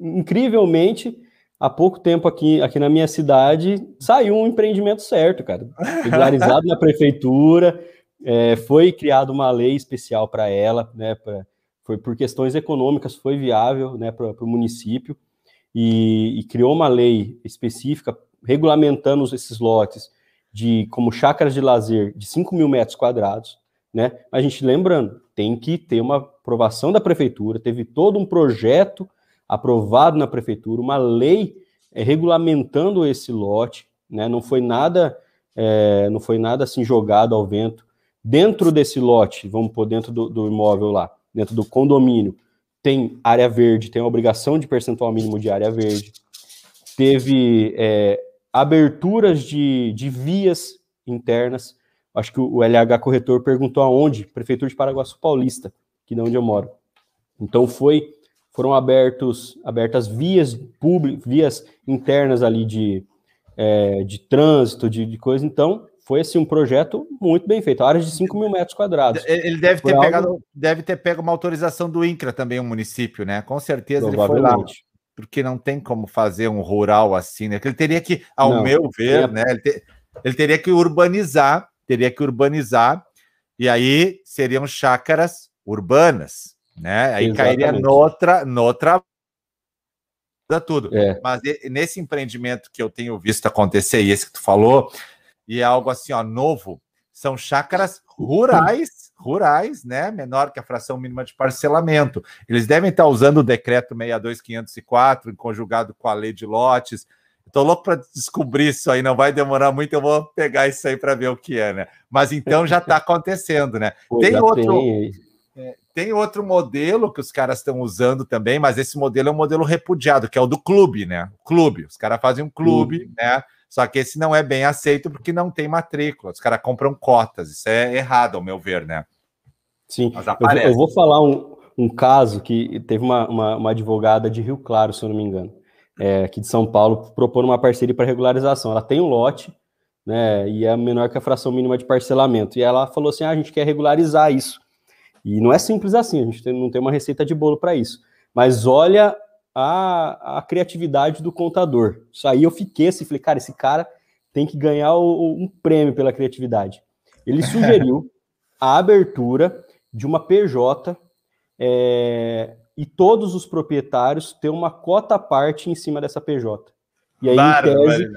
incrivelmente, 0.00 1.16
há 1.58 1.68
pouco 1.68 1.98
tempo 2.00 2.28
aqui, 2.28 2.60
aqui 2.62 2.78
na 2.78 2.88
minha 2.88 3.08
cidade 3.08 3.76
saiu 3.98 4.36
um 4.36 4.46
empreendimento 4.46 5.02
certo, 5.02 5.42
cara. 5.42 5.68
Regularizado 6.04 6.66
na 6.66 6.76
prefeitura, 6.76 7.82
é, 8.24 8.56
foi 8.56 8.92
criada 8.92 9.32
uma 9.32 9.50
lei 9.50 9.74
especial 9.74 10.28
para 10.28 10.48
ela, 10.48 10.90
né? 10.94 11.14
Pra, 11.14 11.46
foi 11.88 11.96
por 11.96 12.14
questões 12.14 12.54
econômicas, 12.54 13.14
foi 13.14 13.38
viável 13.38 13.96
né, 13.96 14.12
para 14.12 14.44
o 14.44 14.46
município 14.46 15.16
e, 15.74 16.38
e, 16.38 16.44
criou 16.44 16.74
uma 16.74 16.86
lei 16.86 17.40
específica 17.42 18.14
regulamentando 18.44 19.24
esses 19.34 19.58
lotes 19.58 20.10
de 20.52 20.86
como 20.90 21.10
chácaras 21.10 21.54
de 21.54 21.62
lazer 21.62 22.12
de 22.14 22.26
5 22.26 22.54
mil 22.54 22.68
metros 22.68 22.94
quadrados, 22.94 23.58
né? 23.92 24.12
A 24.30 24.42
gente 24.42 24.62
lembrando, 24.66 25.18
tem 25.34 25.58
que 25.58 25.78
ter 25.78 26.02
uma 26.02 26.16
aprovação 26.16 26.92
da 26.92 27.00
prefeitura, 27.00 27.58
teve 27.58 27.86
todo 27.86 28.18
um 28.18 28.26
projeto 28.26 29.08
aprovado 29.48 30.18
na 30.18 30.26
prefeitura, 30.26 30.82
uma 30.82 30.96
lei 30.96 31.56
é, 31.92 32.02
regulamentando 32.02 33.06
esse 33.06 33.32
lote, 33.32 33.86
né? 34.08 34.28
Não 34.28 34.42
foi 34.42 34.60
nada, 34.60 35.18
é, 35.56 36.08
não 36.10 36.20
foi 36.20 36.38
nada 36.38 36.64
assim 36.64 36.84
jogado 36.84 37.34
ao 37.34 37.46
vento. 37.46 37.86
Dentro 38.22 38.70
desse 38.70 39.00
lote, 39.00 39.48
vamos 39.48 39.72
pôr 39.72 39.86
dentro 39.86 40.12
do, 40.12 40.28
do 40.28 40.46
imóvel 40.46 40.90
lá, 40.90 41.10
dentro 41.32 41.54
do 41.54 41.64
condomínio, 41.64 42.36
tem 42.82 43.18
área 43.24 43.48
verde, 43.48 43.90
tem 43.90 44.02
a 44.02 44.06
obrigação 44.06 44.58
de 44.58 44.68
percentual 44.68 45.12
mínimo 45.12 45.38
de 45.38 45.50
área 45.50 45.70
verde. 45.70 46.12
Teve 46.96 47.74
é, 47.76 48.20
aberturas 48.52 49.42
de, 49.42 49.92
de 49.94 50.08
vias 50.08 50.78
internas. 51.06 51.76
Acho 52.14 52.32
que 52.32 52.40
o 52.40 52.62
LH 52.62 52.98
Corretor 53.00 53.42
perguntou 53.42 53.82
aonde? 53.82 54.26
Prefeitura 54.26 54.68
de 54.68 54.76
Paraguaçu 54.76 55.18
Paulista, 55.20 55.72
que 56.06 56.14
é 56.14 56.22
onde 56.22 56.34
eu 56.34 56.42
moro. 56.42 56.70
Então 57.40 57.66
foi 57.66 58.14
foram 58.58 58.74
abertos 58.74 59.56
abertas 59.64 60.08
vias 60.08 60.52
públicas, 60.80 61.24
vias 61.24 61.64
internas 61.86 62.42
ali 62.42 62.66
de, 62.66 63.04
é, 63.56 64.02
de 64.02 64.18
trânsito, 64.18 64.90
de, 64.90 65.06
de 65.06 65.16
coisa. 65.16 65.46
Então 65.46 65.86
foi 66.04 66.22
assim 66.22 66.38
um 66.38 66.44
projeto 66.44 67.06
muito 67.20 67.46
bem 67.46 67.62
feito, 67.62 67.84
áreas 67.84 68.04
de 68.04 68.10
5 68.10 68.36
mil 68.36 68.50
metros 68.50 68.74
quadrados. 68.74 69.22
Ele 69.28 69.58
deve 69.58 69.80
ter, 69.80 69.92
algo... 69.92 70.04
pegado, 70.04 70.44
deve 70.52 70.82
ter 70.82 70.96
pego 70.96 71.22
uma 71.22 71.30
autorização 71.30 71.88
do 71.88 72.04
INCRA 72.04 72.32
também, 72.32 72.58
um 72.58 72.64
município, 72.64 73.24
né? 73.24 73.42
Com 73.42 73.60
certeza 73.60 74.08
ele 74.08 74.16
foi 74.16 74.40
lá 74.40 74.56
porque 75.14 75.40
não 75.40 75.56
tem 75.56 75.78
como 75.78 76.08
fazer 76.08 76.48
um 76.48 76.60
rural 76.60 77.14
assim, 77.14 77.46
né? 77.46 77.60
Ele 77.64 77.74
teria 77.74 78.00
que, 78.00 78.24
ao 78.36 78.54
não, 78.54 78.64
meu 78.64 78.90
ver, 78.98 79.22
é... 79.22 79.28
né? 79.28 79.44
Ele, 79.46 79.82
ele, 80.24 80.34
teria 80.34 80.58
que 80.58 80.72
urbanizar, 80.72 81.68
teria 81.86 82.10
que 82.10 82.24
urbanizar, 82.24 83.04
e 83.56 83.68
aí 83.68 84.18
seriam 84.24 84.66
chácaras 84.66 85.48
urbanas, 85.64 86.57
né? 86.80 87.14
Aí 87.14 87.26
Exatamente. 87.26 87.36
cairia 87.60 87.72
noutra, 87.72 88.44
noutra 88.44 89.02
tudo. 90.64 90.96
É. 90.96 91.20
Mas 91.22 91.40
nesse 91.70 92.00
empreendimento 92.00 92.70
que 92.72 92.82
eu 92.82 92.88
tenho 92.88 93.18
visto 93.18 93.46
acontecer, 93.46 94.02
e 94.02 94.10
esse 94.10 94.26
que 94.26 94.32
tu 94.32 94.40
falou, 94.40 94.90
e 95.46 95.60
é 95.60 95.64
algo 95.64 95.90
assim, 95.90 96.12
ó, 96.12 96.22
novo, 96.22 96.80
são 97.12 97.36
chácaras 97.36 98.02
rurais 98.06 99.08
rurais, 99.18 99.84
né, 99.84 100.10
menor 100.10 100.52
que 100.52 100.60
a 100.60 100.62
fração 100.62 100.96
mínima 100.96 101.24
de 101.24 101.34
parcelamento. 101.34 102.22
Eles 102.48 102.66
devem 102.66 102.90
estar 102.90 103.06
usando 103.06 103.38
o 103.38 103.42
decreto 103.42 103.94
62504 103.94 105.34
conjugado 105.34 105.92
com 105.92 106.08
a 106.08 106.14
lei 106.14 106.32
de 106.32 106.46
lotes. 106.46 107.06
Estou 107.44 107.64
louco 107.64 107.82
para 107.82 108.00
descobrir 108.14 108.68
isso 108.68 108.90
aí, 108.90 109.02
não 109.02 109.16
vai 109.16 109.32
demorar 109.32 109.72
muito, 109.72 109.92
eu 109.92 110.00
vou 110.00 110.24
pegar 110.34 110.68
isso 110.68 110.86
aí 110.86 110.96
para 110.96 111.14
ver 111.14 111.28
o 111.28 111.36
que 111.36 111.58
é, 111.58 111.72
né? 111.72 111.88
Mas 112.08 112.30
então 112.30 112.66
já 112.66 112.78
está 112.78 112.96
acontecendo, 112.96 113.78
né? 113.78 113.92
Pô, 114.08 114.18
tem 114.18 114.36
outro 114.36 114.80
tem. 114.80 115.12
Tem 115.98 116.12
outro 116.12 116.46
modelo 116.46 117.12
que 117.12 117.20
os 117.20 117.32
caras 117.32 117.58
estão 117.58 117.80
usando 117.80 118.24
também, 118.24 118.56
mas 118.56 118.78
esse 118.78 118.96
modelo 118.96 119.30
é 119.30 119.32
um 119.32 119.34
modelo 119.34 119.64
repudiado, 119.64 120.30
que 120.30 120.38
é 120.38 120.40
o 120.40 120.46
do 120.46 120.56
clube, 120.56 121.04
né? 121.04 121.28
clube. 121.44 121.86
Os 121.86 121.96
caras 121.96 122.20
fazem 122.20 122.44
um 122.44 122.48
clube, 122.48 122.98
uhum. 122.98 123.14
né? 123.18 123.42
Só 123.68 123.84
que 123.84 123.98
esse 123.98 124.16
não 124.16 124.32
é 124.32 124.40
bem 124.40 124.64
aceito 124.64 125.10
porque 125.10 125.32
não 125.32 125.50
tem 125.50 125.66
matrícula. 125.66 126.32
Os 126.32 126.38
caras 126.38 126.60
compram 126.62 126.94
cotas. 126.94 127.50
Isso 127.50 127.68
é 127.68 127.96
errado, 127.96 128.36
ao 128.36 128.44
meu 128.44 128.60
ver, 128.60 128.86
né? 128.86 129.06
Sim. 129.88 130.12
Eu, 130.14 130.70
eu, 130.70 130.74
vou 130.76 130.88
falar 130.92 131.20
um, 131.20 131.56
um 131.76 131.88
caso 131.88 132.40
que 132.42 132.78
teve 132.86 133.02
uma, 133.02 133.28
uma, 133.28 133.56
uma, 133.56 133.70
advogada 133.72 134.30
de 134.30 134.40
Rio 134.40 134.56
Claro, 134.56 134.92
se 134.92 135.04
eu 135.04 135.08
não 135.08 135.16
me 135.16 135.24
engano, 135.24 135.52
é, 135.98 136.22
aqui 136.22 136.40
de 136.40 136.46
São 136.46 136.64
Paulo, 136.64 137.10
propor 137.16 137.44
uma 137.44 137.58
parceria 137.58 137.92
para 137.92 138.06
regularização. 138.06 138.70
Ela 138.70 138.82
tem 138.82 139.00
um 139.00 139.08
lote, 139.08 139.52
né? 140.06 140.48
E 140.48 140.64
é 140.64 140.76
menor 140.76 141.08
que 141.08 141.18
a 141.18 141.20
fração 141.20 141.50
mínima 141.50 141.76
de 141.76 141.84
parcelamento. 141.84 142.56
E 142.56 142.62
ela 142.62 142.86
falou 142.86 143.10
assim: 143.10 143.24
ah, 143.24 143.30
a 143.30 143.34
gente 143.34 143.52
quer 143.52 143.66
regularizar 143.66 144.32
isso. 144.32 144.60
E 145.24 145.40
não 145.40 145.52
é 145.52 145.58
simples 145.58 145.94
assim, 145.94 146.22
a 146.22 146.24
gente 146.24 146.42
tem, 146.42 146.52
não 146.52 146.70
tem 146.70 146.80
uma 146.80 146.92
receita 146.92 147.24
de 147.24 147.34
bolo 147.34 147.56
para 147.56 147.74
isso. 147.74 148.00
Mas 148.34 148.66
olha 148.66 149.16
a, 149.54 150.38
a 150.38 150.42
criatividade 150.42 151.22
do 151.22 151.32
contador. 151.32 152.02
Isso 152.12 152.28
aí 152.28 152.42
eu 152.42 152.50
fiquei 152.50 152.88
assim, 152.88 153.04
falei, 153.04 153.20
cara, 153.20 153.38
esse 153.38 153.52
cara 153.52 153.88
tem 154.32 154.46
que 154.46 154.56
ganhar 154.56 154.94
o, 154.94 155.32
um 155.32 155.48
prêmio 155.62 155.94
pela 155.94 156.12
criatividade. 156.12 156.82
Ele 157.26 157.42
sugeriu 157.46 158.10
a 158.60 158.78
abertura 158.78 159.64
de 159.92 160.06
uma 160.06 160.20
PJ 160.26 160.96
é, 161.58 162.56
e 162.76 162.86
todos 162.86 163.34
os 163.34 163.44
proprietários 163.46 164.32
ter 164.34 164.48
uma 164.48 164.70
cota 164.70 165.16
à 165.16 165.18
parte 165.18 165.70
em 165.70 165.74
cima 165.74 166.00
dessa 166.00 166.20
PJ. 166.20 166.72
E 167.20 167.28
aí, 167.28 167.36
em 167.36 167.62
tese, 167.62 168.12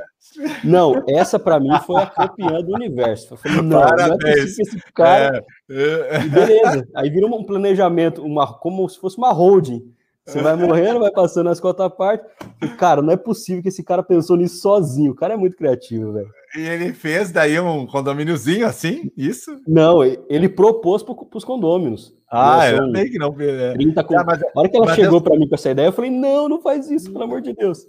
não, 0.63 1.03
essa 1.07 1.37
para 1.37 1.59
mim 1.59 1.69
foi 1.85 2.01
a 2.01 2.05
campeã 2.05 2.61
do 2.61 2.73
universo. 2.73 3.33
Eu 3.33 3.37
falei, 3.37 3.61
não, 3.61 3.81
Parabéns. 3.81 4.07
não 4.09 4.29
é 4.29 4.41
possível 4.41 4.65
esse 4.65 4.93
cara. 4.93 5.45
É. 5.69 6.21
E 6.23 6.29
beleza. 6.29 6.87
Aí 6.95 7.09
vira 7.09 7.27
um 7.27 7.43
planejamento, 7.43 8.23
uma, 8.23 8.53
como 8.53 8.87
se 8.87 8.99
fosse 8.99 9.17
uma 9.17 9.31
holding. 9.31 9.83
Você 10.25 10.39
vai 10.39 10.55
morrendo, 10.55 10.99
vai 10.99 11.11
passando 11.11 11.49
as 11.49 11.59
cotas 11.59 11.85
à 11.85 11.89
parte. 11.89 12.23
E, 12.61 12.67
cara, 12.67 13.01
não 13.01 13.11
é 13.11 13.17
possível 13.17 13.61
que 13.61 13.69
esse 13.69 13.83
cara 13.83 14.03
pensou 14.03 14.37
nisso 14.37 14.61
sozinho. 14.61 15.11
O 15.11 15.15
cara 15.15 15.33
é 15.33 15.37
muito 15.37 15.57
criativo, 15.57 16.13
velho. 16.13 16.29
E 16.55 16.61
ele 16.61 16.93
fez 16.93 17.31
daí 17.31 17.59
um 17.59 17.87
condomíniozinho 17.87 18.65
assim? 18.65 19.11
Isso? 19.17 19.51
Não, 19.67 20.03
ele 20.03 20.47
propôs 20.47 21.01
para 21.01 21.15
os 21.33 21.43
condôminos. 21.43 22.15
Ah, 22.31 22.69
eu 22.69 22.91
sei 22.91 23.09
que 23.09 23.17
não. 23.17 23.35
É. 23.39 23.73
30 23.73 24.03
com... 24.03 24.17
ah, 24.17 24.23
mas, 24.25 24.41
a 24.41 24.47
hora 24.55 24.69
que 24.69 24.77
ela 24.77 24.95
chegou 24.95 25.17
eu... 25.17 25.21
para 25.21 25.37
mim 25.37 25.47
com 25.47 25.55
essa 25.55 25.71
ideia, 25.71 25.87
eu 25.87 25.91
falei: 25.91 26.11
não, 26.11 26.47
não 26.47 26.61
faz 26.61 26.89
isso, 26.89 27.11
pelo 27.11 27.23
amor 27.23 27.41
de 27.41 27.53
Deus. 27.53 27.85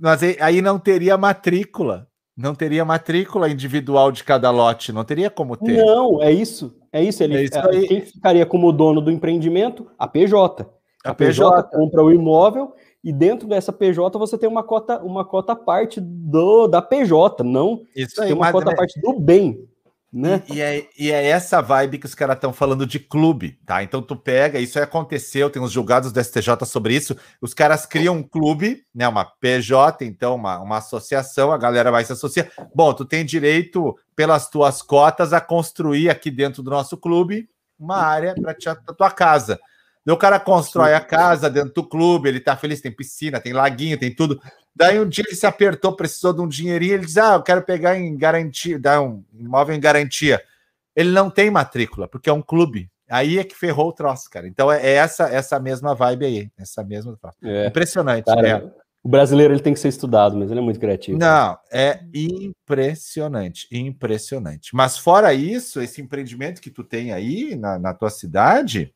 Mas 0.00 0.20
aí 0.40 0.60
não 0.60 0.78
teria 0.78 1.16
matrícula. 1.16 2.06
Não 2.36 2.54
teria 2.54 2.84
matrícula 2.84 3.48
individual 3.48 4.12
de 4.12 4.22
cada 4.22 4.50
lote, 4.50 4.92
não 4.92 5.04
teria 5.04 5.30
como 5.30 5.56
ter. 5.56 5.82
Não, 5.82 6.22
é 6.22 6.30
isso. 6.30 6.76
É 6.92 7.02
isso. 7.02 7.22
Ele, 7.22 7.36
é 7.36 7.42
isso 7.44 7.88
quem 7.88 8.00
ficaria 8.02 8.44
como 8.44 8.72
dono 8.72 9.00
do 9.00 9.10
empreendimento? 9.10 9.86
A 9.98 10.06
PJ. 10.06 10.68
A, 11.02 11.14
PJ, 11.14 11.50
PJ 11.50 11.70
compra 11.70 12.04
o 12.04 12.12
imóvel 12.12 12.74
e 13.02 13.12
dentro 13.12 13.48
dessa 13.48 13.72
PJ 13.72 14.18
você 14.18 14.36
tem 14.36 14.48
uma 14.48 14.62
cota, 14.62 15.00
uma 15.02 15.24
cota 15.24 15.54
parte 15.54 16.00
do, 16.00 16.66
da 16.66 16.82
PJ, 16.82 17.44
não 17.44 17.82
Isso 17.94 18.20
aí, 18.20 18.28
tem 18.28 18.36
uma 18.36 18.50
cota 18.50 18.72
é... 18.72 18.74
parte 18.74 19.00
do 19.00 19.18
bem. 19.18 19.66
Né? 20.18 20.42
E, 20.48 20.54
e, 20.54 20.60
é, 20.62 20.88
e 20.98 21.12
é 21.12 21.26
essa 21.26 21.60
vibe 21.60 21.98
que 21.98 22.06
os 22.06 22.14
caras 22.14 22.36
estão 22.36 22.50
falando 22.50 22.86
de 22.86 22.98
clube, 22.98 23.60
tá? 23.66 23.82
Então 23.82 24.00
tu 24.00 24.16
pega, 24.16 24.58
isso 24.58 24.78
aí 24.78 24.84
aconteceu, 24.84 25.50
tem 25.50 25.60
uns 25.60 25.70
julgados 25.70 26.10
do 26.10 26.24
STJ 26.24 26.64
sobre 26.64 26.94
isso. 26.94 27.14
Os 27.38 27.52
caras 27.52 27.84
criam 27.84 28.16
um 28.16 28.22
clube, 28.22 28.86
né? 28.94 29.06
Uma 29.06 29.26
PJ, 29.26 30.06
então, 30.06 30.34
uma, 30.36 30.58
uma 30.58 30.78
associação, 30.78 31.52
a 31.52 31.58
galera 31.58 31.90
vai 31.90 32.02
se 32.02 32.14
associar. 32.14 32.48
Bom, 32.74 32.94
tu 32.94 33.04
tem 33.04 33.26
direito, 33.26 33.94
pelas 34.14 34.48
tuas 34.48 34.80
cotas, 34.80 35.34
a 35.34 35.40
construir 35.40 36.08
aqui 36.08 36.30
dentro 36.30 36.62
do 36.62 36.70
nosso 36.70 36.96
clube 36.96 37.46
uma 37.78 37.98
área 37.98 38.34
para 38.34 38.52
a 38.52 38.94
tua 38.94 39.10
casa. 39.10 39.60
Daí 40.02 40.14
o 40.14 40.18
cara 40.18 40.40
constrói 40.40 40.94
a 40.94 41.00
casa 41.00 41.50
dentro 41.50 41.74
do 41.74 41.84
clube, 41.84 42.30
ele 42.30 42.40
tá 42.40 42.56
feliz, 42.56 42.80
tem 42.80 42.90
piscina, 42.90 43.38
tem 43.38 43.52
laguinho, 43.52 43.98
tem 43.98 44.14
tudo. 44.14 44.40
Daí 44.76 45.00
um 45.00 45.08
dia 45.08 45.24
ele 45.26 45.34
se 45.34 45.46
apertou, 45.46 45.96
precisou 45.96 46.34
de 46.34 46.42
um 46.42 46.48
dinheirinho, 46.48 46.94
ele 46.94 47.06
diz: 47.06 47.16
Ah, 47.16 47.34
eu 47.34 47.42
quero 47.42 47.62
pegar 47.62 47.98
em 47.98 48.14
garantia, 48.14 48.78
dar 48.78 49.00
um 49.00 49.24
imóvel 49.32 49.74
em 49.74 49.80
garantia. 49.80 50.42
Ele 50.94 51.10
não 51.10 51.30
tem 51.30 51.50
matrícula, 51.50 52.06
porque 52.06 52.28
é 52.28 52.32
um 52.32 52.42
clube. 52.42 52.90
Aí 53.08 53.38
é 53.38 53.44
que 53.44 53.56
ferrou 53.56 53.88
o 53.88 53.92
troço, 53.92 54.28
cara. 54.28 54.46
Então 54.46 54.70
é 54.70 54.86
essa 54.92 55.28
essa 55.30 55.58
mesma 55.58 55.94
vibe 55.94 56.26
aí, 56.26 56.50
essa 56.58 56.84
mesma. 56.84 57.18
É. 57.42 57.68
Impressionante. 57.68 58.26
Cara, 58.26 58.48
é. 58.48 58.86
O 59.02 59.08
brasileiro 59.08 59.54
ele 59.54 59.62
tem 59.62 59.72
que 59.72 59.78
ser 59.78 59.88
estudado, 59.88 60.36
mas 60.36 60.50
ele 60.50 60.58
é 60.58 60.62
muito 60.62 60.80
criativo. 60.80 61.16
Não, 61.16 61.56
é 61.72 62.00
impressionante, 62.12 63.68
impressionante. 63.70 64.74
Mas 64.74 64.98
fora 64.98 65.32
isso, 65.32 65.80
esse 65.80 66.02
empreendimento 66.02 66.60
que 66.60 66.70
tu 66.70 66.82
tem 66.82 67.12
aí 67.12 67.54
na, 67.54 67.78
na 67.78 67.94
tua 67.94 68.10
cidade, 68.10 68.92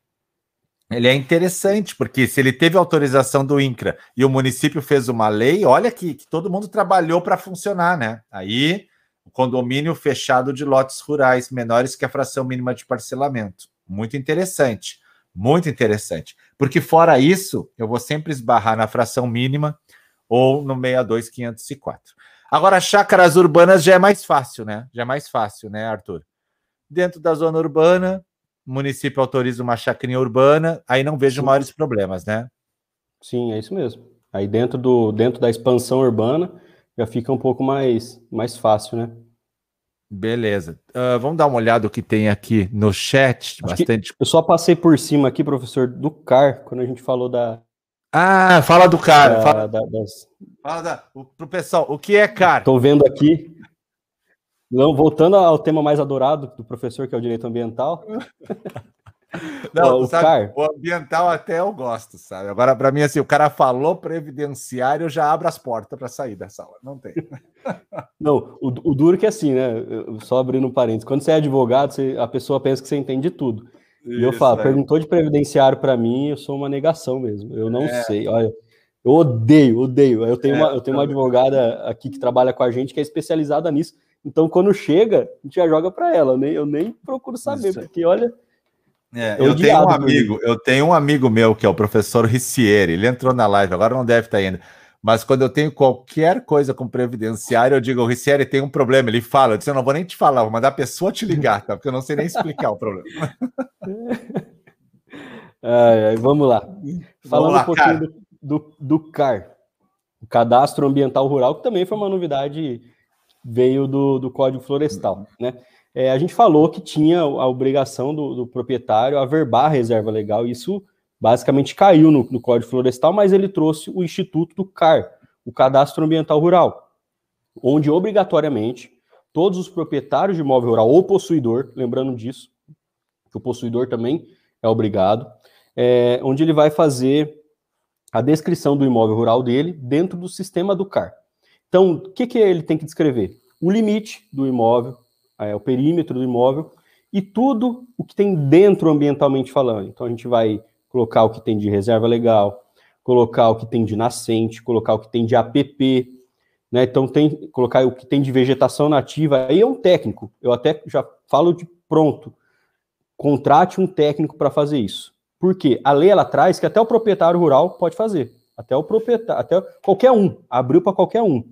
ele 0.91 1.07
é 1.07 1.15
interessante, 1.15 1.95
porque 1.95 2.27
se 2.27 2.41
ele 2.41 2.53
teve 2.53 2.77
autorização 2.77 3.47
do 3.47 3.61
INCRA 3.61 3.97
e 4.17 4.25
o 4.25 4.29
município 4.29 4.83
fez 4.83 5.09
uma 5.09 5.29
lei, 5.29 5.65
olha 5.65 5.91
que, 5.91 6.15
que 6.15 6.27
todo 6.29 6.51
mundo 6.51 6.67
trabalhou 6.67 7.23
para 7.23 7.37
funcionar, 7.37 7.97
né? 7.97 8.23
Aí, 8.31 8.89
o 9.25 9.31
condomínio 9.31 9.95
fechado 9.95 10.53
de 10.53 10.65
lotes 10.65 11.01
rurais 11.01 11.51
menores 11.51 11.95
que 11.95 12.05
a 12.05 12.09
fração 12.09 12.45
mínima 12.45 12.75
de 12.75 12.85
parcelamento. 12.85 13.69
Muito 13.87 14.17
interessante, 14.17 14.99
muito 15.33 15.69
interessante. 15.69 16.35
Porque 16.59 16.81
fora 16.81 17.21
isso, 17.21 17.71
eu 17.79 17.87
vou 17.87 18.01
sempre 18.01 18.33
esbarrar 18.33 18.77
na 18.77 18.89
fração 18.89 19.29
mínima 19.29 19.79
ou 20.29 20.63
no 20.63 20.75
62504. 20.75 22.15
Agora, 22.51 22.81
chácaras 22.81 23.37
urbanas 23.37 23.85
já 23.85 23.95
é 23.95 23.99
mais 23.99 24.25
fácil, 24.25 24.65
né? 24.65 24.89
Já 24.93 25.03
é 25.03 25.05
mais 25.05 25.29
fácil, 25.29 25.71
né, 25.71 25.87
Arthur? 25.87 26.25
Dentro 26.89 27.21
da 27.21 27.33
zona 27.33 27.59
urbana, 27.59 28.25
o 28.67 28.73
município 28.73 29.21
autoriza 29.21 29.63
uma 29.63 29.77
chacrinha 29.77 30.19
urbana, 30.19 30.83
aí 30.89 31.03
não 31.03 31.19
vejo 31.19 31.41
Sim. 31.41 31.47
maiores 31.47 31.71
problemas, 31.73 32.25
né? 32.25 32.49
Sim, 33.23 33.53
é 33.53 33.59
isso 33.59 33.75
mesmo. 33.75 34.05
Aí 34.33 34.47
dentro, 34.47 34.79
do, 34.79 35.13
dentro 35.13 35.41
da 35.41 35.51
expansão 35.51 35.99
urbana 36.01 36.51
já 36.97 37.07
fica 37.07 37.33
um 37.33 37.39
pouco 37.39 37.63
mais, 37.63 38.21
mais 38.31 38.57
fácil, 38.57 38.99
né? 38.99 39.11
Beleza. 40.13 40.79
Uh, 40.91 41.19
vamos 41.21 41.37
dar 41.37 41.47
uma 41.47 41.57
olhada 41.57 41.87
o 41.87 41.91
que 41.91 42.03
tem 42.03 42.29
aqui 42.29 42.69
no 42.73 42.93
chat. 42.93 43.59
Acho 43.63 43.63
bastante. 43.63 44.15
Eu 44.19 44.27
só 44.27 44.43
passei 44.43 44.75
por 44.75 44.99
cima 44.99 45.29
aqui, 45.29 45.45
professor, 45.45 45.87
do 45.87 46.11
CAR, 46.11 46.65
quando 46.65 46.81
a 46.81 46.87
gente 46.87 47.01
falou 47.01 47.29
da. 47.29 47.63
Ah, 48.13 48.61
fala 48.63 48.89
do 48.89 48.99
CAR. 48.99 49.31
Da, 49.31 49.41
fala, 49.41 49.69
da, 49.69 49.81
das... 49.87 50.29
fala 50.61 50.83
da, 50.83 51.05
o, 51.15 51.25
pro 51.25 51.47
pessoal, 51.47 51.87
o 51.89 51.97
que 51.97 52.17
é 52.17 52.27
CAR? 52.27 52.59
Estou 52.59 52.81
vendo 52.81 53.07
aqui. 53.07 53.57
Não, 54.71 54.95
voltando 54.95 55.37
ao 55.37 55.59
tema 55.59 55.83
mais 55.83 55.99
adorado 55.99 56.53
do 56.57 56.65
professor, 56.65 57.09
que 57.09 57.15
é 57.15 57.19
o 57.19 57.21
direito 57.21 57.47
ambiental. 57.47 58.05
Não, 59.73 60.01
o, 60.01 60.07
sabe, 60.07 60.49
car... 60.49 60.53
o 60.57 60.63
ambiental 60.75 61.29
até 61.29 61.61
eu 61.61 61.73
gosto, 61.73 62.19
sabe? 62.19 62.49
Agora, 62.49 62.75
para 62.75 62.91
mim, 62.91 63.03
assim, 63.03 63.21
o 63.21 63.25
cara 63.25 63.49
falou 63.49 63.95
previdenciário, 63.95 65.05
eu 65.05 65.09
já 65.09 65.33
abro 65.33 65.47
as 65.47 65.57
portas 65.57 65.97
para 65.97 66.09
sair 66.09 66.35
da 66.35 66.49
sala. 66.49 66.75
Não 66.83 66.99
tem. 66.99 67.15
Não, 68.19 68.59
o, 68.61 68.69
o 68.91 68.95
duro 68.95 69.17
que 69.17 69.25
é 69.25 69.29
assim, 69.29 69.53
né? 69.55 69.85
Só 70.23 70.39
abrindo 70.39 70.67
um 70.67 70.73
parênteses. 70.73 71.05
Quando 71.05 71.23
você 71.23 71.31
é 71.31 71.35
advogado, 71.35 71.93
você, 71.93 72.17
a 72.19 72.27
pessoa 72.27 72.59
pensa 72.59 72.83
que 72.83 72.89
você 72.89 72.97
entende 72.97 73.31
tudo. 73.31 73.69
Isso, 74.05 74.21
e 74.21 74.23
eu 74.25 74.33
falo, 74.33 74.61
é. 74.61 74.63
perguntou 74.65 74.99
de 74.99 75.07
previdenciário 75.07 75.79
para 75.79 75.97
mim, 75.97 76.29
eu 76.29 76.37
sou 76.37 76.57
uma 76.57 76.69
negação 76.69 77.21
mesmo. 77.21 77.55
Eu 77.55 77.71
não 77.71 77.83
é. 77.83 78.03
sei. 78.03 78.27
Olha, 78.27 78.53
eu 79.05 79.13
odeio, 79.13 79.79
odeio. 79.79 80.27
Eu 80.27 80.37
tenho, 80.37 80.57
é, 80.57 80.59
uma, 80.59 80.69
eu 80.73 80.81
tenho 80.81 80.97
uma 80.97 81.05
advogada 81.05 81.85
aqui 81.85 82.11
que 82.11 82.19
trabalha 82.19 82.53
com 82.53 82.63
a 82.63 82.71
gente 82.71 82.93
que 82.93 83.01
é 83.01 83.03
especializada 83.03 83.71
nisso. 83.71 83.95
Então, 84.25 84.49
quando 84.49 84.73
chega, 84.75 85.23
a 85.23 85.47
gente 85.47 85.55
já 85.55 85.67
joga 85.67 85.91
para 85.91 86.15
ela. 86.15 86.33
Eu 86.33 86.39
nem, 86.39 86.53
eu 86.53 86.67
nem 86.67 86.93
procuro 86.93 87.37
saber, 87.37 87.69
Isso. 87.69 87.81
porque 87.81 88.05
olha. 88.05 88.33
É, 89.15 89.37
eu, 89.41 89.57
tenho 89.57 89.83
um 89.83 89.91
amigo, 89.91 90.39
eu 90.43 90.59
tenho 90.59 90.87
um 90.87 90.95
amigo 90.95 91.29
meu 91.29 91.55
que 91.55 91.67
é 91.67 91.69
o 91.69 91.75
professor 91.75 92.25
Rissieri. 92.27 92.93
Ele 92.93 93.09
entrou 93.09 93.35
na 93.35 93.47
live, 93.47 93.75
agora 93.75 93.95
não 93.95 94.05
deve 94.05 94.27
estar 94.27 94.39
ainda. 94.39 94.61
Mas 95.03 95.25
quando 95.25 95.43
eu 95.43 95.49
tenho 95.49 95.73
qualquer 95.73 96.45
coisa 96.45 96.75
com 96.75 96.87
previdenciário, 96.87 97.75
eu 97.75 97.81
digo, 97.81 98.03
o 98.03 98.07
Rissieri 98.07 98.45
tem 98.45 98.61
um 98.61 98.69
problema. 98.69 99.09
Ele 99.09 99.23
fala, 99.23 99.55
eu 99.55 99.59
disse, 99.59 99.71
eu 99.71 99.75
não 99.75 99.83
vou 99.83 99.95
nem 99.95 100.05
te 100.05 100.15
falar, 100.15 100.43
vou 100.43 100.53
mandar 100.53 100.69
a 100.69 100.73
pessoa 100.73 101.11
te 101.11 101.25
ligar, 101.25 101.63
tá? 101.65 101.75
Porque 101.75 101.89
eu 101.89 101.93
não 101.93 102.03
sei 102.03 102.17
nem 102.17 102.27
explicar 102.27 102.71
o 102.71 102.77
problema. 102.77 103.05
Ai, 105.63 106.17
vamos 106.17 106.47
lá. 106.47 106.61
Falando 106.61 107.53
vamos 107.53 107.53
lá, 107.53 107.63
um 107.63 107.65
pouquinho 107.65 108.01
do, 108.01 108.15
do, 108.43 108.77
do, 108.79 109.11
CAR, 109.11 109.51
o 110.23 110.27
Cadastro 110.27 110.87
Ambiental 110.87 111.27
Rural, 111.27 111.57
que 111.57 111.63
também 111.63 111.85
foi 111.85 111.97
uma 111.99 112.09
novidade 112.09 112.81
veio 113.45 113.87
do, 113.87 114.19
do 114.19 114.31
Código 114.31 114.63
Florestal, 114.63 115.27
né? 115.39 115.55
É, 115.93 116.11
a 116.13 116.19
gente 116.19 116.33
falou 116.33 116.69
que 116.69 116.81
tinha 116.81 117.21
a 117.21 117.47
obrigação 117.49 118.15
do, 118.15 118.35
do, 118.35 118.47
proprietário 118.47 119.19
averbar 119.19 119.65
a 119.65 119.69
reserva 119.69 120.11
legal, 120.11 120.47
isso 120.47 120.85
basicamente 121.21 121.75
caiu 121.75 122.13
no, 122.13 122.27
no, 122.31 122.41
Código 122.41 122.71
Florestal, 122.71 123.13
mas 123.13 123.33
ele 123.33 123.49
trouxe 123.49 123.91
o 123.91 124.05
Instituto 124.05 124.55
do 124.55 124.65
CAR, 124.65 125.11
o 125.45 125.53
Cadastro 125.53 126.05
Ambiental 126.05 126.39
Rural, 126.39 126.93
onde 127.61 127.91
obrigatoriamente 127.91 128.91
todos 129.33 129.59
os 129.59 129.69
proprietários 129.69 130.37
de 130.37 130.43
imóvel 130.43 130.71
rural 130.71 130.89
ou 130.89 131.03
possuidor, 131.03 131.73
lembrando 131.75 132.15
disso, 132.15 132.51
que 133.31 133.37
o 133.37 133.41
possuidor 133.41 133.89
também 133.89 134.27
é 134.63 134.69
obrigado, 134.69 135.27
é, 135.77 136.21
onde 136.23 136.43
ele 136.43 136.53
vai 136.53 136.71
fazer 136.71 137.37
a 138.13 138.21
descrição 138.21 138.77
do 138.77 138.85
imóvel 138.85 139.17
rural 139.17 139.43
dele 139.43 139.73
dentro 139.73 140.19
do 140.19 140.29
sistema 140.29 140.75
do 140.75 140.85
CAR. 140.85 141.15
Então, 141.71 141.93
o 141.93 142.11
que, 142.11 142.27
que 142.27 142.37
ele 142.37 142.65
tem 142.65 142.77
que 142.77 142.85
descrever? 142.85 143.39
O 143.63 143.71
limite 143.71 144.27
do 144.33 144.45
imóvel, 144.45 144.97
é, 145.39 145.55
o 145.55 145.61
perímetro 145.61 146.19
do 146.19 146.25
imóvel 146.25 146.73
e 147.13 147.23
tudo 147.23 147.85
o 147.97 148.03
que 148.05 148.15
tem 148.15 148.35
dentro 148.35 148.91
ambientalmente 148.91 149.53
falando. 149.53 149.87
Então, 149.89 150.05
a 150.05 150.11
gente 150.11 150.27
vai 150.27 150.61
colocar 150.89 151.23
o 151.23 151.31
que 151.31 151.41
tem 151.41 151.57
de 151.57 151.71
reserva 151.71 152.09
legal, 152.09 152.61
colocar 153.05 153.49
o 153.51 153.55
que 153.55 153.67
tem 153.67 153.85
de 153.85 153.95
nascente, 153.95 154.61
colocar 154.61 154.95
o 154.95 154.99
que 154.99 155.13
tem 155.13 155.25
de 155.25 155.37
APP, 155.37 156.13
né? 156.73 156.83
Então, 156.83 157.07
tem 157.07 157.31
colocar 157.53 157.87
o 157.87 157.93
que 157.93 158.05
tem 158.05 158.21
de 158.21 158.33
vegetação 158.33 158.89
nativa. 158.89 159.47
Aí 159.49 159.61
é 159.61 159.67
um 159.67 159.77
técnico. 159.77 160.33
Eu 160.43 160.53
até 160.53 160.83
já 160.87 161.07
falo 161.29 161.53
de 161.53 161.69
pronto. 161.89 162.35
Contrate 163.17 163.81
um 163.81 163.87
técnico 163.87 164.37
para 164.37 164.51
fazer 164.51 164.79
isso. 164.79 165.15
Por 165.39 165.55
quê? 165.57 165.81
A 165.85 165.93
lei 165.93 166.11
ela 166.11 166.25
traz 166.25 166.59
que 166.59 166.67
até 166.67 166.81
o 166.81 166.87
proprietário 166.87 167.39
rural 167.39 167.71
pode 167.71 167.95
fazer. 167.95 168.35
Até 168.57 168.77
o 168.77 168.83
proprietário, 168.83 169.41
até 169.41 169.61
qualquer 169.83 170.11
um, 170.11 170.37
abriu 170.51 170.83
para 170.83 170.93
qualquer 170.93 171.23
um. 171.23 171.45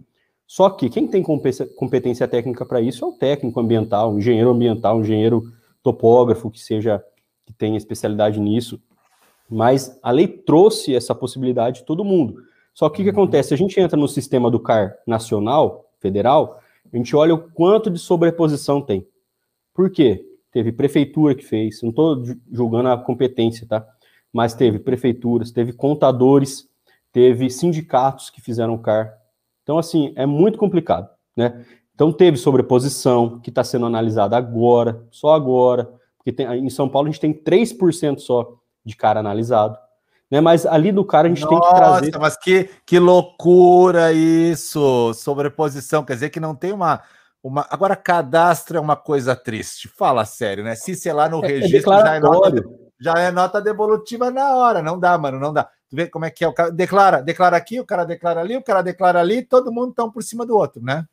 Só 0.49 0.71
que 0.71 0.89
quem 0.89 1.07
tem 1.07 1.23
competência 1.23 2.27
técnica 2.27 2.65
para 2.65 2.81
isso 2.81 3.05
é 3.05 3.09
o 3.09 3.13
técnico 3.13 3.61
ambiental, 3.61 4.15
o 4.15 4.19
engenheiro 4.19 4.49
ambiental, 4.49 4.97
o 4.97 5.01
engenheiro 5.03 5.53
topógrafo 5.83 6.51
que 6.51 6.59
seja 6.59 7.05
que 7.45 7.53
tenha 7.53 7.77
especialidade 7.77 8.41
nisso. 8.41 8.81
Mas 9.47 9.99
a 10.03 10.11
lei 10.11 10.27
trouxe 10.27 10.95
essa 10.95 11.15
possibilidade 11.15 11.81
de 11.81 11.85
todo 11.85 12.03
mundo. 12.03 12.43
Só 12.73 12.89
que 12.89 12.95
o 12.95 12.97
que, 12.97 13.03
que 13.05 13.15
uhum. 13.15 13.25
acontece? 13.25 13.53
A 13.53 13.59
gente 13.59 13.79
entra 13.79 13.99
no 13.99 14.09
sistema 14.09 14.51
do 14.51 14.59
CAR 14.59 14.97
nacional, 15.07 15.91
federal, 16.01 16.61
a 16.91 16.97
gente 16.97 17.15
olha 17.15 17.35
o 17.35 17.51
quanto 17.51 17.91
de 17.91 17.99
sobreposição 17.99 18.81
tem. 18.81 19.07
Por 19.75 19.91
quê? 19.91 20.25
Teve 20.51 20.73
prefeitura 20.73 21.35
que 21.35 21.45
fez, 21.45 21.83
não 21.83 21.91
estou 21.91 22.25
julgando 22.51 22.89
a 22.89 22.97
competência, 22.97 23.67
tá? 23.67 23.87
Mas 24.33 24.55
teve 24.55 24.79
prefeituras, 24.79 25.51
teve 25.51 25.75
contadores, 25.75 26.67
teve 27.13 27.51
sindicatos 27.51 28.31
que 28.31 28.41
fizeram 28.41 28.79
CAR, 28.79 29.18
então, 29.69 29.77
assim, 29.77 30.15
é 30.17 30.25
muito 30.25 30.57
complicado, 30.57 31.11
né? 31.37 31.63
Então, 31.95 32.11
teve 32.11 32.39
sobreposição, 32.39 33.39
que 33.39 33.51
está 33.51 33.63
sendo 33.63 33.85
analisada 33.85 34.35
agora, 34.35 35.07
só 35.11 35.35
agora, 35.35 35.93
porque 36.17 36.33
tem, 36.33 36.47
em 36.65 36.71
São 36.71 36.89
Paulo 36.89 37.07
a 37.07 37.11
gente 37.11 37.21
tem 37.21 37.35
3% 37.35 38.19
só 38.19 38.55
de 38.83 38.97
cara 38.97 39.21
analisado, 39.21 39.77
né? 40.31 40.41
Mas 40.41 40.65
ali 40.65 40.91
do 40.91 41.05
cara 41.05 41.27
a 41.27 41.29
gente 41.29 41.43
Nossa, 41.43 41.51
tem 41.51 41.61
que 41.61 41.77
trazer... 41.77 42.07
Nossa, 42.07 42.19
mas 42.19 42.37
que, 42.39 42.71
que 42.87 42.99
loucura 42.99 44.11
isso! 44.11 45.13
Sobreposição, 45.13 46.03
quer 46.03 46.15
dizer 46.15 46.31
que 46.31 46.41
não 46.41 46.55
tem 46.55 46.73
uma... 46.73 47.03
Uma... 47.43 47.67
Agora, 47.69 47.95
cadastro 47.95 48.79
é 48.79 48.81
uma 48.81 48.97
coisa 48.97 49.37
triste. 49.37 49.87
Fala 49.87 50.25
sério, 50.25 50.65
né? 50.65 50.77
Se, 50.77 50.95
sei 50.95 51.13
lá, 51.13 51.29
no 51.29 51.45
é, 51.45 51.49
é 51.49 51.59
registro 51.59 51.93
é 51.93 52.01
já, 52.01 52.15
é 52.15 52.21
nota, 52.21 52.65
já 52.99 53.19
é 53.19 53.31
nota 53.31 53.61
devolutiva 53.61 54.31
na 54.31 54.57
hora. 54.57 54.81
Não 54.81 54.99
dá, 54.99 55.19
mano, 55.19 55.39
não 55.39 55.53
dá. 55.53 55.69
Tu 55.89 55.97
vê 55.97 56.07
como 56.07 56.25
é 56.25 56.31
que 56.31 56.45
é? 56.45 56.49
O 56.49 56.53
cara 56.53 56.71
declara, 56.71 57.23
declara 57.23 57.57
aqui, 57.57 57.81
o 57.81 57.87
cara 57.87 58.05
declara 58.05 58.41
ali, 58.41 58.57
o 58.57 58.63
cara 58.63 58.83
declara 58.83 59.21
ali, 59.21 59.43
todo 59.43 59.73
mundo 59.73 59.95
tá 59.95 60.05
um 60.05 60.11
por 60.11 60.23
cima 60.23 60.45
do 60.45 60.57
outro, 60.57 60.83
né? 60.83 61.07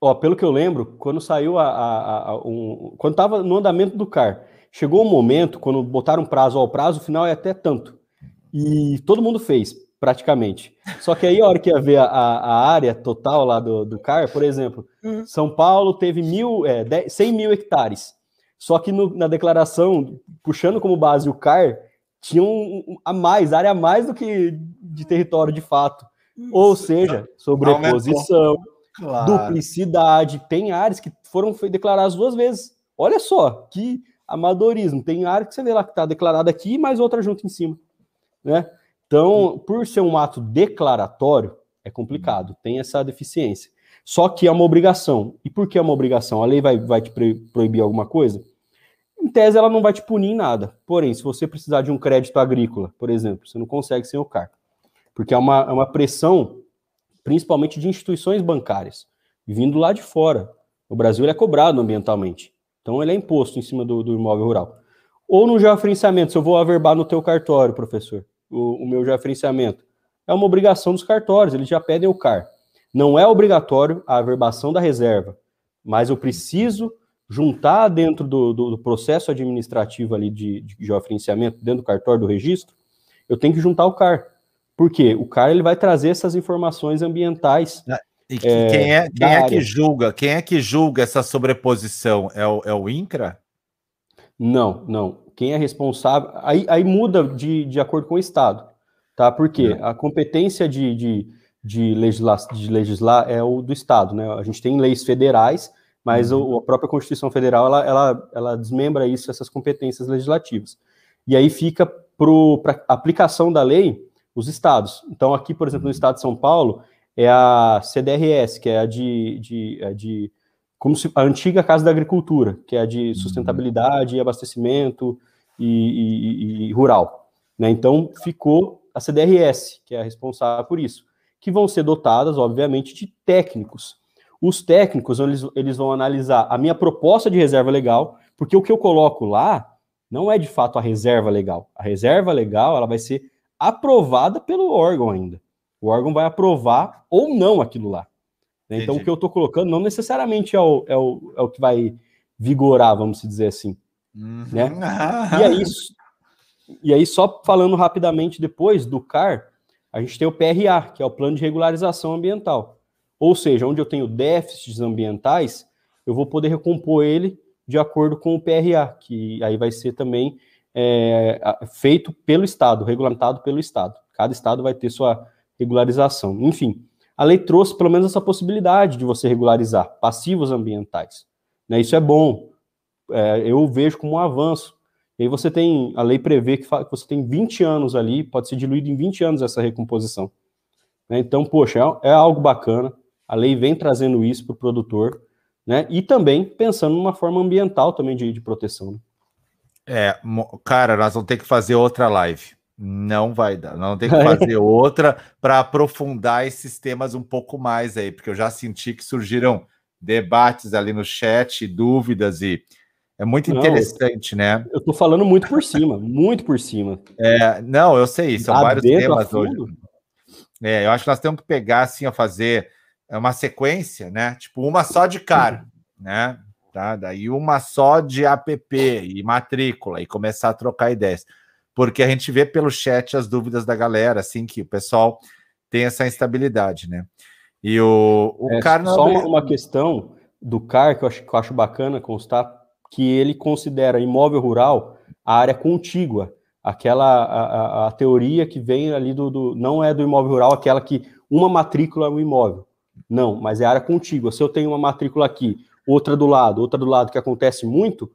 Ó, 0.00 0.14
pelo 0.14 0.36
que 0.36 0.44
eu 0.44 0.52
lembro, 0.52 0.94
quando 0.98 1.20
saiu 1.20 1.58
a, 1.58 1.68
a, 1.68 2.30
a 2.30 2.36
um, 2.36 2.94
quando 2.96 3.16
tava 3.16 3.42
no 3.42 3.56
andamento 3.56 3.96
do 3.96 4.06
CAR, 4.06 4.44
chegou 4.70 5.04
um 5.04 5.10
momento 5.10 5.58
quando 5.58 5.82
botaram 5.82 6.24
prazo 6.24 6.58
ao 6.58 6.68
prazo, 6.68 7.00
o 7.00 7.04
final 7.04 7.26
é 7.26 7.32
até 7.32 7.52
tanto. 7.52 7.98
E 8.54 9.00
todo 9.04 9.20
mundo 9.20 9.40
fez, 9.40 9.74
praticamente. 9.98 10.72
Só 11.00 11.16
que 11.16 11.26
aí 11.26 11.40
a 11.40 11.46
hora 11.46 11.58
que 11.58 11.68
ia 11.68 11.80
ver 11.80 11.96
a, 11.96 12.04
a 12.04 12.68
área 12.70 12.94
total 12.94 13.44
lá 13.44 13.58
do, 13.58 13.84
do 13.84 13.98
CAR, 13.98 14.30
por 14.30 14.44
exemplo, 14.44 14.86
uhum. 15.02 15.26
São 15.26 15.50
Paulo 15.50 15.94
teve 15.94 16.22
mil, 16.22 16.64
é, 16.64 16.84
10, 16.84 17.12
100 17.12 17.32
mil 17.32 17.52
hectares. 17.52 18.14
Só 18.56 18.78
que 18.78 18.92
no, 18.92 19.14
na 19.16 19.26
declaração, 19.26 20.20
puxando 20.42 20.80
como 20.80 20.96
base 20.96 21.28
o 21.28 21.34
CAR, 21.34 21.76
tinham 22.20 22.84
a 23.04 23.12
mais, 23.12 23.52
área 23.52 23.70
a 23.70 23.74
mais 23.74 24.06
do 24.06 24.14
que 24.14 24.58
de 24.80 25.04
território 25.06 25.52
de 25.52 25.60
fato. 25.60 26.04
Ou 26.52 26.76
seja, 26.76 27.28
sobreposição, 27.36 28.56
claro. 28.94 29.32
duplicidade. 29.32 30.42
Tem 30.48 30.70
áreas 30.70 31.00
que 31.00 31.12
foram 31.24 31.54
declaradas 31.70 32.14
duas 32.14 32.34
vezes. 32.34 32.76
Olha 32.96 33.18
só, 33.18 33.68
que 33.72 34.00
amadorismo. 34.26 35.02
Tem 35.02 35.24
área 35.24 35.46
que 35.46 35.54
você 35.54 35.62
vê 35.62 35.72
lá 35.72 35.82
que 35.82 35.90
está 35.90 36.06
declarada 36.06 36.50
aqui, 36.50 36.78
mais 36.78 37.00
outra 37.00 37.22
junto 37.22 37.46
em 37.46 37.48
cima. 37.48 37.78
Né? 38.44 38.70
Então, 39.06 39.58
por 39.66 39.86
ser 39.86 40.00
um 40.00 40.16
ato 40.18 40.40
declaratório, 40.40 41.56
é 41.84 41.90
complicado, 41.90 42.54
tem 42.62 42.78
essa 42.78 43.02
deficiência. 43.02 43.70
Só 44.04 44.28
que 44.28 44.46
é 44.46 44.50
uma 44.50 44.64
obrigação. 44.64 45.34
E 45.44 45.50
por 45.50 45.68
que 45.68 45.78
é 45.78 45.80
uma 45.80 45.92
obrigação? 45.92 46.42
A 46.42 46.46
lei 46.46 46.60
vai, 46.60 46.78
vai 46.78 47.00
te 47.00 47.10
proibir 47.52 47.80
alguma 47.80 48.06
coisa? 48.06 48.42
Em 49.28 49.30
tese, 49.30 49.58
ela 49.58 49.68
não 49.68 49.82
vai 49.82 49.92
te 49.92 50.00
punir 50.00 50.28
em 50.28 50.34
nada. 50.34 50.74
Porém, 50.86 51.12
se 51.12 51.22
você 51.22 51.46
precisar 51.46 51.82
de 51.82 51.90
um 51.90 51.98
crédito 51.98 52.38
agrícola, 52.38 52.94
por 52.98 53.10
exemplo, 53.10 53.46
você 53.46 53.58
não 53.58 53.66
consegue 53.66 54.06
sem 54.06 54.18
o 54.18 54.24
CAR. 54.24 54.50
Porque 55.14 55.34
é 55.34 55.36
uma, 55.36 55.60
é 55.68 55.70
uma 55.70 55.84
pressão, 55.84 56.62
principalmente 57.22 57.78
de 57.78 57.88
instituições 57.88 58.40
bancárias, 58.40 59.06
vindo 59.46 59.78
lá 59.78 59.92
de 59.92 60.00
fora. 60.00 60.50
O 60.88 60.96
Brasil 60.96 61.28
é 61.28 61.34
cobrado 61.34 61.78
ambientalmente. 61.78 62.54
Então, 62.80 63.02
ele 63.02 63.12
é 63.12 63.14
imposto 63.14 63.58
em 63.58 63.62
cima 63.62 63.84
do, 63.84 64.02
do 64.02 64.14
imóvel 64.14 64.46
rural. 64.46 64.78
Ou 65.28 65.46
no 65.46 65.58
geofrenciamento, 65.58 66.32
se 66.32 66.38
eu 66.38 66.42
vou 66.42 66.56
averbar 66.56 66.96
no 66.96 67.04
teu 67.04 67.20
cartório, 67.20 67.74
professor, 67.74 68.24
o, 68.50 68.82
o 68.82 68.88
meu 68.88 69.04
geofrenciamento, 69.04 69.84
é 70.26 70.32
uma 70.32 70.46
obrigação 70.46 70.94
dos 70.94 71.02
cartórios, 71.02 71.52
eles 71.52 71.68
já 71.68 71.78
pedem 71.78 72.08
o 72.08 72.14
CAR. 72.14 72.48
Não 72.94 73.18
é 73.18 73.26
obrigatório 73.26 74.02
a 74.06 74.16
averbação 74.16 74.72
da 74.72 74.80
reserva, 74.80 75.36
mas 75.84 76.08
eu 76.08 76.16
preciso 76.16 76.90
juntar 77.28 77.88
dentro 77.88 78.26
do, 78.26 78.52
do, 78.52 78.70
do 78.70 78.78
processo 78.78 79.30
administrativo 79.30 80.14
ali 80.14 80.30
de, 80.30 80.62
de 80.62 80.76
geofrenciamento, 80.80 81.62
dentro 81.62 81.82
do 81.82 81.86
cartório 81.86 82.20
do 82.20 82.26
registro, 82.26 82.74
eu 83.28 83.36
tenho 83.36 83.52
que 83.52 83.60
juntar 83.60 83.84
o 83.86 83.92
CAR. 83.92 84.24
Por 84.76 84.90
quê? 84.90 85.14
O 85.14 85.26
CAR 85.26 85.50
ele 85.50 85.62
vai 85.62 85.76
trazer 85.76 86.08
essas 86.08 86.34
informações 86.34 87.02
ambientais. 87.02 87.84
Ah, 87.88 88.00
e 88.30 88.36
é, 88.36 88.38
quem 88.70 88.94
é, 88.94 89.10
quem 89.10 89.26
é 89.26 89.48
que 89.48 89.60
julga? 89.60 90.12
Quem 90.12 90.28
é 90.30 90.42
que 90.42 90.60
julga 90.60 91.02
essa 91.02 91.22
sobreposição? 91.22 92.28
É 92.34 92.46
o, 92.46 92.62
é 92.64 92.72
o 92.72 92.88
INCRA? 92.88 93.38
Não, 94.38 94.84
não. 94.86 95.18
Quem 95.36 95.52
é 95.52 95.56
responsável. 95.56 96.30
Aí, 96.42 96.64
aí 96.68 96.84
muda 96.84 97.24
de, 97.24 97.64
de 97.64 97.80
acordo 97.80 98.06
com 98.06 98.14
o 98.14 98.18
Estado. 98.18 98.66
Tá? 99.14 99.32
Porque 99.32 99.76
a 99.82 99.92
competência 99.92 100.68
de, 100.68 100.94
de, 100.94 101.28
de, 101.62 101.94
legislar, 101.94 102.38
de 102.52 102.70
legislar 102.70 103.28
é 103.28 103.42
o 103.42 103.60
do 103.60 103.72
Estado. 103.72 104.14
Né? 104.14 104.28
A 104.32 104.42
gente 104.42 104.62
tem 104.62 104.80
leis 104.80 105.04
federais 105.04 105.72
mas 106.08 106.32
uhum. 106.32 106.54
o, 106.54 106.56
a 106.56 106.62
própria 106.62 106.88
Constituição 106.88 107.30
Federal 107.30 107.66
ela, 107.66 107.84
ela, 107.84 108.28
ela 108.32 108.56
desmembra 108.56 109.06
isso, 109.06 109.30
essas 109.30 109.50
competências 109.50 110.08
legislativas. 110.08 110.78
E 111.26 111.36
aí 111.36 111.50
fica 111.50 111.84
para 111.84 112.82
aplicação 112.88 113.52
da 113.52 113.62
lei 113.62 114.02
os 114.34 114.48
estados. 114.48 115.02
Então, 115.10 115.34
aqui, 115.34 115.52
por 115.52 115.68
exemplo, 115.68 115.84
no 115.84 115.90
estado 115.90 116.14
de 116.14 116.22
São 116.22 116.34
Paulo, 116.34 116.82
é 117.14 117.28
a 117.28 117.82
CDRS, 117.82 118.58
que 118.58 118.70
é 118.70 118.78
a 118.78 118.86
de, 118.86 119.38
de, 119.38 119.84
a 119.84 119.92
de 119.92 120.32
como 120.78 120.96
se, 120.96 121.12
a 121.14 121.20
antiga 121.20 121.62
Casa 121.62 121.84
da 121.84 121.90
Agricultura, 121.90 122.58
que 122.66 122.74
é 122.74 122.80
a 122.80 122.86
de 122.86 123.08
uhum. 123.08 123.14
sustentabilidade 123.14 124.16
e 124.16 124.20
abastecimento, 124.20 125.20
e, 125.58 125.66
e, 125.66 126.68
e 126.68 126.72
rural. 126.72 127.30
Né? 127.58 127.68
Então, 127.68 128.10
ficou 128.24 128.80
a 128.94 129.00
CDRS, 129.00 129.82
que 129.84 129.94
é 129.94 130.00
a 130.00 130.04
responsável 130.04 130.64
por 130.64 130.80
isso, 130.80 131.04
que 131.38 131.50
vão 131.50 131.68
ser 131.68 131.82
dotadas, 131.82 132.38
obviamente, 132.38 132.94
de 132.94 133.12
técnicos. 133.26 133.98
Os 134.40 134.62
técnicos, 134.62 135.18
eles, 135.18 135.44
eles 135.54 135.76
vão 135.76 135.92
analisar 135.92 136.46
a 136.48 136.56
minha 136.56 136.74
proposta 136.74 137.30
de 137.30 137.36
reserva 137.36 137.70
legal, 137.70 138.18
porque 138.36 138.56
o 138.56 138.62
que 138.62 138.70
eu 138.70 138.78
coloco 138.78 139.24
lá 139.24 139.74
não 140.10 140.30
é 140.30 140.38
de 140.38 140.46
fato 140.46 140.78
a 140.78 140.82
reserva 140.82 141.28
legal. 141.28 141.70
A 141.74 141.82
reserva 141.82 142.32
legal 142.32 142.76
ela 142.76 142.86
vai 142.86 142.98
ser 142.98 143.30
aprovada 143.58 144.40
pelo 144.40 144.70
órgão 144.70 145.10
ainda. 145.10 145.40
O 145.80 145.88
órgão 145.88 146.12
vai 146.12 146.24
aprovar 146.24 147.04
ou 147.10 147.34
não 147.34 147.60
aquilo 147.60 147.90
lá. 147.90 148.06
Né? 148.68 148.82
Então, 148.82 148.96
o 148.96 149.02
que 149.02 149.08
eu 149.08 149.14
estou 149.14 149.30
colocando 149.30 149.70
não 149.70 149.80
necessariamente 149.80 150.54
é 150.54 150.60
o, 150.60 150.84
é, 150.86 150.96
o, 150.96 151.34
é 151.36 151.42
o 151.42 151.48
que 151.48 151.60
vai 151.60 151.94
vigorar, 152.38 152.96
vamos 152.96 153.22
dizer 153.22 153.46
assim. 153.46 153.76
Uhum. 154.14 154.44
Né? 154.52 154.70
E, 155.38 155.44
aí, 155.44 155.62
e 156.82 156.94
aí, 156.94 157.06
só 157.06 157.42
falando 157.44 157.76
rapidamente 157.76 158.40
depois 158.40 158.84
do 158.84 159.00
CAR, 159.00 159.48
a 159.92 160.00
gente 160.00 160.18
tem 160.18 160.28
o 160.28 160.32
PRA, 160.32 160.92
que 160.94 161.02
é 161.02 161.06
o 161.06 161.10
Plano 161.10 161.36
de 161.36 161.42
Regularização 161.42 162.12
Ambiental. 162.12 162.77
Ou 163.18 163.34
seja, 163.34 163.66
onde 163.66 163.80
eu 163.80 163.86
tenho 163.86 164.06
déficits 164.06 164.80
ambientais, 164.80 165.66
eu 166.06 166.14
vou 166.14 166.26
poder 166.26 166.48
recompor 166.48 167.04
ele 167.04 167.38
de 167.66 167.78
acordo 167.78 168.16
com 168.16 168.34
o 168.34 168.40
PRA, 168.40 168.96
que 169.00 169.42
aí 169.42 169.56
vai 169.56 169.70
ser 169.70 169.92
também 169.92 170.38
é, 170.74 171.40
feito 171.74 172.12
pelo 172.12 172.44
Estado, 172.44 172.84
regulamentado 172.84 173.40
pelo 173.42 173.58
Estado. 173.58 173.94
Cada 174.12 174.32
Estado 174.32 174.62
vai 174.62 174.74
ter 174.74 174.90
sua 174.90 175.26
regularização. 175.58 176.40
Enfim, 176.40 176.84
a 177.16 177.24
lei 177.24 177.38
trouxe 177.38 177.76
pelo 177.76 177.90
menos 177.90 178.06
essa 178.06 178.20
possibilidade 178.20 178.96
de 178.96 179.04
você 179.04 179.28
regularizar 179.28 179.98
passivos 180.00 180.52
ambientais. 180.52 181.26
Né? 181.68 181.80
Isso 181.80 181.96
é 181.96 182.00
bom, 182.00 182.48
é, 183.10 183.42
eu 183.44 183.66
vejo 183.66 183.98
como 183.98 184.14
um 184.14 184.18
avanço. 184.18 184.74
E 185.18 185.24
aí 185.24 185.28
você 185.28 185.50
tem, 185.50 185.92
a 185.96 186.02
lei 186.02 186.18
prevê 186.18 186.56
que, 186.56 186.62
que, 186.62 186.90
você 186.90 187.06
tem 187.06 187.26
20 187.26 187.64
anos 187.64 187.96
ali, 187.96 188.22
pode 188.22 188.48
ser 188.48 188.56
diluído 188.56 188.88
em 188.88 188.96
20 188.96 189.24
anos 189.24 189.42
essa 189.42 189.60
recomposição. 189.60 190.30
Né? 191.08 191.18
Então, 191.18 191.44
poxa, 191.44 191.80
é, 191.80 192.08
é, 192.10 192.12
algo 192.12 192.40
bacana, 192.40 192.92
a 193.28 193.36
lei 193.36 193.54
vem 193.54 193.74
trazendo 193.74 194.24
isso 194.24 194.46
para 194.46 194.54
o 194.54 194.56
produtor, 194.56 195.20
né? 195.66 195.86
e 195.90 196.00
também 196.00 196.44
pensando 196.44 196.96
numa 196.96 197.12
forma 197.12 197.40
ambiental 197.40 197.92
também 197.92 198.16
de, 198.16 198.32
de 198.32 198.40
proteção. 198.40 198.92
Né? 198.92 198.98
É, 199.86 200.18
cara, 200.64 200.96
nós 200.96 201.12
vamos 201.12 201.26
ter 201.26 201.36
que 201.36 201.44
fazer 201.44 201.74
outra 201.74 202.08
live. 202.08 202.56
Não 202.76 203.34
vai 203.34 203.56
dar. 203.56 203.76
Não 203.76 203.98
tem 203.98 204.08
que 204.08 204.16
fazer 204.22 204.56
outra 204.56 205.18
para 205.40 205.58
aprofundar 205.58 206.46
esses 206.46 206.78
temas 206.78 207.14
um 207.14 207.22
pouco 207.22 207.58
mais 207.58 207.96
aí, 207.96 208.10
porque 208.10 208.30
eu 208.30 208.34
já 208.34 208.50
senti 208.50 208.94
que 208.94 209.04
surgiram 209.04 209.66
debates 210.00 210.74
ali 210.74 210.92
no 210.92 211.04
chat, 211.04 211.66
dúvidas 211.66 212.40
e 212.40 212.62
é 213.18 213.24
muito 213.24 213.52
não, 213.52 213.58
interessante, 213.60 214.36
né? 214.36 214.64
Eu 214.72 214.80
tô 214.80 214.92
falando 214.92 215.24
muito 215.24 215.48
por 215.48 215.60
cima, 215.60 215.98
muito 215.98 216.44
por 216.44 216.60
cima. 216.60 217.00
É, 217.18 217.60
não, 217.62 217.98
eu 217.98 218.06
sei, 218.06 218.38
são 218.38 218.54
vários 218.54 218.84
temas 218.84 219.34
hoje. 219.34 219.52
É, 220.62 220.86
eu 220.86 220.90
acho 220.92 221.02
que 221.02 221.10
nós 221.10 221.18
temos 221.18 221.40
que 221.40 221.46
pegar 221.46 221.82
assim, 221.82 222.06
a 222.06 222.12
fazer 222.12 222.70
uma 223.16 223.32
sequência, 223.32 224.10
né? 224.10 224.34
Tipo, 224.34 224.66
uma 224.66 224.84
só 224.84 225.06
de 225.06 225.20
cara, 225.20 225.64
né? 225.98 226.38
Tá? 226.72 226.96
Daí 226.96 227.30
uma 227.30 227.58
só 227.60 228.00
de 228.00 228.24
app 228.24 228.60
e 228.72 229.22
matrícula 229.22 230.02
e 230.02 230.06
começar 230.06 230.50
a 230.50 230.54
trocar 230.54 230.90
ideias. 230.90 231.24
Porque 231.74 232.02
a 232.02 232.08
gente 232.08 232.30
vê 232.30 232.44
pelo 232.44 232.70
chat 232.70 233.16
as 233.16 233.26
dúvidas 233.26 233.64
da 233.64 233.74
galera, 233.74 234.20
assim, 234.20 234.44
que 234.44 234.60
o 234.60 234.66
pessoal 234.66 235.18
tem 235.70 235.84
essa 235.84 236.06
instabilidade, 236.06 236.88
né? 236.88 237.06
E 237.62 237.80
o, 237.80 238.34
o 238.38 238.52
é, 238.52 238.60
CAR. 238.60 238.84
Só 238.84 239.08
uma, 239.08 239.24
uma 239.24 239.46
questão 239.46 240.12
do 240.40 240.60
CAR 240.60 240.98
que 240.98 241.04
eu 241.04 241.08
acho, 241.08 241.22
que 241.22 241.34
eu 241.34 241.38
acho 241.38 241.54
bacana 241.54 242.00
constar, 242.00 242.52
que 242.90 243.02
ele 243.02 243.34
considera 243.34 243.98
imóvel 243.98 244.40
rural 244.40 244.98
a 245.24 245.36
área 245.36 245.54
contígua, 245.54 246.32
aquela 246.62 247.24
a, 247.24 247.42
a, 247.84 247.88
a 247.88 247.92
teoria 247.92 248.46
que 248.46 248.60
vem 248.60 248.92
ali 248.92 249.12
do, 249.12 249.30
do, 249.30 249.54
não 249.54 249.82
é 249.82 249.92
do 249.92 250.02
imóvel 250.02 250.32
rural, 250.32 250.52
aquela 250.52 250.80
que 250.80 251.10
uma 251.30 251.48
matrícula 251.48 252.06
é 252.06 252.10
um 252.10 252.20
imóvel. 252.20 252.67
Não, 253.08 253.34
mas 253.36 253.60
é 253.60 253.64
área 253.64 253.80
contígua. 253.80 254.30
Se 254.30 254.42
eu 254.42 254.48
tenho 254.48 254.70
uma 254.70 254.78
matrícula 254.78 255.24
aqui, 255.24 255.56
outra 255.86 256.16
do 256.16 256.26
lado, 256.26 256.60
outra 256.60 256.78
do 256.78 256.84
lado, 256.84 257.10
que 257.10 257.18
acontece 257.18 257.66
muito, 257.66 258.10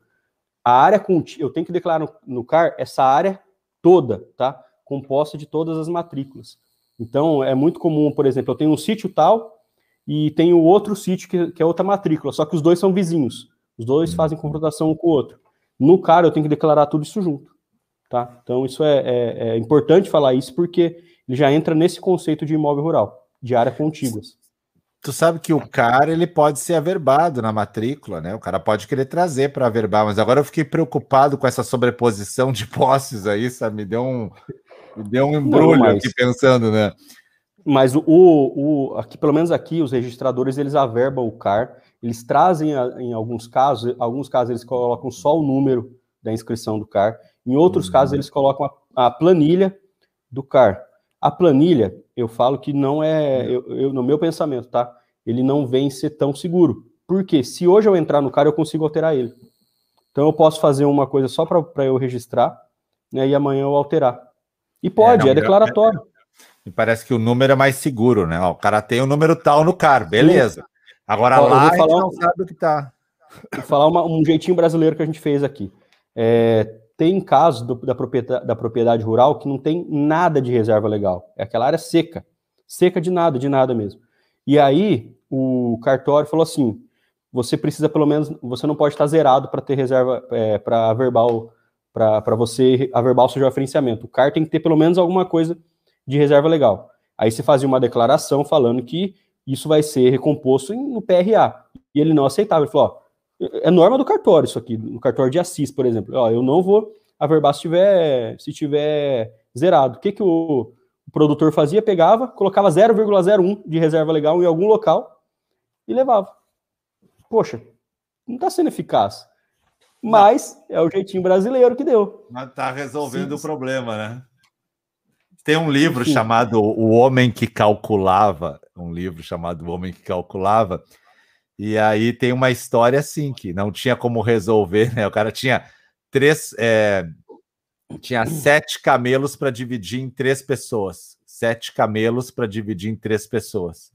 a 0.64 0.72
área 0.72 1.00
contígua, 1.00 1.46
eu 1.46 1.50
tenho 1.52 1.66
que 1.66 1.72
declarar 1.72 2.00
no, 2.00 2.10
no 2.26 2.44
CAR 2.44 2.76
essa 2.78 3.04
área 3.04 3.40
toda, 3.82 4.24
tá? 4.38 4.64
Composta 4.86 5.38
de 5.38 5.46
todas 5.46 5.78
as 5.78 5.88
matrículas. 5.88 6.58
Então, 7.00 7.44
é 7.44 7.56
muito 7.56 7.80
comum, 7.80 8.12
por 8.12 8.26
exemplo, 8.26 8.54
eu 8.54 8.58
tenho 8.58 8.72
um 8.72 8.78
sítio 8.78 9.10
tal 9.10 9.60
e 10.08 10.32
tenho 10.32 10.60
outro 10.60 10.96
sítio 10.96 11.28
que, 11.28 11.52
que 11.52 11.62
é 11.62 11.66
outra 11.66 11.84
matrícula, 11.84 12.32
só 12.32 12.46
que 12.46 12.56
os 12.56 12.62
dois 12.62 12.78
são 12.78 12.94
vizinhos. 12.94 13.50
Os 13.78 13.86
dois 13.86 14.12
uhum. 14.12 14.16
fazem 14.16 14.38
confrontação 14.38 14.92
um 14.92 14.96
com 14.96 15.08
o 15.08 15.12
outro. 15.12 15.40
No 15.80 16.00
cara, 16.00 16.28
eu 16.28 16.32
tenho 16.32 16.44
que 16.44 16.50
declarar 16.50 16.86
tudo 16.86 17.04
isso 17.04 17.22
junto. 17.22 17.52
Tá? 18.10 18.40
Então, 18.44 18.64
isso 18.64 18.84
é, 18.84 19.00
é, 19.00 19.50
é 19.50 19.58
importante 19.58 20.10
falar 20.10 20.36
isso 20.36 20.54
porque 20.54 21.04
ele 21.28 21.36
já 21.36 21.52
entra 21.52 21.74
nesse 21.74 22.00
conceito 22.00 22.46
de 22.46 22.54
imóvel 22.54 22.84
rural, 22.84 23.28
de 23.42 23.56
área 23.56 23.72
contíguas. 23.72 24.38
Tu 25.04 25.12
sabe 25.12 25.38
que 25.38 25.52
o 25.52 25.68
cara 25.68 26.14
ele 26.14 26.26
pode 26.26 26.60
ser 26.60 26.76
averbado 26.76 27.42
na 27.42 27.52
matrícula, 27.52 28.22
né? 28.22 28.34
O 28.34 28.40
cara 28.40 28.58
pode 28.58 28.88
querer 28.88 29.04
trazer 29.04 29.52
para 29.52 29.68
averbar, 29.68 30.06
mas 30.06 30.18
agora 30.18 30.40
eu 30.40 30.46
fiquei 30.46 30.64
preocupado 30.64 31.38
com 31.38 31.46
essa 31.46 31.62
sobreposição 31.62 32.54
de 32.54 32.66
posses 32.66 33.28
aí, 33.28 33.50
sabe? 33.50 33.76
Me 33.76 33.86
deu 33.86 34.02
um, 34.02 34.32
me 34.96 35.04
deu 35.04 35.28
um 35.28 35.36
embrulho 35.36 35.78
Não, 35.78 35.88
mas... 35.88 35.98
aqui 35.98 36.14
pensando, 36.16 36.72
né? 36.72 36.94
Mas 37.66 37.96
o, 37.96 38.04
o, 38.06 38.96
aqui, 38.98 39.18
pelo 39.18 39.34
menos 39.34 39.52
aqui, 39.52 39.82
os 39.82 39.92
registradores 39.92 40.58
eles 40.58 40.76
averbam 40.76 41.28
o 41.28 41.32
CAR, 41.32 41.78
eles 42.02 42.24
trazem 42.24 42.72
em 42.98 43.14
alguns 43.14 43.48
casos, 43.48 43.96
alguns 44.00 44.30
casos 44.30 44.52
eles 44.52 44.64
colocam 44.64 45.12
só 45.12 45.38
o 45.38 45.44
número 45.44 45.98
da 46.22 46.32
inscrição 46.32 46.80
do 46.80 46.86
CAR, 46.86 47.18
em 47.46 47.56
outros 47.56 47.88
uhum. 47.88 47.92
casos 47.92 48.14
eles 48.14 48.30
colocam 48.30 48.70
a, 48.96 49.08
a, 49.08 49.12
planilha 49.12 49.78
do 50.32 50.44
CAR. 50.44 50.82
A 51.24 51.32
planilha, 51.32 51.96
eu 52.18 52.28
falo 52.28 52.58
que 52.58 52.74
não 52.74 53.02
é, 53.02 53.46
eu, 53.50 53.66
eu, 53.78 53.94
no 53.94 54.04
meu 54.04 54.20
pensamento, 54.20 54.68
tá? 54.68 54.94
Ele 55.26 55.42
não 55.42 55.66
vem 55.66 55.90
ser 55.90 56.10
tão 56.10 56.36
seguro. 56.36 56.84
Porque 57.08 57.46
se 57.46 57.66
hoje 57.66 57.88
eu 57.88 57.96
entrar 57.96 58.20
no 58.20 58.30
CAR, 58.30 58.46
eu 58.46 58.52
consigo 58.52 58.84
alterar 58.84 59.16
ele. 59.16 59.32
Então 60.12 60.26
eu 60.26 60.34
posso 60.34 60.60
fazer 60.60 60.84
uma 60.84 61.08
coisa 61.08 61.30
só 61.30 61.46
para 61.46 61.86
eu 61.86 61.96
registrar, 61.96 62.60
né, 63.10 63.26
e 63.26 63.34
amanhã 63.34 63.62
eu 63.62 63.74
alterar. 63.74 64.20
E 64.84 64.90
pode, 64.90 65.22
é, 65.22 65.26
não, 65.26 65.32
é 65.32 65.36
declaratório. 65.36 66.02
Me 66.66 66.74
parece 66.74 67.06
que 67.06 67.14
o 67.14 67.20
número 67.20 67.54
é 67.54 67.56
mais 67.56 67.78
seguro, 67.78 68.28
né? 68.28 68.38
Ó, 68.42 68.52
o 68.52 68.56
cara 68.56 68.82
tem 68.82 69.00
o 69.00 69.06
um 69.06 69.08
número 69.08 69.34
tal 69.34 69.64
no 69.64 69.74
CAR, 69.74 70.10
beleza. 70.10 70.62
Sim. 70.62 70.68
Agora 71.08 71.42
Ó, 71.42 71.48
lá 71.48 71.74
falar, 71.74 72.02
não 72.02 72.12
sabe 72.12 72.44
o 72.44 72.46
que 72.46 72.54
tá. 72.54 72.92
Vou 73.56 73.64
falar 73.64 73.88
uma, 73.88 74.06
um 74.06 74.26
jeitinho 74.26 74.58
brasileiro 74.58 74.94
que 74.94 75.04
a 75.04 75.06
gente 75.06 75.22
fez 75.22 75.42
aqui. 75.42 75.72
É, 76.14 76.83
tem 76.96 77.20
casos 77.20 77.62
do, 77.64 77.76
da, 77.76 77.96
propriedade, 77.96 78.46
da 78.46 78.56
propriedade 78.56 79.04
rural 79.04 79.40
que 79.40 79.48
não 79.48 79.58
tem 79.58 79.86
nada 79.90 80.42
de 80.42 80.52
reserva 80.52 80.88
legal. 80.88 81.32
É 81.36 81.44
aquela 81.44 81.66
área 81.66 81.78
seca. 81.78 82.26
Seca 82.68 83.02
de 83.02 83.12
nada, 83.12 83.38
de 83.38 83.50
nada 83.50 83.74
mesmo. 83.74 84.02
E 84.46 84.60
aí 84.60 85.16
o 85.30 85.80
cartório 85.84 86.30
falou 86.30 86.44
assim: 86.44 86.82
você 87.32 87.58
precisa 87.58 87.90
pelo 87.90 88.06
menos, 88.06 88.32
você 88.42 88.68
não 88.68 88.76
pode 88.76 88.94
estar 88.94 89.08
zerado 89.08 89.50
para 89.50 89.62
ter 89.62 89.76
reserva, 89.76 90.24
é, 90.32 90.58
para 90.58 90.94
verbal, 90.94 91.52
para 91.92 92.36
você 92.36 92.90
averbar 92.94 93.26
o 93.26 93.30
seu 93.30 93.44
referenciamento. 93.44 94.06
O 94.06 94.10
CAR 94.10 94.32
tem 94.32 94.44
que 94.44 94.52
ter 94.52 94.60
pelo 94.60 94.78
menos 94.78 94.98
alguma 94.98 95.26
coisa 95.26 95.58
de 96.06 96.18
reserva 96.18 96.48
legal. 96.48 96.90
Aí 97.18 97.32
você 97.32 97.42
fazia 97.42 97.68
uma 97.68 97.80
declaração 97.80 98.44
falando 98.44 98.84
que 98.84 99.16
isso 99.46 99.68
vai 99.68 99.84
ser 99.84 100.10
recomposto 100.10 100.74
no 100.74 101.02
PRA. 101.02 101.66
E 101.94 102.00
ele 102.00 102.14
não 102.14 102.26
aceitava. 102.26 102.64
Ele 102.64 102.72
falou: 102.72 102.88
ó, 102.88 103.03
é 103.40 103.72
norma 103.72 103.98
do 103.98 104.06
cartório 104.06 104.48
isso 104.48 104.60
aqui, 104.60 104.78
no 104.78 105.00
cartório 105.00 105.32
de 105.32 105.40
Assis, 105.40 105.72
por 105.72 105.86
exemplo. 105.86 106.16
Ó, 106.16 106.30
eu 106.30 106.42
não 106.42 106.62
vou 106.62 106.92
averbar 107.20 107.54
se 107.54 107.62
tiver, 107.62 108.40
se 108.40 108.52
tiver 108.52 109.34
zerado. 109.58 109.98
O 109.98 110.00
que, 110.00 110.12
que 110.12 110.24
o, 110.24 110.74
o 111.08 111.12
produtor 111.12 111.52
fazia? 111.52 111.82
Pegava, 111.82 112.28
colocava 112.28 112.70
0,01 112.70 113.62
de 113.66 113.80
reserva 113.80 114.12
legal 114.12 114.42
em 114.42 114.46
algum 114.46 114.68
local 114.68 115.22
e 115.88 115.94
levava. 115.94 116.32
Poxa, 117.30 117.62
não 118.28 118.36
está 118.36 118.50
sendo 118.50 118.68
eficaz. 118.68 119.28
Mas 120.02 120.58
é 120.70 120.82
o 120.82 120.90
jeitinho 120.90 121.24
brasileiro 121.24 121.76
que 121.76 121.84
deu. 121.84 122.28
Mas 122.30 122.50
está 122.50 122.72
resolvendo 122.72 123.30
Sim. 123.30 123.36
o 123.36 123.42
problema, 123.42 123.98
né? 123.98 124.22
Tem 125.44 125.56
um 125.58 125.72
livro 125.72 126.04
Sim. 126.04 126.14
chamado 126.14 126.62
O 126.62 126.90
Homem 126.90 127.32
que 127.32 127.48
Calculava, 127.48 128.60
um 128.76 128.92
livro 128.94 129.24
chamado 129.24 129.66
O 129.66 129.70
Homem 129.70 129.94
que 129.94 130.02
Calculava, 130.02 130.84
e 131.58 131.78
aí 131.78 132.14
tem 132.14 132.32
uma 132.32 132.50
história 132.52 133.00
assim 133.00 133.32
que 133.34 133.54
não 133.54 133.72
tinha 133.72 133.96
como 133.96 134.22
resolver, 134.22 134.94
né? 134.94 135.06
O 135.06 135.12
cara 135.12 135.32
tinha 135.32 135.66
três, 136.10 136.54
é, 136.58 137.06
tinha 138.02 138.26
sete 138.26 138.82
camelos 138.82 139.36
para 139.36 139.52
dividir 139.52 140.00
em 140.00 140.10
três 140.10 140.42
pessoas, 140.42 141.18
sete 141.26 141.74
camelos 141.74 142.32
para 142.32 142.48
dividir 142.48 142.90
em 142.90 142.96
três 142.96 143.28
pessoas. 143.28 143.92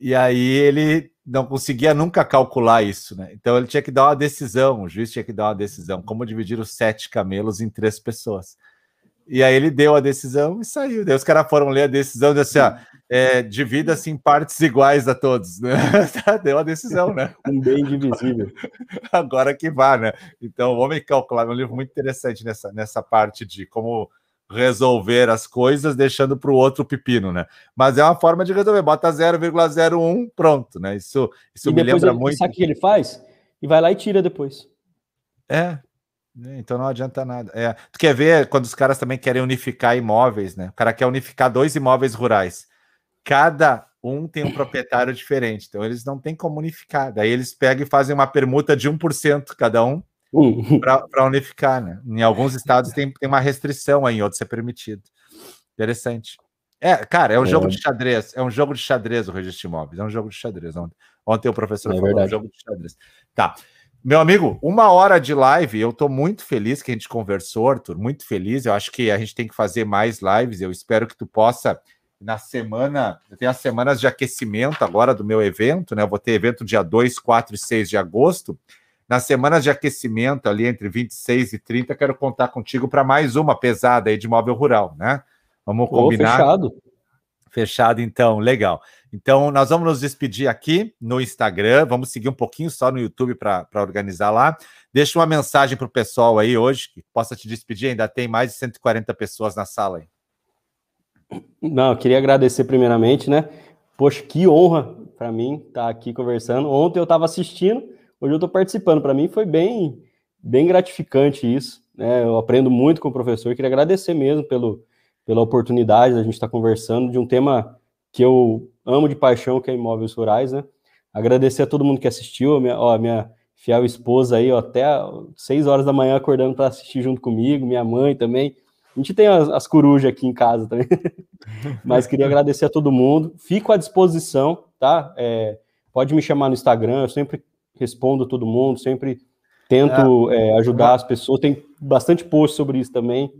E 0.00 0.14
aí 0.14 0.36
ele 0.36 1.12
não 1.24 1.46
conseguia 1.46 1.94
nunca 1.94 2.24
calcular 2.24 2.82
isso, 2.82 3.16
né? 3.16 3.30
Então 3.32 3.56
ele 3.56 3.68
tinha 3.68 3.82
que 3.82 3.92
dar 3.92 4.08
uma 4.08 4.16
decisão, 4.16 4.82
o 4.82 4.88
juiz 4.88 5.12
tinha 5.12 5.22
que 5.22 5.32
dar 5.32 5.48
uma 5.48 5.54
decisão, 5.54 6.02
como 6.02 6.26
dividir 6.26 6.58
os 6.58 6.72
sete 6.72 7.08
camelos 7.08 7.60
em 7.60 7.70
três 7.70 8.00
pessoas. 8.00 8.56
E 9.26 9.42
aí 9.42 9.54
ele 9.54 9.70
deu 9.70 9.94
a 9.94 10.00
decisão 10.00 10.60
e 10.60 10.64
saiu. 10.64 11.04
Daí 11.04 11.16
os 11.16 11.24
caras 11.24 11.48
foram 11.48 11.68
ler 11.68 11.84
a 11.84 11.86
decisão 11.86 12.34
e 12.34 12.40
assim, 12.40 12.58
ó, 12.58 12.74
é, 13.08 13.42
divida-se 13.42 14.10
em 14.10 14.16
partes 14.16 14.58
iguais 14.60 15.06
a 15.06 15.14
todos, 15.14 15.60
né? 15.60 15.72
Deu 16.42 16.58
a 16.58 16.62
decisão, 16.62 17.12
né? 17.12 17.34
Um 17.46 17.60
bem 17.60 17.84
divisível. 17.84 18.50
Agora 19.12 19.54
que 19.54 19.70
vá, 19.70 19.98
né? 19.98 20.12
Então, 20.40 20.72
o 20.72 20.78
Homem 20.78 21.04
Calculável 21.04 21.52
é 21.52 21.54
um 21.54 21.58
livro 21.58 21.74
muito 21.74 21.90
interessante 21.90 22.42
nessa, 22.42 22.72
nessa 22.72 23.02
parte 23.02 23.44
de 23.44 23.66
como 23.66 24.10
resolver 24.50 25.28
as 25.28 25.46
coisas 25.46 25.94
deixando 25.94 26.38
para 26.38 26.50
o 26.50 26.54
outro 26.54 26.84
pepino, 26.84 27.32
né? 27.32 27.46
Mas 27.76 27.98
é 27.98 28.04
uma 28.04 28.18
forma 28.18 28.44
de 28.44 28.52
resolver, 28.52 28.80
bota 28.82 29.10
0,01, 29.10 30.30
pronto, 30.34 30.80
né? 30.80 30.96
Isso, 30.96 31.30
isso 31.54 31.70
e 31.70 31.74
me 31.74 31.82
lembra 31.82 32.10
ele, 32.10 32.18
muito. 32.18 32.38
Sabe 32.38 32.52
o 32.52 32.56
que 32.56 32.62
ele 32.62 32.76
faz? 32.76 33.22
E 33.60 33.66
vai 33.66 33.80
lá 33.80 33.92
e 33.92 33.94
tira 33.94 34.22
depois. 34.22 34.68
É? 35.48 35.78
Então 36.36 36.78
não 36.78 36.86
adianta 36.86 37.24
nada. 37.24 37.50
É, 37.54 37.74
tu 37.90 37.98
quer 37.98 38.14
ver 38.14 38.48
quando 38.48 38.64
os 38.64 38.74
caras 38.74 38.98
também 38.98 39.18
querem 39.18 39.42
unificar 39.42 39.96
imóveis, 39.96 40.56
né? 40.56 40.68
O 40.68 40.72
cara 40.72 40.92
quer 40.92 41.06
unificar 41.06 41.50
dois 41.50 41.76
imóveis 41.76 42.14
rurais. 42.14 42.66
Cada 43.24 43.86
um 44.02 44.26
tem 44.26 44.44
um 44.44 44.52
proprietário 44.54 45.12
diferente, 45.12 45.66
então 45.68 45.84
eles 45.84 46.04
não 46.04 46.18
têm 46.18 46.34
como 46.34 46.58
unificar. 46.58 47.12
Daí 47.12 47.30
eles 47.30 47.54
pegam 47.54 47.86
e 47.86 47.88
fazem 47.88 48.14
uma 48.14 48.26
permuta 48.26 48.76
de 48.76 48.88
1% 48.90 49.54
cada 49.56 49.84
um 49.84 50.02
Uhum. 50.32 50.80
para 50.80 51.26
unificar, 51.26 51.82
né? 51.82 52.00
Em 52.06 52.22
alguns 52.22 52.54
estados 52.54 52.90
tem, 52.92 53.12
tem 53.12 53.28
uma 53.28 53.38
restrição 53.38 54.06
aí, 54.06 54.16
em 54.16 54.22
outros 54.22 54.40
é 54.40 54.46
permitido. 54.46 55.02
Interessante. 55.74 56.38
É, 56.80 56.96
cara, 56.96 57.34
é 57.34 57.38
um 57.38 57.44
é. 57.44 57.46
jogo 57.46 57.68
de 57.68 57.78
xadrez, 57.80 58.32
é 58.34 58.42
um 58.42 58.50
jogo 58.50 58.72
de 58.72 58.80
xadrez 58.80 59.28
o 59.28 59.32
registro 59.32 59.60
de 59.60 59.66
imóveis, 59.66 60.00
é 60.00 60.02
um 60.04 60.08
jogo 60.08 60.30
de 60.30 60.34
xadrez. 60.34 60.74
Ontem, 60.74 60.96
ontem 61.26 61.48
o 61.48 61.52
professor 61.52 61.92
é 61.92 61.96
falou, 61.96 62.18
é 62.18 62.24
um 62.24 62.28
jogo 62.28 62.48
de 62.48 62.58
xadrez. 62.58 62.96
Tá. 63.34 63.54
Meu 64.04 64.18
amigo, 64.18 64.58
uma 64.60 64.90
hora 64.90 65.20
de 65.20 65.32
live, 65.32 65.78
eu 65.78 65.92
tô 65.92 66.08
muito 66.08 66.44
feliz 66.44 66.82
que 66.82 66.90
a 66.90 66.94
gente 66.94 67.08
conversou, 67.08 67.70
Arthur, 67.70 67.96
muito 67.96 68.26
feliz. 68.26 68.66
Eu 68.66 68.72
acho 68.72 68.90
que 68.90 69.12
a 69.12 69.18
gente 69.18 69.32
tem 69.32 69.46
que 69.46 69.54
fazer 69.54 69.84
mais 69.84 70.20
lives. 70.20 70.60
Eu 70.60 70.72
espero 70.72 71.06
que 71.06 71.16
tu 71.16 71.24
possa, 71.24 71.80
na 72.20 72.36
semana, 72.36 73.20
eu 73.30 73.36
tenho 73.36 73.50
as 73.50 73.58
semanas 73.58 74.00
de 74.00 74.08
aquecimento 74.08 74.82
agora 74.82 75.14
do 75.14 75.24
meu 75.24 75.40
evento, 75.40 75.94
né? 75.94 76.02
Eu 76.02 76.08
vou 76.08 76.18
ter 76.18 76.32
evento 76.32 76.64
dia 76.64 76.82
2, 76.82 77.16
4 77.20 77.54
e 77.54 77.58
6 77.58 77.90
de 77.90 77.96
agosto. 77.96 78.58
Nas 79.08 79.24
semanas 79.24 79.62
de 79.62 79.70
aquecimento, 79.70 80.48
ali 80.48 80.66
entre 80.66 80.88
26 80.88 81.52
e 81.52 81.58
30, 81.60 81.94
quero 81.94 82.14
contar 82.16 82.48
contigo 82.48 82.88
para 82.88 83.04
mais 83.04 83.36
uma 83.36 83.54
pesada 83.54 84.10
aí 84.10 84.18
de 84.18 84.26
móvel 84.26 84.54
rural, 84.54 84.96
né? 84.98 85.22
Vamos 85.64 85.88
combinar. 85.88 86.34
Oh, 86.34 86.36
fechado. 86.38 86.82
Fechado, 87.52 88.00
então, 88.00 88.38
legal. 88.38 88.80
Então, 89.12 89.50
nós 89.50 89.68
vamos 89.68 89.86
nos 89.86 90.00
despedir 90.00 90.48
aqui 90.48 90.94
no 90.98 91.20
Instagram, 91.20 91.84
vamos 91.84 92.10
seguir 92.10 92.30
um 92.30 92.34
pouquinho 92.34 92.70
só 92.70 92.90
no 92.90 92.98
YouTube 92.98 93.34
para 93.34 93.68
organizar 93.74 94.30
lá. 94.30 94.56
Deixa 94.90 95.18
uma 95.18 95.26
mensagem 95.26 95.76
para 95.76 95.86
o 95.86 95.90
pessoal 95.90 96.38
aí 96.38 96.56
hoje, 96.56 96.88
que 96.94 97.04
possa 97.12 97.36
te 97.36 97.46
despedir, 97.46 97.90
ainda 97.90 98.08
tem 98.08 98.26
mais 98.26 98.52
de 98.52 98.56
140 98.56 99.12
pessoas 99.12 99.54
na 99.54 99.66
sala 99.66 99.98
aí. 99.98 101.40
Não, 101.60 101.92
eu 101.92 101.98
queria 101.98 102.16
agradecer 102.16 102.64
primeiramente, 102.64 103.28
né? 103.28 103.50
Poxa, 103.98 104.22
que 104.22 104.48
honra 104.48 104.94
para 105.18 105.30
mim 105.30 105.56
estar 105.56 105.84
tá 105.84 105.88
aqui 105.90 106.14
conversando. 106.14 106.70
Ontem 106.70 106.98
eu 106.98 107.04
estava 107.04 107.26
assistindo, 107.26 107.82
hoje 108.18 108.32
eu 108.32 108.36
estou 108.36 108.48
participando. 108.48 109.02
Para 109.02 109.12
mim 109.12 109.28
foi 109.28 109.44
bem, 109.44 110.02
bem 110.42 110.66
gratificante 110.66 111.46
isso. 111.46 111.82
Né? 111.94 112.24
Eu 112.24 112.38
aprendo 112.38 112.70
muito 112.70 113.00
com 113.00 113.08
o 113.08 113.12
professor. 113.12 113.54
Queria 113.54 113.68
agradecer 113.68 114.14
mesmo 114.14 114.42
pelo, 114.42 114.82
pela 115.24 115.40
oportunidade 115.40 116.14
da 116.14 116.22
gente 116.22 116.34
estar 116.34 116.46
tá 116.46 116.50
conversando 116.50 117.10
de 117.10 117.18
um 117.18 117.26
tema 117.26 117.78
que 118.12 118.22
eu 118.22 118.68
amo 118.84 119.08
de 119.08 119.14
paixão, 119.14 119.60
que 119.60 119.70
é 119.70 119.74
imóveis 119.74 120.12
rurais, 120.12 120.52
né? 120.52 120.64
Agradecer 121.12 121.62
a 121.62 121.66
todo 121.66 121.84
mundo 121.84 122.00
que 122.00 122.08
assistiu, 122.08 122.56
a 122.56 122.60
minha, 122.60 122.78
ó, 122.78 122.94
a 122.94 122.98
minha 122.98 123.30
fiel 123.54 123.84
esposa 123.84 124.36
aí, 124.36 124.50
ó, 124.50 124.58
até 124.58 124.84
6 125.36 125.66
horas 125.66 125.86
da 125.86 125.92
manhã 125.92 126.16
acordando 126.16 126.54
para 126.54 126.66
assistir 126.66 127.02
junto 127.02 127.20
comigo, 127.20 127.66
minha 127.66 127.84
mãe 127.84 128.16
também. 128.16 128.56
A 128.94 129.00
gente 129.00 129.14
tem 129.14 129.26
as, 129.26 129.48
as 129.48 129.66
corujas 129.66 130.10
aqui 130.10 130.26
em 130.26 130.34
casa 130.34 130.66
também. 130.66 130.86
Mas 131.84 132.06
queria 132.06 132.26
agradecer 132.26 132.64
a 132.64 132.70
todo 132.70 132.92
mundo. 132.92 133.34
Fico 133.38 133.72
à 133.72 133.76
disposição, 133.76 134.64
tá? 134.78 135.14
É, 135.16 135.58
pode 135.92 136.14
me 136.14 136.20
chamar 136.20 136.48
no 136.48 136.54
Instagram, 136.54 137.02
eu 137.02 137.08
sempre 137.08 137.42
respondo 137.78 138.26
todo 138.26 138.44
mundo, 138.44 138.78
sempre 138.78 139.18
tento 139.68 140.30
é, 140.30 140.48
é, 140.48 140.58
ajudar 140.58 140.94
as 140.94 141.04
pessoas. 141.04 141.40
Tem 141.40 141.62
bastante 141.80 142.24
post 142.24 142.56
sobre 142.56 142.78
isso 142.78 142.92
também. 142.92 143.32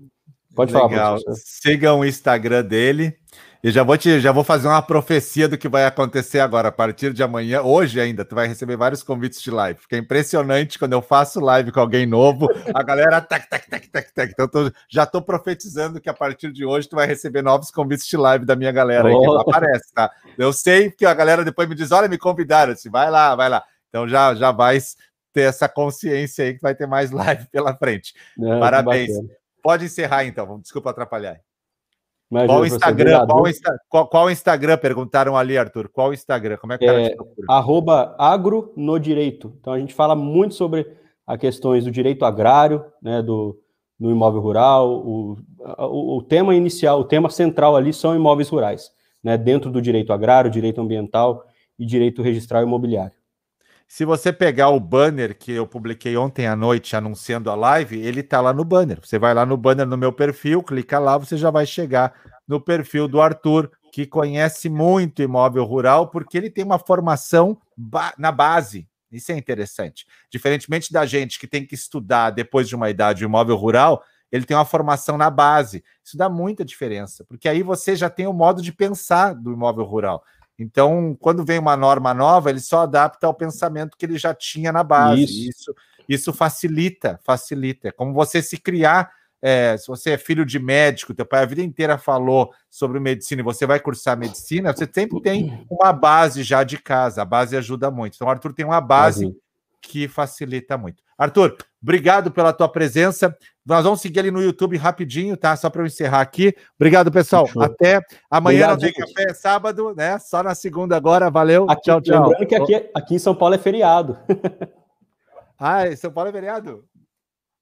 Pode 0.55 0.73
Legal. 0.73 0.91
falar, 0.91 1.21
professor. 1.21 1.35
Sigam 1.45 2.01
o 2.01 2.05
Instagram 2.05 2.65
dele. 2.65 3.17
E 3.65 3.71
já 3.71 3.85
vou 3.85 3.97
te, 3.97 4.19
já 4.19 4.33
vou 4.33 4.43
fazer 4.43 4.67
uma 4.67 4.83
profecia 4.83 5.49
do 5.49 5.57
que 5.57 5.69
vai 5.69 5.85
acontecer 5.85 6.41
agora. 6.41 6.67
A 6.67 6.73
partir 6.73 7.13
de 7.13 7.23
amanhã, 7.23 7.63
hoje 7.63 8.01
ainda, 8.01 8.25
tu 8.25 8.35
vai 8.35 8.49
receber 8.49 8.77
vários 8.77 9.05
convites 9.05 9.41
de 9.41 9.53
live. 9.53 9.79
Fica 9.79 9.97
impressionante 9.97 10.81
quando 10.81 10.95
eu 10.95 11.01
faço 11.01 11.39
live 11.39 11.71
com 11.71 11.79
alguém 11.79 12.05
novo, 12.05 12.49
a 12.75 12.83
galera 12.83 13.21
tac, 13.21 13.49
tac, 13.49 13.71
tac, 13.71 13.89
tac, 13.89 14.13
tac. 14.13 14.33
Então 14.33 14.49
tô, 14.49 14.73
já 14.89 15.07
tô 15.07 15.23
profetizando 15.23 16.01
que 16.01 16.11
a 16.11 16.15
partir 16.15 16.51
de 16.51 16.65
hoje 16.65 16.89
tu 16.89 16.97
vai 16.97 17.07
receber 17.07 17.41
novos 17.41 17.71
convites 17.71 18.09
de 18.09 18.17
live 18.17 18.45
da 18.45 18.57
minha 18.57 18.73
galera 18.73 19.09
aí, 19.09 19.15
oh. 19.15 19.45
que 19.45 19.51
aparece, 19.51 19.95
tá? 19.95 20.11
Eu 20.37 20.53
sei 20.53 20.91
que 20.91 21.07
a 21.07 21.15
galera 21.15 21.45
depois 21.45 21.69
me 21.69 21.77
diz: 21.77 21.93
olha, 21.93 22.09
me 22.09 22.19
convidaram. 22.19 22.73
assim, 22.73 22.91
vai 22.91 23.13
lá, 23.13 23.37
vai 23.37 23.49
lá. 23.49 23.63
Então 23.91 24.09
já, 24.09 24.35
já 24.35 24.51
vai 24.51 24.77
ter 25.33 25.43
essa 25.43 25.69
consciência 25.69 26.45
aí 26.45 26.55
que 26.55 26.63
vai 26.63 26.75
ter 26.75 26.89
mais 26.89 27.13
live 27.15 27.47
pela 27.47 27.77
frente. 27.77 28.13
Não, 28.37 28.59
Parabéns. 28.59 29.13
Pode 29.63 29.85
encerrar 29.85 30.25
então, 30.25 30.61
desculpa 30.61 30.91
atrapalhar. 30.91 31.41
Imagina, 32.33 32.49
qual 32.49 32.63
o 32.63 32.67
Instagram? 32.67 33.27
Qual, 33.27 33.49
Insta, 33.49 33.81
qual, 33.91 34.09
qual, 34.09 34.31
Instagram? 34.31 34.79
Perguntaram 34.79 35.37
ali, 35.37 35.59
Arthur. 35.59 35.91
Qual 35.91 36.09
o 36.09 36.15
Instagram? 36.15 36.57
Como 36.57 36.73
é 36.73 36.79
que 36.79 36.87
é, 36.87 37.15
Arroba 37.47 38.17
agro 38.19 38.73
no 38.75 38.99
direito. 38.99 39.55
Então 39.61 39.75
a 39.75 39.79
gente 39.79 39.93
fala 39.93 40.17
muito 40.17 40.55
sobre 40.55 40.91
as 41.27 41.39
questões 41.39 41.85
do 41.85 41.91
direito 41.91 42.25
agrário, 42.25 42.85
né, 43.03 43.21
do, 43.21 43.61
do 44.01 44.11
imóvel 44.11 44.41
rural. 44.41 44.91
O, 45.07 45.37
o, 45.59 46.17
o, 46.17 46.23
tema 46.23 46.55
inicial, 46.55 47.01
o 47.01 47.05
tema 47.05 47.29
central 47.29 47.77
ali 47.77 47.93
são 47.93 48.17
imóveis 48.17 48.49
rurais, 48.49 48.91
né, 49.23 49.37
dentro 49.37 49.71
do 49.71 49.83
direito 49.83 50.11
agrário, 50.11 50.51
direito 50.51 50.81
ambiental 50.81 51.45
e 51.79 51.85
direito 51.85 52.23
registral 52.23 52.63
imobiliário. 52.63 53.22
Se 53.95 54.07
você 54.07 54.33
pegar 54.33 54.71
o 54.71 54.81
banner 54.81 55.37
que 55.37 55.53
eu 55.53 55.67
publiquei 55.67 56.17
ontem 56.17 56.47
à 56.47 56.57
noite 56.57 56.97
anunciando 56.97 57.51
a 57.51 57.55
live, 57.55 58.01
ele 58.01 58.23
tá 58.23 58.41
lá 58.41 58.51
no 58.51 58.65
banner. 58.65 58.99
Você 59.03 59.19
vai 59.19 59.35
lá 59.35 59.45
no 59.45 59.55
banner 59.55 59.87
no 59.87 59.99
meu 59.99 60.11
perfil, 60.11 60.63
clica 60.63 60.99
lá, 60.99 61.19
você 61.19 61.37
já 61.37 61.51
vai 61.51 61.67
chegar 61.67 62.15
no 62.49 62.59
perfil 62.59 63.07
do 63.07 63.21
Arthur, 63.21 63.71
que 63.93 64.07
conhece 64.07 64.71
muito 64.71 65.21
imóvel 65.21 65.65
rural, 65.65 66.09
porque 66.09 66.39
ele 66.39 66.49
tem 66.49 66.65
uma 66.65 66.79
formação 66.79 67.61
ba 67.77 68.15
na 68.17 68.33
base. 68.33 68.89
Isso 69.11 69.31
é 69.31 69.37
interessante. 69.37 70.07
Diferentemente 70.31 70.91
da 70.91 71.05
gente 71.05 71.39
que 71.39 71.47
tem 71.47 71.67
que 71.67 71.75
estudar 71.75 72.31
depois 72.31 72.67
de 72.67 72.75
uma 72.75 72.89
idade 72.89 73.23
o 73.23 73.29
imóvel 73.29 73.57
rural, 73.57 74.03
ele 74.33 74.47
tem 74.47 74.57
uma 74.57 74.65
formação 74.65 75.19
na 75.19 75.29
base. 75.29 75.85
Isso 76.03 76.17
dá 76.17 76.31
muita 76.31 76.65
diferença, 76.65 77.27
porque 77.29 77.47
aí 77.47 77.63
você 77.63 77.95
já 77.95 78.09
tem 78.09 78.27
o 78.27 78.33
modo 78.33 78.63
de 78.63 78.73
pensar 78.73 79.35
do 79.35 79.53
imóvel 79.53 79.85
rural. 79.85 80.25
Então, 80.63 81.17
quando 81.21 81.45
vem 81.45 81.59
uma 81.59 81.77
norma 81.77 82.15
nova, 82.15 82.51
ele 82.51 82.61
só 82.61 82.81
adapta 82.81 83.27
ao 83.27 83.35
pensamento 83.35 83.97
que 83.97 84.07
ele 84.07 84.19
já 84.19 84.35
tinha 84.35 84.73
na 84.73 84.83
base. 84.83 85.23
Isso, 85.23 85.51
isso, 85.51 85.75
isso 86.09 86.33
facilita, 86.33 87.19
facilita. 87.25 87.89
É 87.89 87.93
como 87.93 88.13
você 88.13 88.41
se 88.41 88.57
criar. 88.57 89.11
É, 89.45 89.77
se 89.77 89.89
você 89.89 90.11
é 90.11 90.19
filho 90.19 90.47
de 90.47 90.61
médico, 90.61 91.13
teu 91.13 91.27
pai 91.27 91.43
a 91.43 91.47
vida 91.47 91.63
inteira 91.63 91.99
falou 91.99 92.55
sobre 92.71 93.01
medicina 93.01 93.41
e 93.41 93.45
você 93.45 93.67
vai 93.67 93.81
cursar 93.81 94.17
medicina, 94.17 94.73
você 94.73 94.89
sempre 94.91 95.21
tem 95.21 95.67
uma 95.69 95.93
base 95.93 96.45
já 96.45 96.63
de 96.63 96.79
casa. 96.79 97.23
A 97.23 97.25
base 97.25 97.57
ajuda 97.57 97.91
muito. 97.91 98.15
Então, 98.15 98.29
o 98.29 98.31
Arthur 98.31 98.53
tem 98.53 98.65
uma 98.65 98.81
base 98.81 99.37
que 99.81 100.07
facilita 100.07 100.79
muito. 100.79 101.03
Arthur, 101.19 101.57
obrigado 101.83 102.31
pela 102.31 102.53
tua 102.53 102.69
presença. 102.69 103.37
Nós 103.65 103.85
vamos 103.85 104.01
seguir 104.01 104.21
ali 104.21 104.31
no 104.31 104.43
YouTube 104.43 104.77
rapidinho, 104.77 105.37
tá? 105.37 105.57
Só 105.57 105.71
para 105.71 105.83
eu 105.83 105.87
encerrar 105.87 106.21
aqui. 106.21 106.55
Obrigado, 106.77 107.11
pessoal. 107.11 107.49
Até 107.61 108.01
amanhã 108.31 108.67
Obrigado, 108.67 108.71
não 108.71 108.79
tem 108.79 108.89
gente. 108.89 109.15
café, 109.15 109.31
é 109.31 109.35
sábado, 109.35 109.95
né? 109.95 110.19
Só 110.19 110.43
na 110.43 110.55
segunda 110.55 110.97
agora. 110.97 111.31
Valeu. 111.31 111.67
Aqui, 111.69 111.83
tchau, 111.83 112.01
tchau. 112.01 112.29
Lembrando 112.29 112.47
que 112.47 112.55
aqui, 112.55 112.91
aqui 112.95 113.15
em 113.15 113.19
São 113.19 113.35
Paulo 113.35 113.55
é 113.55 113.59
feriado. 113.59 114.19
ah, 115.59 115.89
em 115.89 115.97
São 115.97 116.11
Paulo 116.11 116.31
é 116.31 116.33
feriado? 116.33 116.85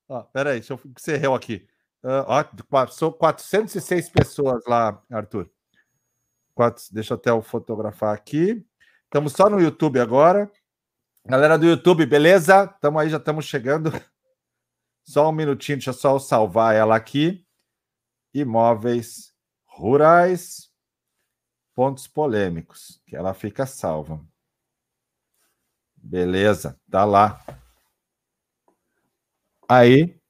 Ó, 0.09 0.23
peraí, 0.23 0.61
deixa 0.61 0.73
eu 0.73 0.81
encerrar 0.97 1.35
aqui. 1.35 1.67
Uh, 2.03 2.25
ó, 2.27 2.87
são 2.87 3.13
406 3.13 4.09
pessoas 4.09 4.65
lá, 4.67 5.01
Arthur. 5.11 5.51
Quatro, 6.55 6.83
deixa 6.93 7.13
eu 7.13 7.17
até 7.17 7.31
eu 7.31 7.43
fotografar 7.43 8.15
aqui. 8.15 8.65
Estamos 9.05 9.33
só 9.33 9.51
no 9.51 9.61
YouTube 9.61 10.01
agora. 10.01 10.51
Galera 11.25 11.59
do 11.59 11.67
YouTube, 11.67 12.07
beleza? 12.07 12.65
Estamos 12.65 13.03
aí, 13.03 13.11
já 13.11 13.19
estamos 13.19 13.45
chegando. 13.45 13.91
Só 15.05 15.29
um 15.29 15.33
minutinho, 15.33 15.79
deixa 15.79 15.91
eu 15.91 15.95
só 15.95 16.19
salvar 16.19 16.75
ela 16.75 16.95
aqui. 16.97 17.45
Imóveis 18.33 19.35
rurais, 19.67 20.71
pontos 21.75 22.07
polêmicos, 22.07 23.03
que 23.07 23.17
ela 23.17 23.35
fica 23.35 23.67
salva. 23.67 24.25
Beleza, 25.97 26.79
tá 26.89 27.05
lá. 27.05 27.45
Aí. 29.69 30.21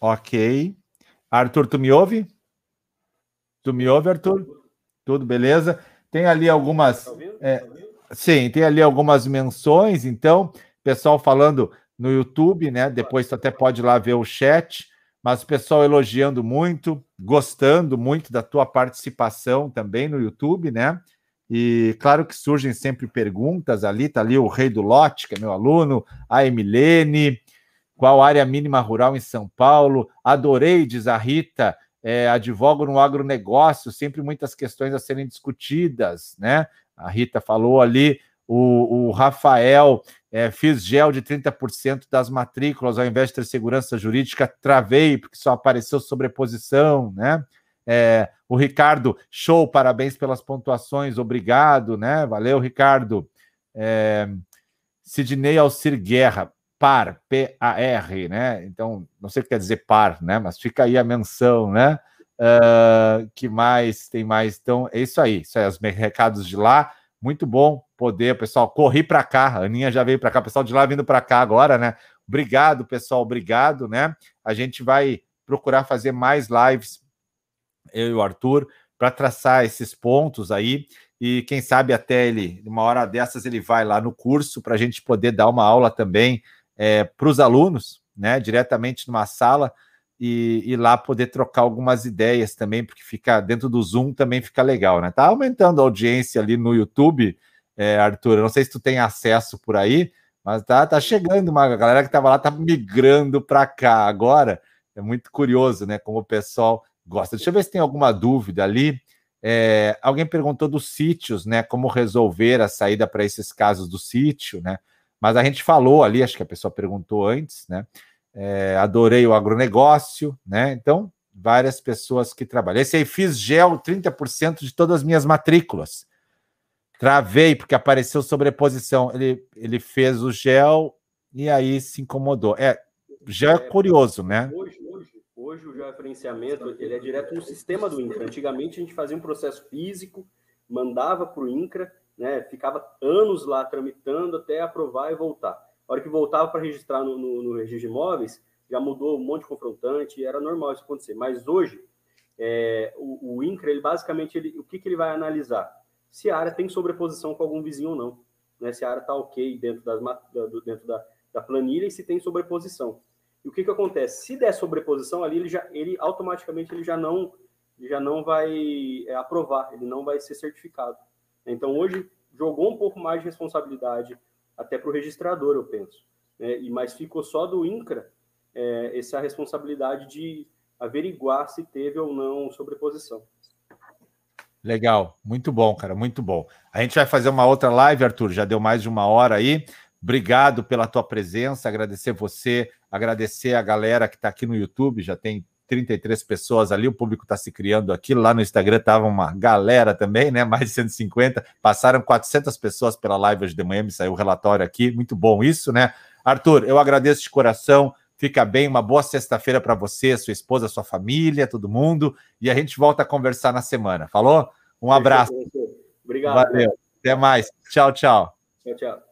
Ok. 0.00 0.76
Arthur, 1.30 1.66
tu 1.66 1.78
me 1.78 1.92
ouve? 1.92 2.26
Tu 3.62 3.72
me 3.72 3.86
ouve, 3.88 4.08
Arthur? 4.08 4.62
Tudo 5.04 5.26
beleza? 5.26 5.84
Tem 6.12 6.26
ali 6.26 6.48
algumas. 6.48 7.06
Tá 7.06 7.12
é, 7.40 7.66
sim, 8.12 8.50
tem 8.50 8.62
ali 8.62 8.82
algumas 8.82 9.26
menções, 9.26 10.04
então, 10.04 10.52
pessoal 10.84 11.18
falando 11.18 11.72
no 11.98 12.10
YouTube, 12.10 12.70
né? 12.70 12.90
Depois 12.90 13.26
tu 13.26 13.34
até 13.34 13.50
pode 13.50 13.80
ir 13.80 13.84
lá 13.84 13.98
ver 13.98 14.12
o 14.12 14.24
chat, 14.24 14.86
mas 15.22 15.42
o 15.42 15.46
pessoal 15.46 15.82
elogiando 15.82 16.44
muito, 16.44 17.02
gostando 17.18 17.96
muito 17.96 18.30
da 18.30 18.42
tua 18.42 18.66
participação 18.66 19.70
também 19.70 20.06
no 20.06 20.20
YouTube, 20.20 20.70
né? 20.70 21.00
E 21.48 21.96
claro 21.98 22.26
que 22.26 22.36
surgem 22.36 22.74
sempre 22.74 23.06
perguntas 23.06 23.82
ali, 23.82 24.08
tá 24.08 24.20
ali 24.20 24.36
o 24.36 24.48
Rei 24.48 24.68
do 24.68 24.82
Lote, 24.82 25.26
que 25.26 25.34
é 25.34 25.38
meu 25.38 25.52
aluno, 25.52 26.04
a 26.28 26.44
Emilene, 26.44 27.40
qual 27.96 28.22
área 28.22 28.44
mínima 28.44 28.80
rural 28.80 29.16
em 29.16 29.20
São 29.20 29.50
Paulo? 29.56 30.08
Adorei, 30.22 30.84
diz 30.84 31.06
a 31.06 31.16
Rita, 31.16 31.76
é, 32.02 32.28
advogo 32.28 32.84
no 32.84 32.98
agronegócio, 32.98 33.92
sempre 33.92 34.22
muitas 34.22 34.54
questões 34.54 34.92
a 34.92 34.98
serem 34.98 35.26
discutidas, 35.26 36.36
né? 36.38 36.66
A 36.96 37.08
Rita 37.08 37.40
falou 37.40 37.80
ali, 37.80 38.20
o, 38.46 39.08
o 39.08 39.10
Rafael, 39.12 40.02
é, 40.30 40.50
fiz 40.50 40.84
gel 40.84 41.12
de 41.12 41.22
30% 41.22 42.06
das 42.10 42.28
matrículas, 42.28 42.98
ao 42.98 43.06
invés 43.06 43.28
de 43.28 43.36
ter 43.36 43.44
segurança 43.44 43.96
jurídica, 43.96 44.52
travei, 44.60 45.16
porque 45.16 45.36
só 45.36 45.52
apareceu 45.52 46.00
sobreposição, 46.00 47.12
né? 47.16 47.44
É, 47.86 48.28
o 48.48 48.56
Ricardo, 48.56 49.16
show, 49.30 49.66
parabéns 49.66 50.16
pelas 50.16 50.42
pontuações, 50.42 51.18
obrigado, 51.18 51.96
né? 51.96 52.26
Valeu, 52.26 52.58
Ricardo. 52.58 53.28
É, 53.74 54.28
Sidney 55.02 55.58
Alcir 55.58 56.00
Guerra, 56.00 56.52
par, 56.82 57.22
P-A-R, 57.28 58.28
né? 58.28 58.64
Então, 58.64 59.06
não 59.20 59.28
sei 59.28 59.38
o 59.38 59.44
que 59.44 59.50
quer 59.50 59.58
dizer 59.58 59.84
par, 59.86 60.20
né? 60.20 60.40
Mas 60.40 60.58
fica 60.58 60.82
aí 60.82 60.98
a 60.98 61.04
menção, 61.04 61.70
né? 61.70 61.96
Uh, 62.40 63.30
que 63.36 63.48
mais 63.48 64.08
tem 64.08 64.24
mais? 64.24 64.58
Então, 64.60 64.88
é 64.90 64.98
isso 64.98 65.20
aí, 65.20 65.42
isso 65.42 65.56
aí, 65.56 65.68
os 65.68 65.78
recados 65.78 66.44
de 66.44 66.56
lá. 66.56 66.92
Muito 67.20 67.46
bom 67.46 67.84
poder, 67.96 68.36
pessoal. 68.36 68.68
Corri 68.68 69.04
para 69.04 69.22
cá, 69.22 69.58
a 69.58 69.64
Aninha 69.64 69.92
já 69.92 70.02
veio 70.02 70.18
para 70.18 70.32
cá, 70.32 70.42
pessoal 70.42 70.64
de 70.64 70.74
lá 70.74 70.84
vindo 70.84 71.04
para 71.04 71.20
cá 71.20 71.40
agora, 71.40 71.78
né? 71.78 71.94
Obrigado, 72.26 72.84
pessoal, 72.84 73.22
obrigado, 73.22 73.86
né? 73.86 74.16
A 74.44 74.52
gente 74.52 74.82
vai 74.82 75.20
procurar 75.46 75.84
fazer 75.84 76.10
mais 76.10 76.48
lives, 76.48 77.00
eu 77.92 78.08
e 78.08 78.12
o 78.12 78.20
Arthur, 78.20 78.66
para 78.98 79.08
traçar 79.12 79.64
esses 79.64 79.94
pontos 79.94 80.50
aí. 80.50 80.88
E 81.20 81.42
quem 81.42 81.60
sabe 81.60 81.92
até 81.92 82.26
ele, 82.26 82.60
uma 82.66 82.82
hora 82.82 83.06
dessas, 83.06 83.46
ele 83.46 83.60
vai 83.60 83.84
lá 83.84 84.00
no 84.00 84.12
curso 84.12 84.60
para 84.60 84.74
a 84.74 84.76
gente 84.76 85.00
poder 85.00 85.30
dar 85.30 85.48
uma 85.48 85.62
aula 85.62 85.88
também 85.88 86.42
é, 86.76 87.04
para 87.04 87.28
os 87.28 87.40
alunos, 87.40 88.02
né? 88.16 88.40
Diretamente 88.40 89.08
numa 89.08 89.26
sala 89.26 89.72
e, 90.18 90.62
e, 90.64 90.76
lá 90.76 90.96
poder 90.96 91.26
trocar 91.26 91.62
algumas 91.62 92.04
ideias 92.04 92.54
também, 92.54 92.84
porque 92.84 93.02
fica 93.02 93.40
dentro 93.40 93.68
do 93.68 93.82
Zoom 93.82 94.12
também 94.12 94.40
fica 94.40 94.62
legal, 94.62 95.00
né? 95.00 95.10
Tá 95.10 95.26
aumentando 95.26 95.80
a 95.80 95.84
audiência 95.84 96.40
ali 96.40 96.56
no 96.56 96.74
YouTube, 96.74 97.36
é, 97.76 97.98
Arthur. 97.98 98.38
Não 98.38 98.48
sei 98.48 98.64
se 98.64 98.70
tu 98.70 98.78
tem 98.78 98.98
acesso 98.98 99.58
por 99.58 99.76
aí, 99.76 100.12
mas 100.44 100.62
tá, 100.62 100.86
tá 100.86 101.00
chegando 101.00 101.48
uma 101.48 101.64
a 101.64 101.76
galera 101.76 102.02
que 102.02 102.08
estava 102.08 102.28
lá 102.28 102.38
tá 102.38 102.50
migrando 102.50 103.40
para 103.40 103.66
cá 103.66 104.06
agora. 104.06 104.60
É 104.94 105.00
muito 105.00 105.30
curioso, 105.32 105.86
né? 105.86 105.98
Como 105.98 106.18
o 106.18 106.24
pessoal 106.24 106.84
gosta. 107.06 107.36
Deixa 107.36 107.50
eu 107.50 107.54
ver 107.54 107.64
se 107.64 107.70
tem 107.70 107.80
alguma 107.80 108.12
dúvida 108.12 108.62
ali. 108.62 109.00
É, 109.42 109.98
alguém 110.00 110.24
perguntou 110.24 110.68
dos 110.68 110.88
sítios, 110.90 111.44
né? 111.44 111.62
Como 111.62 111.88
resolver 111.88 112.60
a 112.60 112.68
saída 112.68 113.06
para 113.06 113.24
esses 113.24 113.52
casos 113.52 113.88
do 113.88 113.98
sítio, 113.98 114.60
né? 114.62 114.78
Mas 115.22 115.36
a 115.36 115.44
gente 115.44 115.62
falou 115.62 116.02
ali, 116.02 116.22
acho 116.22 116.36
que 116.36 116.42
a 116.42 116.46
pessoa 116.46 116.70
perguntou 116.70 117.26
antes, 117.26 117.64
né? 117.68 117.86
é, 118.34 118.76
adorei 118.76 119.26
o 119.26 119.34
agronegócio, 119.34 120.38
né? 120.46 120.72
Então, 120.72 121.12
várias 121.32 121.80
pessoas 121.80 122.32
que 122.32 122.46
trabalham. 122.46 122.80
Esse 122.80 122.96
aí 122.96 123.04
fiz 123.04 123.38
gel 123.38 123.78
30% 123.78 124.60
de 124.60 124.74
todas 124.74 124.96
as 124.96 125.02
minhas 125.02 125.24
matrículas. 125.24 126.06
Travei, 126.98 127.54
porque 127.54 127.74
apareceu 127.74 128.22
sobreposição. 128.22 129.10
Ele, 129.12 129.46
ele 129.56 129.80
fez 129.80 130.22
o 130.22 130.30
gel 130.30 130.96
e 131.32 131.48
aí 131.48 131.80
se 131.80 132.00
incomodou. 132.00 132.56
É, 132.56 132.80
já 133.26 133.52
é 133.52 133.58
curioso, 133.58 134.22
né? 134.22 134.50
Hoje, 134.54 134.78
hoje, 134.88 135.12
hoje 135.36 135.66
o 135.66 135.74
georreferenciamento 135.74 136.76
ele 136.78 136.94
é 136.94 136.98
direto 136.98 137.34
no 137.34 137.42
sistema 137.42 137.88
do 137.88 138.00
INCRA. 138.00 138.24
Antigamente 138.24 138.78
a 138.78 138.82
gente 138.82 138.94
fazia 138.94 139.16
um 139.16 139.20
processo 139.20 139.66
físico, 139.68 140.26
mandava 140.68 141.26
para 141.26 141.42
o 141.42 141.48
INCRA, 141.48 141.92
né? 142.22 142.40
ficava 142.42 142.86
anos 143.02 143.44
lá 143.44 143.64
tramitando 143.64 144.36
até 144.36 144.60
aprovar 144.60 145.10
e 145.10 145.16
voltar. 145.16 145.54
A 145.88 145.92
hora 145.92 146.00
que 146.00 146.08
voltava 146.08 146.46
para 146.46 146.60
registrar 146.60 147.02
no, 147.02 147.18
no, 147.18 147.42
no, 147.42 147.56
registro 147.56 147.80
de 147.80 147.86
imóveis, 147.86 148.40
já 148.70 148.78
mudou 148.78 149.18
um 149.18 149.24
monte 149.24 149.42
de 149.42 149.48
confrontante, 149.48 150.24
era 150.24 150.40
normal 150.40 150.72
isso 150.72 150.84
acontecer. 150.84 151.14
Mas 151.14 151.48
hoje, 151.48 151.84
é, 152.38 152.94
o, 152.96 153.38
o, 153.38 153.42
INCRA, 153.42 153.72
ele 153.72 153.80
basicamente, 153.80 154.38
ele, 154.38 154.56
o 154.56 154.62
que, 154.62 154.78
que 154.78 154.88
ele 154.88 154.94
vai 154.94 155.10
analisar? 155.10 155.68
Se 156.12 156.30
a 156.30 156.36
área 156.36 156.54
tem 156.54 156.68
sobreposição 156.68 157.34
com 157.34 157.42
algum 157.42 157.60
vizinho 157.60 157.90
ou 157.90 157.96
não. 157.96 158.20
Né? 158.60 158.72
Se 158.72 158.84
a 158.84 158.90
área 158.90 159.00
está 159.00 159.16
ok 159.16 159.58
dentro, 159.58 159.82
das, 159.82 160.00
dentro 160.64 160.86
da, 160.86 161.04
da 161.34 161.42
planilha 161.42 161.86
e 161.86 161.90
se 161.90 162.04
tem 162.04 162.20
sobreposição. 162.20 163.00
E 163.44 163.48
o 163.48 163.52
que, 163.52 163.64
que 163.64 163.70
acontece? 163.70 164.26
Se 164.26 164.36
der 164.36 164.52
sobreposição 164.52 165.24
ali, 165.24 165.38
ele, 165.38 165.48
já, 165.48 165.68
ele 165.72 165.96
automaticamente 165.98 166.72
ele 166.72 166.84
já 166.84 166.96
não, 166.96 167.32
já 167.80 167.98
não 167.98 168.22
vai 168.22 169.04
é, 169.08 169.14
aprovar, 169.16 169.72
ele 169.72 169.84
não 169.84 170.04
vai 170.04 170.20
ser 170.20 170.36
certificado. 170.36 170.96
Então, 171.46 171.76
hoje, 171.76 172.10
jogou 172.34 172.72
um 172.72 172.76
pouco 172.76 172.98
mais 172.98 173.20
de 173.20 173.26
responsabilidade 173.26 174.18
até 174.56 174.78
para 174.78 174.88
o 174.88 174.92
registrador, 174.92 175.54
eu 175.54 175.64
penso. 175.64 176.04
Né? 176.38 176.60
E 176.60 176.70
Mas 176.70 176.94
ficou 176.94 177.22
só 177.22 177.46
do 177.46 177.64
INCRA 177.64 178.10
é, 178.54 178.98
essa 178.98 179.20
responsabilidade 179.20 180.08
de 180.08 180.46
averiguar 180.78 181.48
se 181.48 181.62
teve 181.64 181.98
ou 181.98 182.12
não 182.12 182.50
sobreposição. 182.50 183.22
Legal, 184.62 185.18
muito 185.24 185.50
bom, 185.50 185.74
cara, 185.74 185.94
muito 185.94 186.22
bom. 186.22 186.46
A 186.72 186.82
gente 186.82 186.94
vai 186.94 187.06
fazer 187.06 187.28
uma 187.28 187.46
outra 187.46 187.70
live, 187.70 188.04
Arthur, 188.04 188.30
já 188.30 188.44
deu 188.44 188.60
mais 188.60 188.82
de 188.82 188.88
uma 188.88 189.06
hora 189.06 189.36
aí. 189.36 189.64
Obrigado 190.00 190.62
pela 190.62 190.86
tua 190.86 191.02
presença, 191.02 191.68
agradecer 191.68 192.12
você, 192.12 192.70
agradecer 192.90 193.54
a 193.54 193.62
galera 193.62 194.08
que 194.08 194.16
está 194.16 194.28
aqui 194.28 194.46
no 194.46 194.54
YouTube, 194.54 195.02
já 195.02 195.16
tem 195.16 195.44
33 195.72 196.22
pessoas 196.22 196.70
ali, 196.70 196.86
o 196.86 196.92
público 196.92 197.24
está 197.24 197.34
se 197.34 197.50
criando 197.50 197.94
aqui. 197.94 198.14
Lá 198.14 198.34
no 198.34 198.42
Instagram 198.42 198.76
estava 198.76 199.06
uma 199.06 199.32
galera 199.32 199.94
também, 199.94 200.30
né? 200.30 200.44
Mais 200.44 200.68
de 200.68 200.68
150. 200.68 201.42
Passaram 201.62 202.02
400 202.02 202.54
pessoas 202.58 202.94
pela 202.94 203.16
live 203.16 203.44
hoje 203.44 203.56
de 203.56 203.64
manhã, 203.64 203.82
me 203.82 203.90
saiu 203.90 204.12
o 204.12 204.14
relatório 204.14 204.62
aqui. 204.62 204.90
Muito 204.90 205.16
bom 205.16 205.42
isso, 205.42 205.72
né? 205.72 205.94
Arthur, 206.22 206.64
eu 206.64 206.78
agradeço 206.78 207.22
de 207.22 207.30
coração. 207.30 207.94
Fica 208.18 208.44
bem, 208.44 208.68
uma 208.68 208.82
boa 208.82 209.02
sexta-feira 209.02 209.62
para 209.62 209.74
você, 209.74 210.16
sua 210.18 210.32
esposa, 210.32 210.68
sua 210.68 210.84
família, 210.84 211.46
todo 211.46 211.70
mundo. 211.70 212.14
E 212.38 212.50
a 212.50 212.54
gente 212.54 212.78
volta 212.78 213.02
a 213.02 213.06
conversar 213.06 213.52
na 213.52 213.62
semana. 213.62 214.08
Falou? 214.08 214.48
Um 214.80 214.92
abraço. 214.92 215.32
Obrigado. 216.04 216.34
Valeu. 216.34 216.78
Até 217.00 217.14
mais. 217.14 217.50
Tchau, 217.70 217.92
tchau. 217.92 218.36
Tchau, 218.62 218.76
tchau. 218.76 219.11